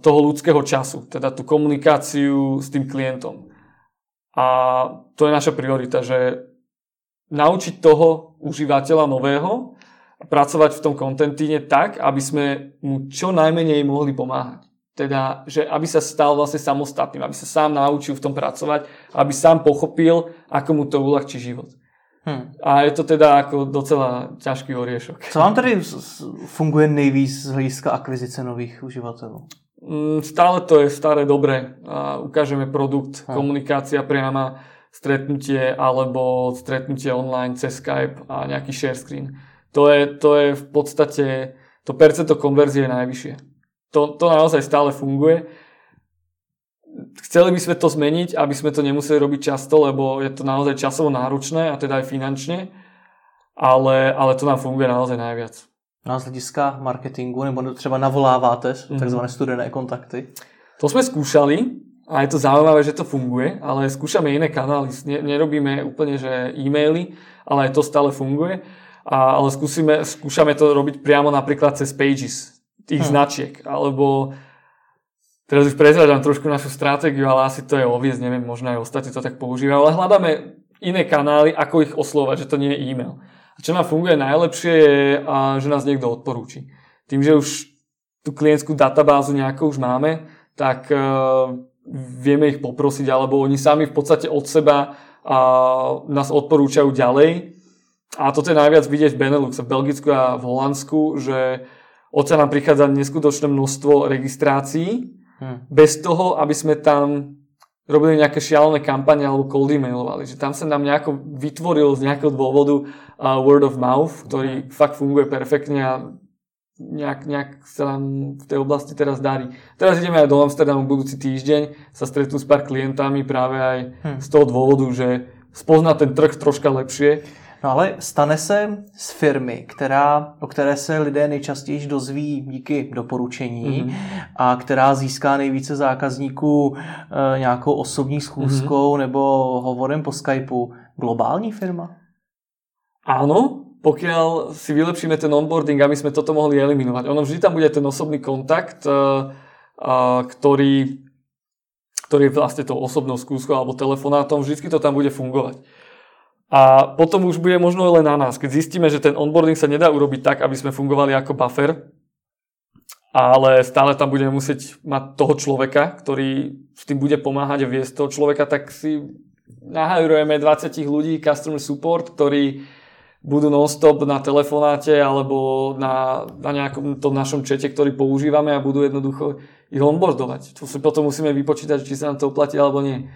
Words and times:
toho 0.00 0.18
ľudského 0.22 0.62
času, 0.62 1.10
teda 1.10 1.34
tú 1.34 1.42
komunikáciu 1.42 2.62
s 2.62 2.70
tým 2.70 2.86
klientom. 2.86 3.50
A 4.38 4.46
to 5.18 5.26
je 5.26 5.34
naša 5.34 5.50
priorita, 5.50 6.06
že 6.06 6.46
naučiť 7.34 7.82
toho 7.82 8.38
užívateľa 8.38 9.10
nového 9.10 9.74
pracovať 10.30 10.78
v 10.78 10.82
tom 10.84 10.94
kontentíne 10.94 11.58
tak, 11.66 11.98
aby 11.98 12.22
sme 12.22 12.44
mu 12.86 13.10
čo 13.10 13.34
najmenej 13.34 13.82
mohli 13.82 14.14
pomáhať. 14.14 14.62
Teda, 14.96 15.44
že 15.44 15.68
aby 15.68 15.84
sa 15.84 16.00
stal 16.00 16.32
vlastne 16.38 16.56
samostatným, 16.56 17.20
aby 17.20 17.36
sa 17.36 17.44
sám 17.44 17.76
naučil 17.76 18.16
v 18.16 18.24
tom 18.24 18.32
pracovať, 18.32 18.88
aby 19.12 19.32
sám 19.34 19.60
pochopil, 19.60 20.32
ako 20.48 20.70
mu 20.72 20.84
to 20.88 21.04
uľahčí 21.04 21.36
život. 21.36 21.68
Hmm. 22.26 22.52
A 22.62 22.82
je 22.82 22.90
to 22.90 23.04
teda 23.04 23.38
ako 23.38 23.70
docela 23.70 24.34
ťažký 24.42 24.74
oriešok. 24.74 25.30
Co 25.30 25.38
vám 25.38 25.54
tady 25.54 25.80
funguje 26.46 26.88
nejvíc 26.88 27.42
z 27.42 27.50
hlediska 27.50 27.90
akvizice 27.90 28.44
nových 28.44 28.82
uživatelů? 28.82 29.46
Mm, 29.82 30.22
stále 30.22 30.60
to 30.60 30.80
je 30.80 30.90
staré 30.90 31.24
dobré. 31.24 31.74
Ukážeme 32.20 32.66
produkt, 32.66 33.24
hmm. 33.28 33.36
komunikácia 33.36 34.02
priama, 34.02 34.58
stretnutie 34.90 35.76
alebo 35.76 36.50
stretnutie 36.56 37.12
online 37.12 37.54
cez 37.54 37.76
Skype 37.76 38.26
a 38.28 38.46
nejaký 38.46 38.72
share 38.72 38.96
screen. 38.96 39.38
To 39.72 39.88
je, 39.92 40.06
to 40.16 40.30
je 40.36 40.48
v 40.56 40.64
podstate, 40.72 41.26
to 41.84 41.92
percento 41.94 42.34
konverzie 42.34 42.82
je 42.82 42.88
najvyššie. 42.88 43.34
To, 43.92 44.16
to 44.18 44.26
naozaj 44.26 44.64
stále 44.64 44.90
funguje 44.92 45.46
chceli 47.22 47.52
by 47.52 47.60
sme 47.60 47.74
to 47.78 47.88
zmeniť, 47.88 48.34
aby 48.36 48.54
sme 48.54 48.70
to 48.72 48.84
nemuseli 48.84 49.18
robiť 49.18 49.40
často, 49.52 49.84
lebo 49.84 50.20
je 50.20 50.30
to 50.32 50.42
naozaj 50.44 50.76
časovo 50.76 51.08
náročné 51.12 51.70
a 51.70 51.76
teda 51.76 52.00
aj 52.00 52.10
finančne, 52.10 52.68
ale, 53.56 54.12
ale 54.12 54.32
to 54.36 54.44
nám 54.44 54.60
funguje 54.60 54.88
naozaj 54.88 55.16
najviac. 55.16 55.54
No 56.06 56.14
a 56.14 56.18
z 56.18 56.30
hlediska 56.30 56.78
marketingu, 56.80 57.44
nebo 57.44 57.74
třeba 57.74 57.98
navoláváte 57.98 58.72
mm-hmm. 58.72 58.98
takzvané 58.98 59.28
studené 59.28 59.70
kontakty? 59.70 60.30
To 60.80 60.88
sme 60.88 61.02
skúšali 61.02 61.82
a 62.06 62.22
je 62.22 62.28
to 62.30 62.38
zaujímavé, 62.38 62.86
že 62.86 62.94
to 62.94 63.02
funguje, 63.02 63.58
ale 63.58 63.90
skúšame 63.90 64.30
iné 64.30 64.46
kanály. 64.46 64.94
Nerobíme 65.06 65.82
úplne, 65.82 66.14
že 66.14 66.54
e-maily, 66.54 67.18
ale 67.42 67.66
aj 67.66 67.74
to 67.74 67.82
stále 67.82 68.14
funguje. 68.14 68.62
A, 69.02 69.42
ale 69.42 69.50
skúsime, 69.50 70.06
skúšame 70.06 70.54
to 70.54 70.70
robiť 70.70 71.02
priamo 71.02 71.34
napríklad 71.34 71.74
cez 71.74 71.90
pages 71.90 72.62
tých 72.86 73.02
hmm. 73.02 73.10
značiek, 73.10 73.52
alebo 73.66 74.30
Teraz 75.46 75.70
už 75.70 75.78
prezradám 75.78 76.26
trošku 76.26 76.50
našu 76.50 76.66
stratégiu, 76.74 77.30
ale 77.30 77.46
asi 77.46 77.62
to 77.62 77.78
je 77.78 77.86
obviez, 77.86 78.18
neviem, 78.18 78.42
možno 78.42 78.74
aj 78.74 78.82
ostatní 78.82 79.14
to 79.14 79.22
tak 79.22 79.38
používajú, 79.38 79.78
ale 79.78 79.94
hľadáme 79.94 80.30
iné 80.82 81.06
kanály, 81.06 81.54
ako 81.54 81.86
ich 81.86 81.94
oslovať, 81.94 82.42
že 82.42 82.50
to 82.50 82.58
nie 82.58 82.74
je 82.74 82.82
e-mail. 82.90 83.22
A 83.54 83.58
čo 83.62 83.70
nám 83.70 83.86
funguje 83.86 84.18
najlepšie 84.18 84.74
je, 84.74 84.96
že 85.62 85.68
nás 85.70 85.86
niekto 85.86 86.10
odporúči. 86.10 86.66
Tým, 87.06 87.22
že 87.22 87.38
už 87.38 87.48
tú 88.26 88.34
klientskú 88.34 88.74
databázu 88.74 89.32
nejako 89.38 89.70
už 89.70 89.78
máme, 89.78 90.26
tak 90.58 90.90
uh, 90.90 91.54
vieme 92.18 92.50
ich 92.50 92.58
poprosiť, 92.58 93.06
alebo 93.06 93.38
oni 93.38 93.54
sami 93.54 93.86
v 93.86 93.94
podstate 93.94 94.26
od 94.26 94.44
seba 94.50 94.98
nás 96.06 96.30
odporúčajú 96.30 96.90
ďalej. 96.94 97.58
A 98.14 98.30
toto 98.30 98.50
je 98.50 98.58
najviac 98.58 98.86
vidieť 98.86 99.14
v 99.14 99.20
Benelux, 99.26 99.58
v 99.58 99.66
Belgicku 99.66 100.10
a 100.14 100.38
v 100.38 100.46
Holandsku, 100.46 101.18
že 101.18 101.66
od 102.14 102.26
nám 102.30 102.46
prichádza 102.46 102.86
neskutočné 102.86 103.50
množstvo 103.50 104.06
registrácií 104.06 105.15
Hmm. 105.36 105.68
Bez 105.68 106.00
toho, 106.00 106.40
aby 106.40 106.54
sme 106.56 106.80
tam 106.80 107.36
robili 107.86 108.18
nejaké 108.18 108.42
šialené 108.42 108.82
kampane 108.82 109.22
alebo 109.22 109.46
cold 109.46 109.70
emailovali. 109.70 110.26
Že 110.26 110.36
tam 110.42 110.52
sa 110.52 110.66
nám 110.66 110.82
nejako 110.82 111.22
vytvoril 111.38 111.94
z 111.94 112.10
nejakého 112.10 112.34
dôvodu 112.34 112.82
uh, 112.82 113.38
word 113.38 113.62
of 113.62 113.78
mouth, 113.78 114.26
ktorý 114.26 114.66
hmm. 114.66 114.74
fakt 114.74 114.98
funguje 114.98 115.30
perfektne 115.30 115.80
a 115.80 115.94
nejak, 116.76 117.24
nejak 117.24 117.50
sa 117.64 117.96
nám 117.96 118.02
v 118.36 118.44
tej 118.44 118.58
oblasti 118.60 118.92
teraz 118.92 119.22
darí. 119.22 119.48
Teraz 119.80 119.96
ideme 120.02 120.20
aj 120.20 120.28
do 120.28 120.44
Amsterdamu 120.44 120.84
budúci 120.84 121.16
týždeň, 121.16 121.72
sa 121.96 122.04
stretnú 122.04 122.36
s 122.36 122.44
pár 122.44 122.68
klientami 122.68 123.24
práve 123.24 123.56
aj 123.56 123.78
hmm. 124.04 124.18
z 124.20 124.28
toho 124.28 124.44
dôvodu, 124.44 124.86
že 124.92 125.08
spozná 125.56 125.96
ten 125.96 126.12
trh 126.12 126.36
troška 126.36 126.68
lepšie 126.68 127.24
No 127.64 127.70
ale 127.70 127.96
stane 127.98 128.38
se 128.38 128.84
z 128.96 129.10
firmy, 129.10 129.66
která, 129.68 130.34
o 130.40 130.46
které 130.46 130.76
se 130.76 130.98
lidé 130.98 131.28
nejčastěji 131.28 131.86
dozví 131.86 132.40
díky 132.40 132.90
doporučení 132.94 133.84
mm-hmm. 133.84 133.94
a 134.36 134.56
která 134.56 134.94
získá 134.94 135.36
nejvíce 135.36 135.76
zákazníků 135.76 136.76
e, 136.76 137.38
nějakou 137.38 137.72
osobní 137.72 138.20
schůzkou 138.20 138.94
mm-hmm. 138.94 138.98
nebo 138.98 139.20
hovorem 139.64 140.02
po 140.02 140.12
Skypeu, 140.12 140.72
globální 140.96 141.52
firma? 141.52 141.96
Áno, 143.06 143.62
pokiaľ 143.86 144.50
si 144.50 144.74
vylepšíme 144.74 145.14
ten 145.14 145.30
onboarding, 145.30 145.78
aby 145.78 145.94
sme 145.94 146.10
toto 146.10 146.34
mohli 146.34 146.58
eliminovať. 146.58 147.06
Ono 147.06 147.22
vždy 147.22 147.38
tam 147.38 147.54
bude 147.54 147.70
ten 147.70 147.86
osobný 147.86 148.18
kontakt, 148.18 148.82
e, 148.82 148.90
ktorý, 150.26 151.06
ktorý 152.10 152.22
je 152.26 152.34
vlastne 152.34 152.64
tou 152.66 152.82
osobnou 152.82 153.14
skúskou 153.14 153.54
alebo 153.54 153.78
telefonátom, 153.78 154.42
vždy 154.42 154.66
to 154.66 154.82
tam 154.82 154.98
bude 154.98 155.14
fungovať. 155.14 155.62
A 156.46 156.94
potom 156.94 157.26
už 157.26 157.42
bude 157.42 157.58
možno 157.58 157.90
len 157.90 158.06
na 158.06 158.14
nás, 158.14 158.38
keď 158.38 158.50
zistíme, 158.54 158.86
že 158.86 159.02
ten 159.02 159.18
onboarding 159.18 159.58
sa 159.58 159.66
nedá 159.66 159.90
urobiť 159.90 160.22
tak, 160.22 160.38
aby 160.46 160.54
sme 160.54 160.70
fungovali 160.70 161.10
ako 161.10 161.34
buffer, 161.34 161.90
ale 163.10 163.66
stále 163.66 163.98
tam 163.98 164.12
budeme 164.12 164.30
musieť 164.30 164.78
mať 164.86 165.18
toho 165.18 165.34
človeka, 165.34 165.98
ktorý 165.98 166.54
s 166.76 166.84
tým 166.86 167.02
bude 167.02 167.18
pomáhať 167.18 167.66
a 167.66 167.70
viesť 167.72 167.98
toho 167.98 168.08
človeka, 168.12 168.46
tak 168.46 168.70
si 168.70 169.02
nahajrujeme 169.64 170.38
20 170.38 170.70
ľudí, 170.86 171.18
customer 171.18 171.58
support, 171.58 172.14
ktorí 172.14 172.62
budú 173.26 173.50
non-stop 173.50 174.06
na 174.06 174.22
telefonáte 174.22 174.94
alebo 175.02 175.74
na, 175.74 176.26
na 176.38 176.50
nejakom 176.54 177.02
tom 177.02 177.10
našom 177.10 177.42
čete, 177.42 177.66
ktorý 177.66 177.98
používame 177.98 178.54
a 178.54 178.62
budú 178.62 178.86
jednoducho 178.86 179.42
ich 179.66 179.82
onboardovať. 179.82 180.54
To 180.62 180.68
si 180.70 180.78
potom 180.78 181.10
musíme 181.10 181.34
vypočítať, 181.34 181.82
či 181.82 181.98
sa 181.98 182.14
nám 182.14 182.22
to 182.22 182.30
uplatí 182.30 182.54
alebo 182.54 182.78
nie. 182.86 183.10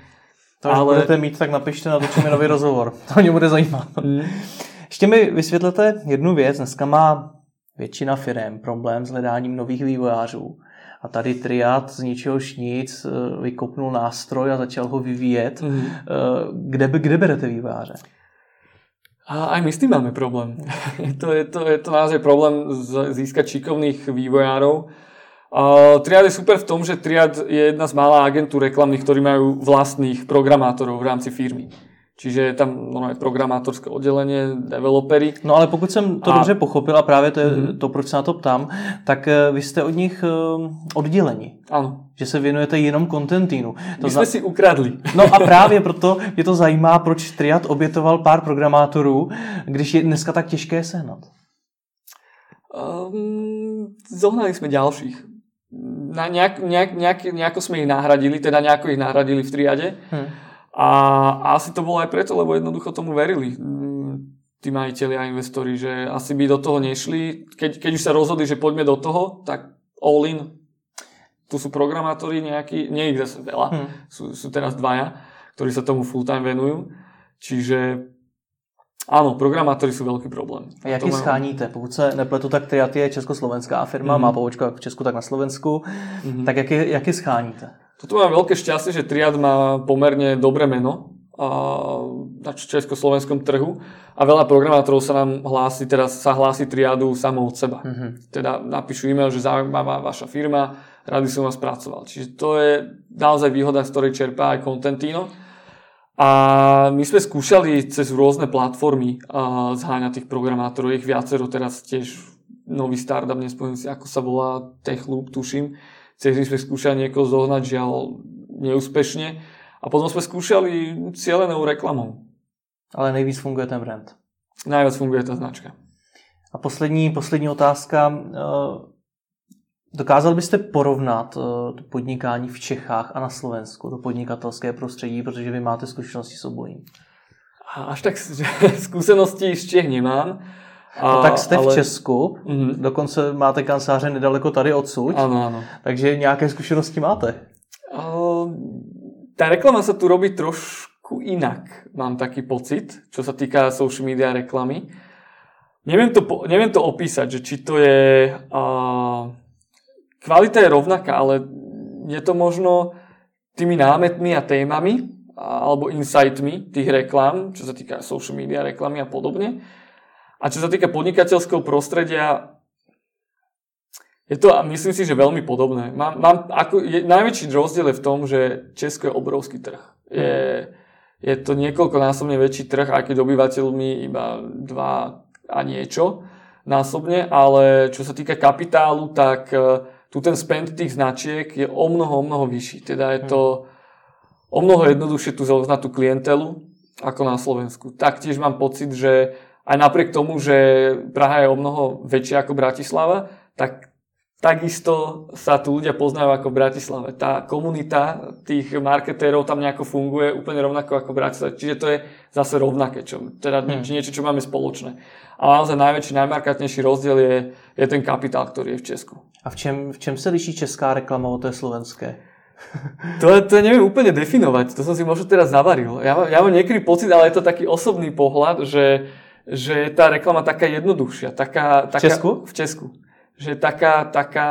To, 0.63 0.73
ale... 0.73 0.95
budete 0.95 1.17
mít, 1.17 1.39
tak 1.39 1.51
napište, 1.51 1.89
natočíme 1.89 2.31
nový 2.31 2.47
rozhovor. 2.47 2.93
To 3.15 3.21
mě 3.21 3.31
bude 3.31 3.49
zajímat. 3.49 3.89
Mm. 4.03 4.21
Ještě 4.89 5.07
mi 5.07 5.31
vysvětlete 5.31 6.03
jednu 6.07 6.35
věc. 6.35 6.57
Dneska 6.57 6.87
má 6.87 7.35
většina 7.79 8.17
firm 8.17 8.59
problém 8.59 9.07
s 9.07 9.11
hledáním 9.11 9.57
nových 9.57 9.85
vývojářů. 9.85 10.57
A 11.03 11.09
tady 11.09 11.35
Triad 11.35 11.91
z 11.91 11.99
ničehož 11.99 12.57
nic 12.57 13.07
eh, 13.07 13.43
vykopnul 13.43 13.93
nástroj 13.93 14.53
a 14.53 14.57
začal 14.57 14.89
ho 14.89 14.99
vyvíjet. 14.99 15.63
Mm. 15.63 15.85
Kde, 16.53 16.89
kde 16.89 17.19
berete 17.19 17.47
vývojáře? 17.47 17.95
A 19.31 19.45
aj 19.55 19.63
my 19.63 19.71
s 19.71 19.79
tým 19.79 19.95
máme 19.95 20.11
problém. 20.11 20.59
to, 21.21 21.33
je, 21.33 21.45
to, 21.45 21.63
je 21.63 21.79
to 21.79 21.91
naozaj 21.95 22.19
problém 22.19 22.67
získať 23.15 23.47
šikovných 23.47 24.11
vývojárov. 24.11 24.91
Uh, 25.51 25.99
Triad 26.07 26.25
je 26.25 26.31
super 26.31 26.59
v 26.59 26.65
tom, 26.65 26.87
že 26.87 26.95
Triad 26.95 27.43
je 27.51 27.75
jedna 27.75 27.87
z 27.91 27.93
mála 27.99 28.23
agentúr 28.23 28.63
reklamných, 28.63 29.03
ktorí 29.03 29.19
majú 29.19 29.59
vlastných 29.59 30.23
programátorov 30.31 31.03
v 31.03 31.07
rámci 31.11 31.35
firmy. 31.35 31.75
Čiže 32.21 32.43
je 32.43 32.55
tam 32.55 32.93
no, 32.93 33.09
programátorské 33.17 33.91
oddelenie, 33.91 34.53
developery. 34.69 35.35
No 35.45 35.57
ale 35.57 35.67
pokud 35.67 35.91
jsem 35.91 36.21
to 36.21 36.31
a... 36.31 36.35
dobře 36.35 36.55
pochopil 36.55 36.97
a 36.97 37.03
právě 37.03 37.31
to 37.31 37.41
je 37.41 37.47
mm-hmm. 37.47 37.79
to, 37.79 37.89
proč 37.89 38.09
se 38.09 38.17
na 38.17 38.23
to 38.23 38.35
ptám, 38.35 38.69
tak 39.05 39.29
eh, 39.29 39.53
vy 39.53 39.63
jste 39.63 39.83
od 39.83 39.97
nich 39.97 40.25
uh, 40.25 40.71
odděleni. 40.95 41.59
Ano. 41.71 42.05
Že 42.17 42.27
se 42.27 42.41
věnujete 42.41 42.79
jenom 42.79 43.07
kontentínu. 43.07 43.73
To 43.73 44.07
My 44.07 44.11
zna... 44.11 44.21
jsme 44.21 44.27
si 44.27 44.43
ukradli. 44.43 44.93
No 45.17 45.25
a 45.35 45.39
právě 45.39 45.81
proto 45.81 46.19
mě 46.37 46.45
to 46.45 46.55
zajímá, 46.55 46.99
proč 46.99 47.31
Triad 47.31 47.67
obětoval 47.67 48.19
pár 48.19 48.41
programátorů, 48.41 49.29
když 49.65 49.95
je 49.95 50.03
dneska 50.03 50.33
tak 50.33 50.47
těžké 50.47 50.85
sehnat. 50.85 51.19
Um, 52.71 53.99
zohnali 54.07 54.55
sme 54.55 54.71
ďalších. 54.71 55.30
Na 55.71 56.27
nejak, 56.27 56.59
nejak, 56.59 56.91
nejak, 56.99 57.21
nejako 57.31 57.63
sme 57.63 57.83
ich 57.83 57.89
nahradili, 57.89 58.43
teda 58.43 58.59
nejako 58.59 58.91
ich 58.91 58.99
nahradili 58.99 59.47
v 59.47 59.53
triade. 59.55 59.87
Hm. 60.11 60.27
A 60.75 60.89
asi 61.55 61.71
to 61.71 61.87
bolo 61.87 62.03
aj 62.03 62.11
preto, 62.11 62.35
lebo 62.35 62.55
jednoducho 62.55 62.95
tomu 62.95 63.15
verili 63.15 63.55
mm, 63.55 64.15
tí 64.63 64.71
majiteľi 64.71 65.15
a 65.19 65.29
investori, 65.31 65.75
že 65.79 66.07
asi 66.07 66.35
by 66.35 66.45
do 66.47 66.59
toho 66.59 66.79
nešli. 66.79 67.47
Keď, 67.55 67.83
keď 67.83 67.91
už 67.95 68.03
sa 68.03 68.15
rozhodli, 68.15 68.47
že 68.47 68.59
poďme 68.59 68.87
do 68.87 68.99
toho, 68.99 69.43
tak 69.47 69.75
all 70.03 70.27
in. 70.27 70.59
Tu 71.51 71.59
sú 71.59 71.75
programátori 71.75 72.43
nejakí, 72.43 72.91
nie 72.91 73.11
ich 73.11 73.19
zase 73.19 73.43
veľa, 73.43 73.69
hmm. 73.75 73.89
sú, 74.07 74.35
sú 74.39 74.55
teraz 74.55 74.79
dvaja, 74.79 75.19
ktorí 75.59 75.71
sa 75.75 75.83
tomu 75.83 76.07
full 76.07 76.23
time 76.23 76.47
venujú. 76.47 76.95
Čiže 77.43 78.11
Áno, 79.11 79.35
programátori 79.35 79.91
sú 79.91 80.07
veľký 80.07 80.31
problém. 80.31 80.71
A 80.87 80.95
jak 80.95 81.03
scháníte? 81.03 81.67
Pokud 81.67 81.91
se 81.91 82.15
nepletu, 82.15 82.47
tak 82.49 82.71
Triat 82.71 82.95
je 82.97 83.11
československá 83.19 83.85
firma, 83.85 84.15
mm-hmm. 84.15 84.23
má 84.23 84.33
pobočku 84.33 84.65
jak 84.65 84.77
v 84.79 84.81
Česku, 84.81 85.05
tak 85.05 85.15
na 85.15 85.23
Slovensku. 85.23 85.83
Mm-hmm. 85.83 86.45
Tak 86.47 86.57
jak 86.57 86.71
je, 86.71 86.89
jak 86.89 87.07
je 87.07 87.13
scháníte? 87.13 87.67
Toto 88.01 88.17
mám 88.17 88.31
veľké 88.31 88.55
šťastie, 88.55 88.95
že 88.95 89.03
Triad 89.03 89.35
má 89.35 89.83
pomerne 89.83 90.39
dobré 90.39 90.71
meno 90.71 91.21
na 92.45 92.53
československom 92.53 93.41
trhu 93.41 93.81
a 94.13 94.23
veľa 94.29 94.45
programátorov 94.45 95.01
sa 95.01 95.25
nám 95.25 95.41
hlási, 95.41 95.89
teraz 95.89 96.21
sa 96.21 96.37
hlási 96.37 96.69
triadu 96.69 97.17
samo 97.17 97.49
od 97.49 97.57
seba. 97.57 97.81
Mm-hmm. 97.81 98.11
Teda 98.29 98.61
napíšu 98.61 99.09
e-mail, 99.09 99.33
že 99.33 99.49
zaujímavá 99.49 100.05
vaša 100.05 100.29
firma, 100.29 100.77
rady 101.09 101.33
som 101.33 101.49
vás 101.49 101.57
pracoval. 101.57 102.05
Čiže 102.05 102.37
to 102.37 102.61
je 102.61 102.73
naozaj 103.17 103.49
výhoda, 103.57 103.81
z 103.81 103.91
ktorej 103.91 104.13
čerpá 104.13 104.53
aj 104.53 104.69
Contentino. 104.69 105.33
A 106.21 106.29
my 106.93 107.01
sme 107.01 107.17
skúšali 107.17 107.89
cez 107.89 108.13
rôzne 108.13 108.45
platformy 108.45 109.25
zháňať 109.73 110.21
tých 110.21 110.27
programátorov, 110.29 110.93
ich 110.93 111.09
viacero 111.09 111.49
teraz 111.49 111.81
tiež 111.81 112.13
nový 112.69 113.01
startup, 113.01 113.41
nespomínam 113.41 113.81
si, 113.81 113.89
ako 113.89 114.05
sa 114.05 114.21
volá, 114.21 114.69
Techloop, 114.85 115.33
tuším 115.33 115.81
Cez 116.21 116.37
sme 116.37 116.61
skúšali 116.61 117.09
niekoho 117.09 117.25
zohnať, 117.25 117.65
žiaľ 117.65 118.21
neúspešne. 118.61 119.41
A 119.81 119.87
potom 119.89 120.13
sme 120.13 120.21
skúšali 120.21 120.93
cieľenou 121.17 121.65
reklamou. 121.65 122.29
Ale 122.93 123.17
nejvíc 123.17 123.41
funguje 123.41 123.65
ten 123.65 123.81
brand. 123.81 124.13
Najviac 124.69 125.01
funguje 125.01 125.25
ta 125.25 125.33
značka. 125.33 125.73
A 126.53 126.61
poslední, 126.61 127.09
poslední 127.17 127.49
otázka. 127.49 128.13
Dokázal 129.95 130.35
byste 130.35 130.59
porovnat 130.59 131.37
eh, 131.37 131.41
to 131.73 131.83
podnikání 131.89 132.49
v 132.49 132.61
Čechách 132.61 133.13
a 133.15 133.21
na 133.21 133.29
Slovensku, 133.29 133.91
to 133.91 133.99
podnikatelské 133.99 134.73
prostředí, 134.73 135.23
protože 135.23 135.51
vy 135.51 135.61
máte 135.61 135.87
zkušenosti 135.87 136.35
s 136.35 136.45
obojím? 136.45 136.85
Až 137.77 138.03
tak 138.03 138.17
zkušenosti 138.79 139.57
z 139.57 139.67
Čech 139.67 139.89
nemám. 139.89 140.39
A, 141.01 141.17
no 141.17 141.23
tak 141.23 141.39
jste 141.39 141.57
ale... 141.57 141.73
v 141.73 141.75
Česku, 141.75 142.39
mm-hmm. 142.45 142.75
dokonce 142.75 143.33
máte 143.33 143.63
kanceláře 143.63 144.11
nedaleko 144.11 144.51
tady 144.51 144.75
odsud, 144.75 145.15
ano, 145.19 145.47
ano. 145.47 145.65
takže 145.83 146.17
nějaké 146.17 146.49
zkušenosti 146.49 147.01
máte? 147.01 147.35
Uh, 147.91 148.55
tá 149.35 149.51
reklama 149.51 149.83
sa 149.83 149.99
tu 149.99 150.07
robí 150.07 150.31
trošku 150.31 151.19
inak, 151.19 151.91
mám 151.95 152.15
taký 152.15 152.47
pocit, 152.47 153.03
čo 153.11 153.27
sa 153.27 153.35
týka 153.35 153.75
social 153.75 154.07
media 154.07 154.31
reklamy. 154.31 154.87
Neviem 155.87 156.15
to, 156.15 156.23
neviem 156.47 156.71
to 156.71 156.79
opísať, 156.79 157.27
že 157.31 157.41
či 157.43 157.55
to 157.67 157.83
je... 157.83 158.31
Uh, 158.47 159.35
kvalita 160.21 160.61
je 160.61 160.69
rovnaká, 160.69 161.17
ale 161.17 161.43
je 162.09 162.21
to 162.21 162.33
možno 162.37 162.95
tými 163.57 163.77
námetmi 163.77 164.37
a 164.37 164.45
témami 164.45 165.21
alebo 165.41 165.89
insightmi 165.89 166.69
tých 166.69 166.89
reklám, 166.93 167.57
čo 167.57 167.65
sa 167.65 167.73
týka 167.73 168.05
social 168.05 168.37
media 168.37 168.61
reklamy 168.61 169.01
a 169.01 169.09
podobne 169.09 169.65
a 170.41 170.49
čo 170.49 170.65
sa 170.65 170.73
týka 170.73 170.89
podnikateľského 170.89 171.61
prostredia, 171.61 172.57
je 174.25 174.41
to, 174.41 174.49
myslím 174.73 174.95
si, 174.97 175.05
že 175.05 175.19
veľmi 175.19 175.45
podobné. 175.45 175.93
Mám, 175.93 176.17
mám, 176.17 176.37
ako, 176.49 176.81
je, 176.81 177.05
najväčší 177.05 177.53
rozdiel 177.53 177.93
je 177.93 177.99
v 177.99 178.05
tom, 178.05 178.19
že 178.25 178.41
Česko 178.73 179.11
je 179.11 179.17
obrovský 179.19 179.61
trh. 179.61 179.83
Je, 180.09 180.71
je 181.21 181.35
to 181.45 181.53
niekoľkonásobne 181.59 182.41
väčší 182.41 182.71
trh, 182.71 182.89
aj 182.89 183.13
keď 183.13 183.21
obyvateľmi 183.21 184.07
iba 184.07 184.41
dva 184.41 185.27
a 185.51 185.61
niečo 185.67 186.25
násobne, 186.63 187.27
ale 187.27 187.91
čo 187.91 188.07
sa 188.07 188.15
týka 188.15 188.39
kapitálu, 188.39 189.11
tak 189.11 189.51
uh, 189.51 189.83
tu 190.11 190.19
ten 190.19 190.35
spend 190.35 190.75
tých 190.75 190.99
značiek 190.99 191.47
je 191.55 191.67
o 191.71 191.87
mnoho, 191.87 192.19
o 192.19 192.27
mnoho 192.27 192.45
vyšší. 192.51 192.83
Teda 192.83 193.15
je 193.15 193.31
to 193.31 193.71
o 194.51 194.61
mnoho 194.61 194.91
jednoduchšie 194.91 195.39
tu 195.39 195.47
zohnať 195.47 195.79
tú 195.87 195.89
klientelu 195.95 196.59
ako 197.01 197.23
na 197.23 197.39
Slovensku. 197.39 197.95
Taktiež 197.95 198.37
mám 198.43 198.59
pocit, 198.59 198.91
že 198.91 199.39
aj 199.65 199.77
napriek 199.79 200.11
tomu, 200.11 200.43
že 200.43 200.91
Praha 201.15 201.47
je 201.47 201.49
o 201.49 201.57
mnoho 201.57 202.03
väčšia 202.05 202.43
ako 202.43 202.59
Bratislava, 202.59 203.31
tak 203.55 203.90
takisto 204.41 205.29
sa 205.37 205.61
tu 205.61 205.77
ľudia 205.77 205.93
poznajú 205.93 206.33
ako 206.33 206.49
v 206.49 206.59
Bratislave. 206.59 207.09
Tá 207.13 207.45
komunita 207.45 208.33
tých 208.49 208.73
marketérov 208.73 209.45
tam 209.45 209.61
nejako 209.61 209.85
funguje 209.85 210.33
úplne 210.33 210.65
rovnako 210.65 210.97
ako 211.05 211.13
v 211.13 211.19
Bratislave. 211.21 211.53
Čiže 211.61 211.75
to 211.77 211.87
je 211.93 211.97
zase 212.33 212.57
rovnaké, 212.57 213.05
čo, 213.05 213.21
teda 213.37 213.61
hmm. 213.61 213.85
niečo, 213.85 214.17
čo 214.17 214.25
máme 214.25 214.41
spoločné. 214.41 214.97
Ale 215.37 215.53
naozaj 215.61 215.77
najväčší, 215.77 216.13
najmarkantnejší 216.17 216.81
rozdiel 216.81 217.17
je, 217.21 217.37
je 217.77 217.87
ten 217.87 218.01
kapitál, 218.01 218.49
ktorý 218.49 218.77
je 218.77 218.81
v 218.81 218.87
Česku. 218.97 219.15
A 219.45 219.53
v 219.53 219.57
čem, 219.57 219.77
v 219.93 219.99
čem 220.01 220.17
sa 220.17 220.33
liší 220.33 220.57
česká 220.57 220.97
reklama 220.97 221.29
od 221.29 221.45
tej 221.45 221.57
slovenské? 221.57 222.09
To, 223.25 223.41
to 223.49 223.57
neviem 223.65 223.81
úplne 223.81 224.13
definovať, 224.13 224.77
to 224.77 224.85
som 224.85 224.93
si 224.93 225.01
možno 225.01 225.25
teraz 225.25 225.49
zavaril. 225.49 226.05
Ja, 226.05 226.13
ja 226.29 226.45
mám 226.45 226.53
niekedy 226.53 226.85
pocit, 226.85 227.09
ale 227.09 227.33
je 227.33 227.41
to 227.41 227.45
taký 227.45 227.65
osobný 227.65 228.13
pohľad, 228.13 228.69
že 228.69 229.09
že 229.51 229.75
je 229.75 229.91
tá 229.91 230.07
reklama 230.13 230.47
taká 230.47 230.71
jednoduchšia. 230.71 231.35
Taká, 231.35 231.91
taká, 231.91 231.99
v 231.99 232.03
Česku? 232.07 232.31
V 232.47 232.53
Česku. 232.55 232.87
Že 233.41 233.57
taká, 233.57 234.05
taká, 234.05 234.49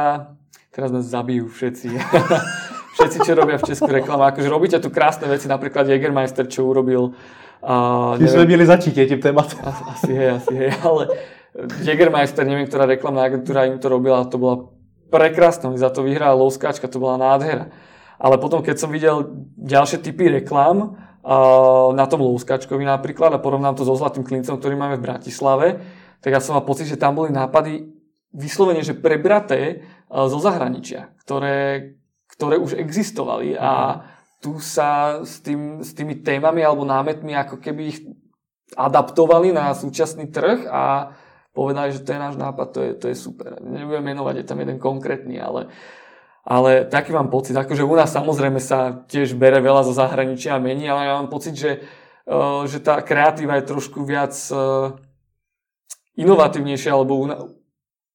teraz 0.73 0.89
nás 0.89 1.05
zabijú 1.05 1.45
všetci. 1.45 1.93
všetci, 2.97 3.17
čo 3.21 3.31
robia 3.37 3.61
v 3.61 3.67
Česku 3.69 3.87
reklamu. 3.87 4.25
Akože 4.25 4.49
robíte 4.49 4.77
tu 4.81 4.89
krásne 4.89 5.29
veci, 5.29 5.45
napríklad 5.45 5.85
Jägermeister, 5.85 6.49
čo 6.49 6.65
urobil. 6.65 7.13
Uh, 7.61 8.17
Ty 8.17 8.27
sme 8.27 8.49
mieli 8.49 8.65
začít 8.65 8.97
tým 8.97 9.21
tématom. 9.21 9.61
Asi 9.63 10.11
hej, 10.11 10.41
asi 10.41 10.53
hej, 10.57 10.71
ale 10.81 11.05
Jägermeister, 11.85 12.43
neviem, 12.43 12.65
ktorá 12.65 12.89
reklamná 12.89 13.29
agentúra 13.29 13.69
im 13.69 13.77
to 13.77 13.87
robila, 13.87 14.25
to 14.25 14.41
bola 14.41 14.73
prekrásna, 15.13 15.69
za 15.77 15.93
to 15.93 16.01
vyhrala 16.01 16.37
Lovskáčka, 16.39 16.89
to 16.89 16.97
bola 16.97 17.19
nádhera. 17.19 17.69
Ale 18.19 18.35
potom, 18.41 18.59
keď 18.59 18.75
som 18.75 18.91
videl 18.91 19.31
ďalšie 19.55 20.03
typy 20.03 20.27
reklám, 20.27 20.97
na 21.93 22.05
tom 22.07 22.23
Louskačkovi 22.23 22.87
napríklad 22.87 23.35
a 23.35 23.43
porovnám 23.43 23.75
to 23.75 23.83
so 23.83 23.93
Zlatým 23.93 24.23
klincom, 24.23 24.55
ktorý 24.55 24.79
máme 24.79 24.95
v 24.97 25.05
Bratislave, 25.05 25.67
tak 26.23 26.31
ja 26.35 26.39
som 26.39 26.55
mal 26.55 26.63
pocit, 26.63 26.87
že 26.87 26.99
tam 26.99 27.15
boli 27.15 27.31
nápady 27.31 27.98
vyslovene, 28.33 28.85
že 28.85 28.97
prebraté 28.97 29.85
zo 30.09 30.39
zahraničia, 30.41 31.13
ktoré, 31.25 31.93
ktoré 32.29 32.55
už 32.61 32.77
existovali 32.77 33.57
a 33.57 33.71
mhm. 33.71 33.99
tu 34.39 34.51
sa 34.61 35.21
s, 35.25 35.41
tým, 35.41 35.81
s 35.81 35.93
tými 35.93 36.21
témami 36.21 36.61
alebo 36.63 36.85
námetmi 36.85 37.35
ako 37.35 37.57
keby 37.59 37.81
ich 37.89 37.99
adaptovali 38.77 39.49
na 39.49 39.73
súčasný 39.73 40.29
trh 40.29 40.69
a 40.69 41.13
povedali, 41.57 41.89
že 41.89 42.05
to 42.05 42.13
je 42.13 42.21
náš 42.21 42.37
nápad, 42.37 42.67
to 42.69 42.79
je, 42.85 42.91
to 42.93 43.05
je 43.09 43.17
super. 43.17 43.57
Nebudem 43.57 44.13
menovať, 44.13 44.35
je 44.37 44.45
tam 44.45 44.61
jeden 44.61 44.77
konkrétny, 44.77 45.41
ale 45.41 45.73
ale 46.49 46.87
taký 46.89 47.13
mám 47.13 47.29
pocit, 47.29 47.53
akože 47.53 47.85
u 47.85 47.93
nás 47.93 48.09
samozrejme 48.09 48.57
sa 48.57 49.05
tiež 49.05 49.37
bere 49.37 49.61
veľa 49.61 49.85
zo 49.85 49.93
zahraničia 49.93 50.57
a 50.57 50.63
mení, 50.63 50.89
ale 50.89 51.05
ja 51.05 51.13
mám 51.21 51.29
pocit, 51.29 51.53
že, 51.53 51.85
uh, 52.25 52.65
že 52.65 52.81
tá 52.81 53.03
kreatíva 53.05 53.61
je 53.61 53.69
trošku 53.69 54.01
viac 54.01 54.33
uh, 54.49 54.97
inovatívnejšia 56.17 56.89
alebo, 56.89 57.29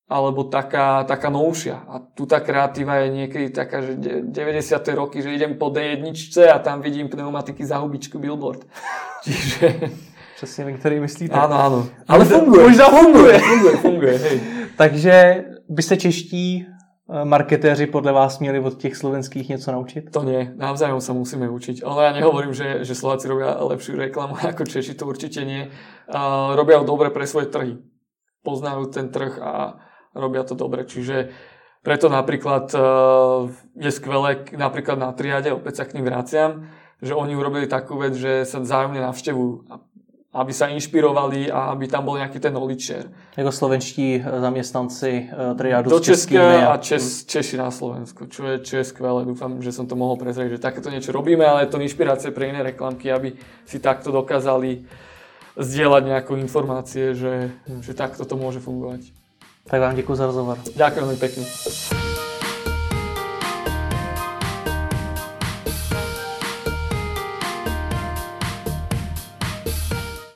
alebo 0.05 0.45
taká, 0.45 1.05
taká 1.05 1.33
novšia. 1.33 1.81
A 1.89 1.99
tu 2.13 2.29
tá 2.29 2.41
kreatíva 2.41 3.01
je 3.05 3.25
niekedy 3.25 3.49
taká, 3.49 3.81
že 3.81 3.97
90. 3.97 4.89
roky, 4.93 5.23
že 5.23 5.33
idem 5.33 5.57
po 5.57 5.73
D1 5.73 6.13
a 6.53 6.59
tam 6.59 6.81
vidím 6.81 7.09
pneumatiky 7.09 7.65
za 7.65 7.79
hubičku 7.79 8.19
billboard. 8.19 8.67
Čiže... 9.25 9.91
Přesně, 10.37 10.65
vy 10.65 10.75
který 10.75 11.01
myslíte. 11.01 11.35
Áno, 11.35 11.55
áno. 11.55 11.81
Ale 12.09 12.25
funguje. 12.25 12.63
Možná 12.69 12.91
funguje. 12.91 13.39
Funguje, 13.39 13.77
funguje, 13.77 14.19
hej. 14.19 14.41
Takže 14.77 15.45
by 15.69 15.83
se 15.83 15.97
čeští 15.97 16.67
eh, 16.67 17.25
marketéři 17.25 17.87
podle 17.87 18.13
vás 18.13 18.39
měli 18.39 18.61
od 18.61 18.75
těch 18.75 18.97
slovenských 18.97 19.49
něco 19.49 19.73
naučit? 19.73 20.11
To 20.11 20.23
nie, 20.23 20.53
navzájom 20.59 21.01
sa 21.01 21.15
musíme 21.15 21.47
učiť. 21.49 21.87
Ale 21.87 22.05
ja 22.05 22.13
nehovorím, 22.19 22.51
že, 22.51 22.85
že 22.85 22.99
Slováci 22.99 23.31
robia 23.31 23.55
lepšiu 23.55 23.95
reklamu 23.95 24.35
ako 24.51 24.67
Češi, 24.67 24.99
to 24.99 25.07
určite 25.07 25.47
nie. 25.47 25.71
Uh, 26.11 26.59
robia 26.59 26.83
dobre 26.83 27.15
pre 27.15 27.31
svoje 27.31 27.47
trhy. 27.47 27.79
Poznajú 28.43 28.91
ten 28.91 29.15
trh 29.15 29.39
a 29.39 29.79
robia 30.15 30.47
to 30.47 30.55
dobre. 30.55 30.87
Čiže 30.89 31.35
preto 31.85 32.09
napríklad 32.09 32.73
uh, 32.73 33.51
je 33.77 33.91
skvelé, 33.93 34.49
napríklad 34.57 34.97
na 34.97 35.13
triade, 35.13 35.53
opäť 35.53 35.83
sa 35.83 35.85
k 35.85 36.01
ním 36.01 36.09
vraciam, 36.09 36.71
že 37.05 37.13
oni 37.13 37.37
urobili 37.37 37.69
takú 37.69 38.01
vec, 38.01 38.17
že 38.17 38.49
sa 38.49 38.63
vzájomne 38.63 39.05
navštevujú 39.05 39.69
aby 40.35 40.51
sa 40.51 40.67
inšpirovali 40.67 41.47
a 41.47 41.71
aby 41.71 41.87
tam 41.87 42.11
bol 42.11 42.19
nejaký 42.19 42.43
ten 42.43 42.51
knowledge 42.51 42.83
share. 42.83 43.07
Jako 43.37 43.53
slovenští 43.53 44.07
eh, 44.19 44.41
zaměstnanci 44.41 45.31
eh, 45.31 45.55
triádu 45.55 45.91
Do 45.91 45.99
s 45.99 46.03
českými. 46.03 46.67
a 46.67 46.77
Čes, 46.77 47.25
Češi 47.25 47.57
na 47.57 47.71
Slovensku, 47.71 48.27
čo 48.27 48.47
je, 48.47 48.59
čo 48.59 48.77
je 48.77 48.85
skvelé. 48.85 49.25
Dúfam, 49.25 49.63
že 49.63 49.73
som 49.73 49.87
to 49.87 49.95
mohol 49.95 50.19
prezrieť, 50.19 50.59
že 50.59 50.59
takéto 50.59 50.91
niečo 50.91 51.15
robíme, 51.15 51.47
ale 51.47 51.65
je 51.65 51.71
to 51.71 51.79
inšpirácie 51.79 52.35
pre 52.35 52.51
iné 52.51 52.67
reklamky, 52.67 53.15
aby 53.15 53.39
si 53.63 53.79
takto 53.79 54.11
dokázali 54.11 54.83
zdieľať 55.55 56.03
nejaké 56.03 56.35
informácie, 56.35 57.15
že, 57.15 57.55
že 57.79 57.95
takto 57.95 58.27
to 58.27 58.35
môže 58.35 58.59
fungovať. 58.59 59.24
Tak 59.67 59.81
vám 59.81 59.97
děkuji 59.97 60.15
za 60.15 60.27
rozhovor. 60.27 60.59
Ďakujem 60.77 61.17
pekne. 61.17 61.45